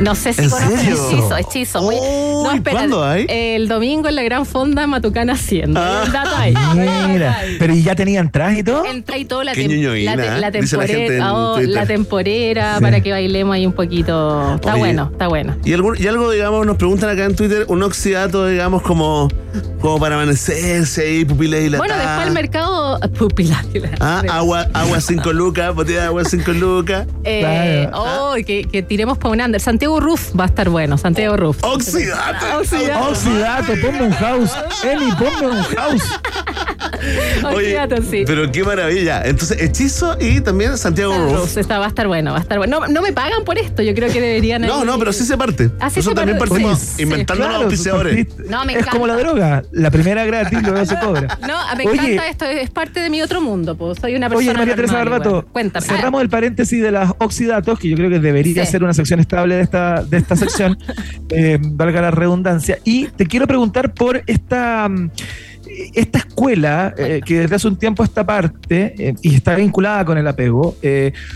No 0.00 0.16
sé 0.16 0.32
si 0.32 0.42
¿En 0.42 0.50
conocen 0.50 0.78
serio? 0.78 1.08
Hechizo, 1.10 1.36
Hechizo. 1.36 1.82
Muy, 1.82 1.94
no, 1.96 2.50
espera, 2.52 2.78
¿cuándo 2.78 3.04
hay? 3.04 3.24
El 3.28 3.68
domingo 3.68 4.08
en 4.08 4.16
la 4.16 4.22
Gran 4.24 4.44
Fonda 4.46 4.84
Matucana 4.88 5.34
Hacienda. 5.34 5.80
Ah. 5.80 6.02
El 6.06 6.12
dato 6.12 6.36
ahí. 6.36 6.54
Mira, 7.08 7.38
pero 7.60 7.72
¿y 7.72 7.82
ya 7.84 7.94
tenían 7.94 8.30
traje 8.32 8.58
y 8.60 8.62
todo? 8.64 8.84
Entra 8.84 9.16
y 9.16 9.24
todo 9.24 9.44
la, 9.44 9.52
Qué 9.52 9.64
tem- 9.64 9.68
ñoñoína, 9.76 10.16
la, 10.16 10.22
te- 10.22 10.28
la 10.30 10.38
la 10.40 10.50
temporera, 10.50 11.34
oh, 11.34 11.60
la 11.60 11.86
temporera 11.86 12.74
Sí. 12.78 12.82
para 12.82 13.00
que 13.00 13.12
bailemos 13.12 13.54
ahí 13.54 13.64
un 13.64 13.72
poquito. 13.74 14.56
Está 14.56 14.72
Oye. 14.72 14.78
bueno, 14.80 15.08
está 15.12 15.28
bueno. 15.28 15.56
Y, 15.64 15.72
algún- 15.72 15.96
y 15.96 16.06
algo, 16.08 16.30
digamos, 16.32 16.66
nos 16.66 16.76
preguntan 16.76 17.08
acá 17.10 17.24
en 17.24 17.36
Twitter, 17.36 17.64
un 17.68 17.82
oxidato, 17.84 18.46
digamos, 18.48 18.82
como, 18.82 19.28
como 19.80 20.00
para 20.00 20.16
amanecerse 20.16 21.02
ahí, 21.02 21.24
pupilas 21.24 21.60
dilatadas. 21.60 21.78
Bueno, 21.96 22.02
después 22.10 22.26
el 22.26 22.32
mercado 22.34 22.98
pupila. 23.18 23.64
Ah, 24.00 24.22
agua, 24.30 24.66
agua 24.74 25.00
5 25.00 25.32
lucas, 25.32 25.72
botella 25.76 26.00
de 26.00 26.06
agua 26.06 26.24
5 26.24 26.50
lucas. 26.52 27.06
Eh, 27.22 27.86
Claro. 27.88 28.30
oh, 28.32 28.34
que, 28.44 28.64
que 28.64 28.82
tiremos 28.82 29.16
para 29.18 29.30
un 29.30 29.40
under. 29.40 29.60
Santiago 29.60 29.81
Roof 29.86 30.30
va 30.38 30.44
a 30.44 30.46
estar 30.46 30.68
bueno. 30.68 30.96
Santiago 30.98 31.36
Roof. 31.36 31.58
Oxidato. 31.62 32.58
Oxidato. 32.58 33.08
Oxidato, 33.10 33.72
ponme 33.80 34.02
un 34.02 34.12
house. 34.12 34.52
Emi, 34.84 35.10
ponme 35.12 35.48
un 35.56 35.62
house. 35.62 36.02
Oye, 37.44 37.78
Oxidato, 37.78 37.96
sí. 38.02 38.24
pero 38.26 38.50
qué 38.52 38.62
maravilla. 38.64 39.22
Entonces, 39.24 39.60
hechizo 39.60 40.16
y 40.20 40.40
también 40.40 40.78
Santiago. 40.78 41.44
Está, 41.56 41.78
va 41.78 41.86
a 41.86 41.88
estar 41.88 42.06
bueno, 42.06 42.32
va 42.32 42.38
a 42.38 42.40
estar 42.42 42.58
bueno. 42.58 42.80
No, 42.80 42.86
no 42.86 43.02
me 43.02 43.12
pagan 43.12 43.44
por 43.44 43.58
esto, 43.58 43.82
yo 43.82 43.94
creo 43.94 44.10
que 44.12 44.20
deberían. 44.20 44.62
No, 44.62 44.80
ahí- 44.80 44.86
no, 44.86 44.98
pero 44.98 45.12
sí 45.12 45.24
se 45.24 45.36
parte. 45.36 45.70
Ah, 45.80 45.90
sí 45.90 45.96
Nosotros 45.98 46.04
se 46.04 46.14
también 46.14 46.38
parte. 46.38 46.50
partimos 46.50 46.78
Sí. 46.78 47.02
inventando 47.02 47.42
los 47.42 47.48
Claro, 47.50 47.64
auspiciadores. 47.64 48.26
No, 48.48 48.64
me 48.64 48.78
es 48.78 48.86
como 48.86 49.06
la 49.06 49.14
encanta. 49.14 49.32
droga. 49.32 49.62
La 49.72 49.90
primera 49.90 50.24
gratis, 50.24 50.62
luego 50.62 50.84
se 50.86 50.98
cobra. 50.98 51.38
No, 51.46 51.58
me 51.76 51.86
Oye, 51.88 52.14
encanta 52.14 52.26
esto, 52.28 52.44
es 52.46 52.70
parte 52.70 53.00
de 53.00 53.10
mi 53.10 53.20
otro 53.22 53.40
mundo, 53.40 53.76
pues 53.76 53.98
soy 54.00 54.14
una 54.14 54.28
persona. 54.28 54.50
Oye, 54.50 54.58
María 54.58 54.74
Teresa 54.76 54.94
Barbato. 54.94 55.44
Cuéntame. 55.52 55.86
cerramos 55.86 56.22
el 56.22 56.28
paréntesis 56.28 56.82
de 56.82 56.90
las 56.92 57.10
oxidatos, 57.18 57.78
que 57.78 57.88
yo 57.88 57.96
creo 57.96 58.10
que 58.10 58.18
debería 58.20 58.64
Sí. 58.64 58.70
ser 58.72 58.84
una 58.84 58.94
sección 58.94 59.20
estable 59.20 59.56
de 59.56 59.62
esta, 59.72 60.04
de 60.04 60.18
esta 60.18 60.36
sección, 60.36 60.78
eh, 61.30 61.58
valga 61.60 62.02
la 62.02 62.10
redundancia. 62.10 62.78
Y 62.84 63.06
te 63.06 63.26
quiero 63.26 63.46
preguntar 63.46 63.94
por 63.94 64.22
esta, 64.26 64.88
mm, 64.88 65.10
esta 65.94 66.18
escuela 66.18 66.94
eh, 66.98 67.22
que 67.24 67.40
desde 67.40 67.54
hace 67.54 67.68
un 67.68 67.76
tiempo 67.76 68.04
esta 68.04 68.26
parte 68.26 68.94
eh, 68.98 69.14
y 69.22 69.34
está 69.34 69.54
vinculada 69.54 70.04
con 70.04 70.18
el 70.18 70.26
apego, 70.26 70.76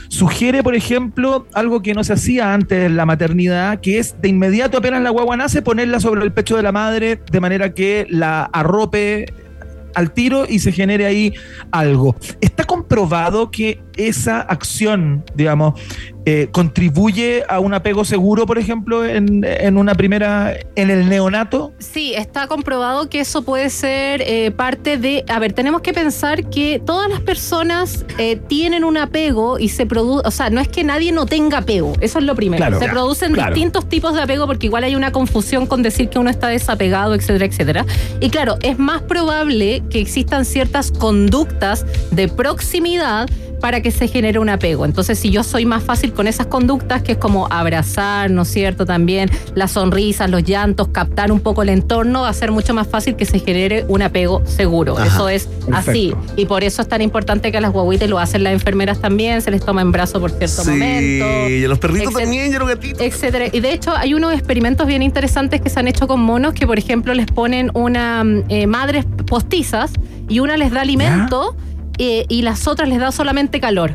sugiere, 0.09 0.62
por 0.62 0.74
ejemplo, 0.74 1.47
algo 1.55 1.80
que 1.80 1.95
no 1.95 2.05
se 2.05 2.12
hacía 2.12 2.53
antes 2.53 2.87
en 2.87 2.97
la 2.97 3.07
maternidad, 3.07 3.80
que 3.80 3.99
es 3.99 4.20
de 4.20 4.28
inmediato 4.28 4.78
apenas 4.78 5.03
la 5.03 5.11
guagua 5.11 5.37
nace, 5.37 5.62
ponerla 5.62 6.01
sobre 6.01 6.22
el 6.22 6.32
pecho 6.32 6.57
de 6.57 6.62
la 6.62 6.72
madre 6.72 7.20
de 7.30 7.41
manera 7.41 7.72
que 7.72 8.07
la 8.11 8.45
arrope 8.45 9.32
al 9.95 10.12
tiro 10.12 10.45
y 10.47 10.59
se 10.59 10.72
genere 10.72 11.07
ahí 11.07 11.32
algo. 11.70 12.16
¿Está 12.43 12.64
comprobado 12.64 13.51
que 13.51 13.80
esa 13.97 14.43
acción, 14.43 15.24
digamos, 15.34 15.80
eh, 16.29 16.49
contribuye 16.51 17.45
a 17.49 17.61
un 17.61 17.72
apego 17.72 18.05
seguro, 18.05 18.47
por 18.47 18.59
ejemplo, 18.59 19.05
en, 19.05 19.45
en 19.45 19.77
una 19.77 19.95
primera, 19.95 20.57
en 20.74 20.91
el 20.91 21.09
neonato? 21.09 21.72
Sí, 21.79 22.14
está 22.14 22.49
comprobado 22.49 23.09
que 23.09 23.20
eso 23.20 23.43
puede 23.43 23.70
ser 23.70 24.22
eh, 24.22 24.51
parte 24.51 24.99
de. 24.99 25.24
A 25.29 25.39
ver, 25.39 25.53
tenemos 25.53 25.83
que 25.83 25.93
pensar 25.93 26.51
que 26.51 26.83
todas 26.85 27.09
las 27.09 27.20
personas 27.20 28.05
eh, 28.18 28.35
tienen 28.49 28.83
un 28.83 28.97
apego 28.97 29.61
y 29.61 29.68
se 29.68 29.87
produce. 29.87 30.27
O 30.27 30.33
sea, 30.33 30.51
no 30.51 30.61
es 30.61 30.66
que 30.66 30.83
nadie 30.83 31.12
no 31.12 31.27
tenga 31.27 31.59
apego, 31.59 31.93
eso 32.01 32.18
es 32.18 32.24
lo 32.24 32.35
primero. 32.35 32.61
Claro, 32.61 32.81
se 32.81 32.87
ya, 32.87 32.91
producen 32.91 33.33
claro. 33.33 33.55
distintos 33.55 33.89
tipos 33.89 34.12
de 34.12 34.22
apego 34.22 34.49
porque 34.49 34.66
igual 34.66 34.83
hay 34.83 34.97
una 34.97 35.12
confusión 35.12 35.66
con 35.66 35.85
decir 35.85 36.09
que 36.09 36.18
uno 36.18 36.29
está 36.29 36.49
desapegado, 36.49 37.14
etcétera, 37.14 37.45
etcétera. 37.45 37.87
Y 38.18 38.31
claro, 38.31 38.57
es 38.62 38.81
más 38.81 39.01
probable 39.03 39.85
que 39.91 40.01
existan 40.01 40.45
ciertas 40.45 40.91
conductas 40.91 41.87
de 42.11 42.27
proximidad 42.27 43.29
para 43.61 43.81
que 43.81 43.91
se 43.91 44.09
genere 44.09 44.39
un 44.39 44.49
apego. 44.49 44.85
Entonces, 44.85 45.19
si 45.19 45.31
yo 45.31 45.43
soy 45.43 45.67
más 45.67 45.83
fácil 45.83 46.13
con 46.13 46.27
esas 46.27 46.47
conductas, 46.47 47.03
que 47.03 47.13
es 47.13 47.19
como 47.19 47.47
abrazar, 47.51 48.31
¿no 48.31 48.43
es 48.43 48.49
cierto? 48.49 48.85
También 48.87 49.31
las 49.55 49.73
sonrisas, 49.73 50.31
los 50.31 50.43
llantos, 50.45 50.89
captar 50.89 51.33
un 51.33 51.41
poco 51.41 51.63
el 51.63 51.69
entorno, 51.71 52.23
va 52.23 52.29
a 52.29 52.33
ser 52.33 52.53
mucho 52.53 52.75
más 52.75 52.87
fácil 52.87 53.17
que 53.17 53.25
se 53.25 53.39
genere 53.39 53.85
un 53.89 54.03
apego 54.03 54.43
seguro. 54.47 54.97
Ajá. 54.99 55.07
Eso 55.07 55.29
es 55.29 55.49
así. 55.73 56.15
Y 56.37 56.47
por 56.47 56.65
eso 56.65 56.83
es 56.83 56.89
tan 56.89 57.03
importante 57.03 57.51
que 57.51 57.59
a 57.59 57.61
las 57.61 57.73
guaguitas 57.73 58.09
lo 58.09 58.19
hacen 58.19 58.43
las 58.45 58.53
enfermeras 58.53 59.01
también, 59.01 59.43
se 59.43 59.51
les 59.51 59.65
toma 59.65 59.83
en 59.83 59.93
brazo 59.93 60.21
por 60.21 60.31
cierto 60.31 60.63
Sí, 60.63 60.71
momento. 60.71 61.49
y 61.51 61.65
a 61.65 61.69
los 61.69 61.79
perritos 61.79 62.09
etcétera 62.09 62.25
también, 62.25 62.53
y 62.53 62.55
a 62.55 62.59
los 62.59 62.69
gatitos. 62.69 63.01
etcétera. 63.03 63.47
Y 63.53 63.61
de 63.61 63.73
hecho 63.73 63.95
hay 63.97 64.15
unos 64.15 64.33
experimentos 64.35 64.87
bien 64.87 65.03
interesantes 65.03 65.61
que 65.61 65.71
se 65.71 65.81
han 65.81 65.89
hecho 65.89 66.07
con 66.07 66.21
monos 66.21 66.55
que, 66.55 66.67
por 66.67 66.79
ejemplo, 66.79 67.15
les 67.15 67.27
ponen 67.27 67.71
una 67.75 68.23
mm, 68.25 68.45
eh, 68.49 68.67
madres 68.67 69.05
postizas 69.27 69.93
y 70.29 70.41
una 70.41 70.57
les 70.57 70.71
da 70.73 70.81
alimento 70.83 71.57
eh, 71.99 72.24
y 72.28 72.42
las 72.42 72.66
otras 72.66 72.88
les 72.88 72.99
da 72.99 73.12
solamente 73.12 73.61
calor. 73.61 73.92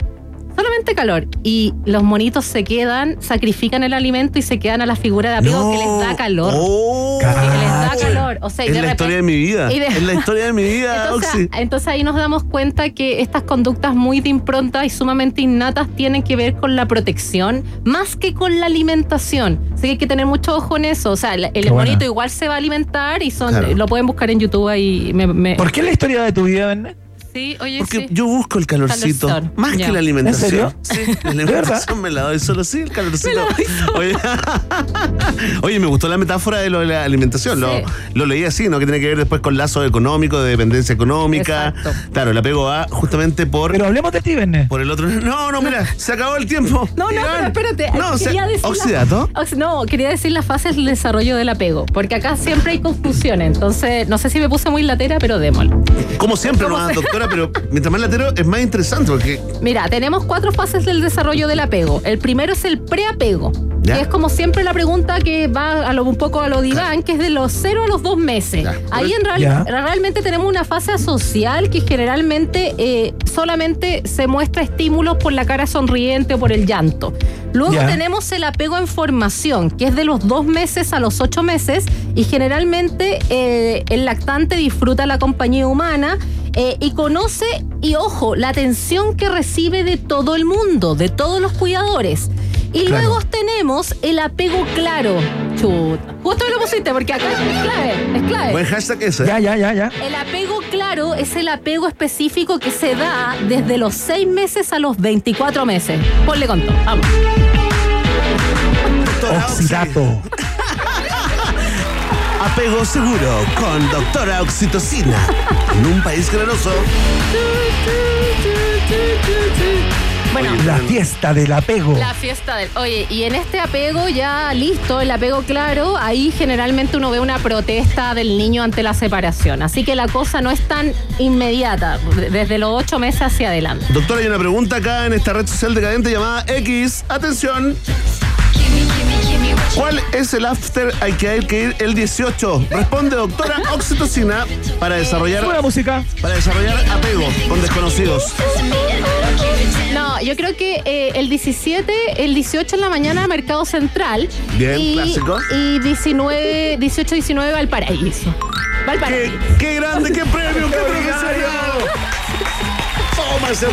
Solamente 0.53 0.93
calor. 0.95 1.27
Y 1.43 1.73
los 1.85 2.03
monitos 2.03 2.43
se 2.43 2.65
quedan, 2.65 3.15
sacrifican 3.21 3.83
el 3.83 3.93
alimento 3.93 4.37
y 4.37 4.41
se 4.41 4.59
quedan 4.59 4.81
a 4.81 4.85
la 4.85 4.97
figura 4.97 5.29
de 5.31 5.37
apego 5.37 5.71
que 5.71 5.77
les 5.77 5.99
da 6.09 6.15
calor. 6.17 6.53
Oh, 6.57 7.19
Que 7.21 7.25
les 7.25 7.69
da 7.69 7.95
calor. 7.99 8.37
O 8.41 8.49
sea, 8.49 8.65
es 8.65 8.73
de 8.73 8.81
la 8.81 8.91
historia 8.91 9.15
de 9.15 9.21
mi 9.21 9.35
vida. 9.37 9.69
de- 9.69 9.77
Es 9.87 10.03
la 10.03 10.13
historia 10.13 10.45
de 10.47 10.53
mi 10.53 10.63
vida, 10.63 11.03
entonces, 11.05 11.29
Oxy. 11.33 11.49
entonces 11.53 11.87
ahí 11.87 12.03
nos 12.03 12.17
damos 12.17 12.43
cuenta 12.43 12.89
que 12.89 13.21
estas 13.21 13.43
conductas 13.43 13.95
muy 13.95 14.19
de 14.19 14.27
impronta 14.27 14.85
y 14.85 14.89
sumamente 14.89 15.41
innatas 15.41 15.87
tienen 15.95 16.21
que 16.21 16.35
ver 16.35 16.55
con 16.57 16.75
la 16.75 16.85
protección 16.85 17.63
más 17.85 18.17
que 18.17 18.33
con 18.33 18.59
la 18.59 18.65
alimentación. 18.65 19.57
Así 19.73 19.83
que 19.83 19.89
hay 19.91 19.97
que 19.97 20.07
tener 20.07 20.25
mucho 20.25 20.57
ojo 20.57 20.75
en 20.75 20.83
eso. 20.83 21.11
O 21.11 21.15
sea, 21.15 21.33
el, 21.33 21.45
el 21.45 21.51
Qué 21.53 21.69
buena. 21.69 21.89
monito 21.91 22.03
igual 22.05 22.29
se 22.29 22.49
va 22.49 22.55
a 22.55 22.57
alimentar 22.57 23.23
y 23.23 23.31
son 23.31 23.49
Claro. 23.51 23.73
lo 23.73 23.85
pueden 23.85 24.05
buscar 24.05 24.29
en 24.29 24.39
YouTube 24.41 24.67
ahí. 24.67 25.11
Me, 25.13 25.27
me- 25.27 25.55
¿Por 25.55 25.71
qué 25.71 25.81
la 25.81 25.91
historia 25.91 26.23
de 26.23 26.33
tu 26.33 26.43
vida, 26.43 26.67
Bernet? 26.67 26.97
Sí, 27.33 27.55
oye, 27.61 27.79
Porque 27.79 27.99
sí. 27.99 28.07
yo 28.11 28.25
busco 28.25 28.57
el 28.59 28.65
calorcito. 28.67 29.27
Calorcito, 29.27 29.53
Más 29.61 29.77
ya. 29.77 29.85
que 29.87 29.91
la 29.93 29.99
alimentación. 29.99 30.49
serio? 30.49 30.73
Sí, 30.81 30.99
la 31.23 31.29
alimentación 31.31 32.01
me 32.01 32.09
la 32.11 32.23
doy 32.23 32.39
solo 32.39 32.63
sí, 32.63 32.79
el 32.81 32.91
calorcito. 32.91 33.35
La. 33.35 33.93
Oye, 33.97 34.15
Oye, 35.63 35.79
me 35.79 35.87
gustó 35.87 36.07
la 36.09 36.17
metáfora 36.17 36.59
de 36.59 36.69
lo 36.69 36.79
de 36.79 36.87
la 36.87 37.03
alimentación. 37.03 37.59
Lo, 37.59 37.71
Sí. 37.71 37.83
lo 38.15 38.25
leí 38.25 38.43
así, 38.43 38.67
¿no? 38.69 38.79
Que 38.79 38.85
tiene 38.85 38.99
que 38.99 39.07
ver 39.07 39.17
después 39.17 39.41
con 39.41 39.55
lazos 39.57 39.87
económicos, 39.87 40.43
de 40.43 40.49
dependencia 40.49 40.93
económica. 40.93 41.69
Exacto. 41.69 41.91
Claro, 42.13 42.31
el 42.31 42.37
apego 42.37 42.63
va 42.65 42.87
justamente 42.89 43.45
por. 43.45 43.71
Pero 43.71 43.85
hablemos 43.85 44.11
de 44.11 44.21
ti, 44.21 44.35
Bernet. 44.35 44.67
por 44.67 44.81
el 44.81 44.89
otro. 44.91 45.07
No, 45.07 45.51
no, 45.51 45.61
mira, 45.61 45.85
se 45.97 46.13
acabó 46.13 46.35
el 46.37 46.45
tiempo. 46.47 46.87
No, 46.95 47.05
no, 47.05 47.11
Iván. 47.11 47.51
pero 47.53 47.69
espérate. 47.69 47.97
No, 47.97 48.17
se- 48.17 48.25
quería 48.25 48.45
decir 48.47 48.61
la- 48.63 48.69
¿Oxidato? 48.69 49.29
Ox- 49.35 49.55
No, 49.55 49.83
quería 49.85 50.09
decir 50.09 50.31
las 50.31 50.45
fases 50.45 50.75
del 50.75 50.85
desarrollo 50.85 51.35
del 51.35 51.49
apego, 51.49 51.85
porque 51.85 52.15
acá 52.15 52.35
siempre 52.35 52.73
hay 52.73 52.79
confusión. 52.79 53.41
Entonces, 53.41 54.07
no 54.07 54.17
sé 54.17 54.29
si 54.29 54.39
me 54.39 54.49
puse 54.49 54.69
muy 54.69 54.83
latera, 54.83 55.17
pero 55.19 55.39
démoslo. 55.39 55.81
Como 56.17 56.35
siempre, 56.35 56.67
¿Cómo 56.67 56.77
no, 56.79 56.87
se- 56.89 56.93
doctora, 56.95 57.20
pero 57.29 57.51
mientras 57.71 57.91
más 57.91 58.01
latero 58.01 58.33
es 58.35 58.45
más 58.45 58.61
interesante 58.61 59.11
porque. 59.11 59.39
Mira, 59.61 59.87
tenemos 59.89 60.25
cuatro 60.25 60.51
fases 60.51 60.85
del 60.85 61.01
desarrollo 61.01 61.47
del 61.47 61.59
apego. 61.59 62.01
El 62.05 62.17
primero 62.19 62.53
es 62.53 62.65
el 62.65 62.79
preapego. 62.79 63.51
Ya. 63.83 63.95
Que 63.95 64.01
es 64.01 64.07
como 64.09 64.29
siempre 64.29 64.63
la 64.63 64.73
pregunta 64.73 65.19
que 65.21 65.47
va 65.47 65.87
a 65.89 65.93
lo, 65.93 66.03
un 66.03 66.15
poco 66.15 66.39
a 66.41 66.47
lo 66.47 66.61
diván, 66.61 67.01
que 67.01 67.13
es 67.13 67.17
de 67.17 67.31
los 67.31 67.51
cero 67.51 67.85
a 67.85 67.87
los 67.87 68.03
dos 68.03 68.15
meses. 68.15 68.63
Ya. 68.63 68.77
Ahí 68.91 69.11
en 69.11 69.25
real- 69.25 69.65
realmente 69.67 70.21
tenemos 70.21 70.47
una 70.47 70.63
fase 70.63 70.99
social 70.99 71.71
que 71.71 71.81
generalmente 71.81 72.75
eh, 72.77 73.15
solamente 73.33 74.03
se 74.05 74.27
muestra 74.27 74.61
estímulos 74.61 75.17
por 75.17 75.33
la 75.33 75.45
cara 75.45 75.65
sonriente 75.65 76.35
o 76.35 76.37
por 76.39 76.51
el 76.51 76.67
llanto. 76.67 77.11
Luego 77.53 77.73
Ya. 77.73 77.87
tenemos 77.87 78.31
el 78.31 78.43
apego 78.43 78.77
en 78.77 78.85
formación, 78.85 79.71
que 79.71 79.85
es 79.85 79.95
de 79.95 80.05
los 80.05 80.27
dos 80.27 80.45
meses 80.45 80.93
a 80.93 80.99
los 80.99 81.19
ocho 81.19 81.41
meses, 81.41 81.85
y 82.13 82.23
generalmente 82.23 83.17
eh, 83.31 83.83
el 83.89 84.05
lactante 84.05 84.57
disfruta 84.57 85.07
la 85.07 85.17
compañía 85.17 85.65
humana 85.65 86.19
eh, 86.55 86.77
y 86.79 86.91
conoce, 86.91 87.45
y 87.81 87.95
ojo, 87.95 88.35
la 88.35 88.49
atención 88.49 89.15
que 89.15 89.29
recibe 89.29 89.83
de 89.83 89.97
todo 89.97 90.35
el 90.35 90.45
mundo, 90.45 90.95
de 90.95 91.09
todos 91.09 91.41
los 91.41 91.51
cuidadores. 91.53 92.29
Y 92.73 92.85
Claro. 92.85 93.03
luego 93.07 93.21
tenemos 93.23 93.95
el 94.01 94.17
apego 94.19 94.65
claro. 94.75 95.15
Chuta. 95.59 96.15
Justo 96.23 96.45
me 96.45 96.51
lo 96.51 96.59
pusiste 96.59 96.91
porque 96.93 97.13
acá 97.13 97.25
es 97.31 97.61
clave, 97.63 97.93
es 98.17 98.23
clave. 98.23 98.51
Buen 98.53 98.65
hashtag 98.65 99.03
ese. 99.03 99.23
¿eh? 99.23 99.27
Ya, 99.27 99.39
ya, 99.39 99.57
ya, 99.57 99.73
ya. 99.73 99.91
El 100.01 100.15
apego 100.15 100.59
claro 100.69 101.13
es 101.13 101.35
el 101.35 101.49
apego 101.49 101.87
específico 101.89 102.59
que 102.59 102.71
se 102.71 102.95
da 102.95 103.35
desde 103.49 103.77
los 103.77 103.93
6 103.95 104.25
meses 104.27 104.71
a 104.71 104.79
los 104.79 104.97
24 104.97 105.65
meses. 105.65 105.99
Ponle 106.25 106.47
con 106.47 106.61
todo. 106.61 106.75
Vamos. 106.85 107.05
Oxidato. 109.45 110.21
Apego 112.51 112.83
seguro 112.83 113.45
con 113.55 113.89
doctora 113.91 114.41
Oxitocina. 114.41 115.25
En 115.73 115.85
un 115.85 116.03
país 116.03 116.29
generoso. 116.29 116.71
Bueno. 120.33 120.55
La 120.65 120.77
fiesta 120.79 121.33
del 121.33 121.53
apego. 121.53 121.97
La 121.97 122.13
fiesta 122.13 122.57
del. 122.57 122.69
Oye, 122.75 123.07
y 123.09 123.23
en 123.23 123.35
este 123.35 123.59
apego 123.59 124.09
ya 124.09 124.53
listo, 124.53 124.99
el 124.99 125.11
apego 125.11 125.43
claro, 125.43 125.95
ahí 125.97 126.31
generalmente 126.37 126.97
uno 126.97 127.09
ve 127.09 127.21
una 127.21 127.39
protesta 127.39 128.13
del 128.15 128.37
niño 128.37 128.63
ante 128.63 128.83
la 128.83 128.93
separación. 128.93 129.61
Así 129.61 129.85
que 129.85 129.95
la 129.95 130.07
cosa 130.07 130.41
no 130.41 130.51
es 130.51 130.59
tan 130.67 130.93
inmediata, 131.19 131.99
desde 132.31 132.57
los 132.57 132.83
ocho 132.83 132.99
meses 132.99 133.21
hacia 133.21 133.47
adelante. 133.47 133.85
Doctora, 133.93 134.19
hay 134.19 134.27
una 134.27 134.39
pregunta 134.39 134.75
acá 134.77 135.05
en 135.05 135.13
esta 135.13 135.31
red 135.31 135.47
social 135.47 135.73
decadente 135.73 136.11
llamada 136.11 136.43
X. 136.47 137.05
Atención. 137.07 137.77
¿Cuál 139.75 140.01
es 140.13 140.33
el 140.33 140.45
after 140.45 140.93
al 141.01 141.17
que 141.17 141.29
hay 141.29 141.39
que 141.45 141.63
ir 141.63 141.75
el 141.79 141.93
18? 141.93 142.67
Responde 142.69 143.15
doctora 143.15 143.61
Oxitocina 143.73 144.45
para 144.79 144.95
desarrollar, 144.95 145.45
Buena 145.45 145.61
música. 145.61 146.03
para 146.21 146.35
desarrollar 146.35 146.77
apego 146.89 147.25
con 147.47 147.61
desconocidos. 147.61 148.33
No, 149.93 150.21
yo 150.21 150.35
creo 150.35 150.55
que 150.57 150.81
eh, 150.85 151.11
el 151.15 151.29
17, 151.29 151.93
el 152.23 152.33
18 152.35 152.75
en 152.75 152.81
la 152.81 152.89
mañana, 152.89 153.27
Mercado 153.27 153.63
Central. 153.65 154.27
Bien, 154.57 154.77
y, 154.79 154.93
clásico. 154.93 155.37
Y 155.51 155.79
19, 155.79 156.77
18, 156.79 157.15
19, 157.15 157.51
Valparaíso. 157.53 158.35
Valparaíso. 158.85 159.33
¡Qué, 159.57 159.65
qué 159.65 159.75
grande, 159.75 160.11
qué 160.11 160.25
premio, 160.25 160.69
qué! 160.69 160.77
Toma 163.15 163.49
ese 163.51 163.67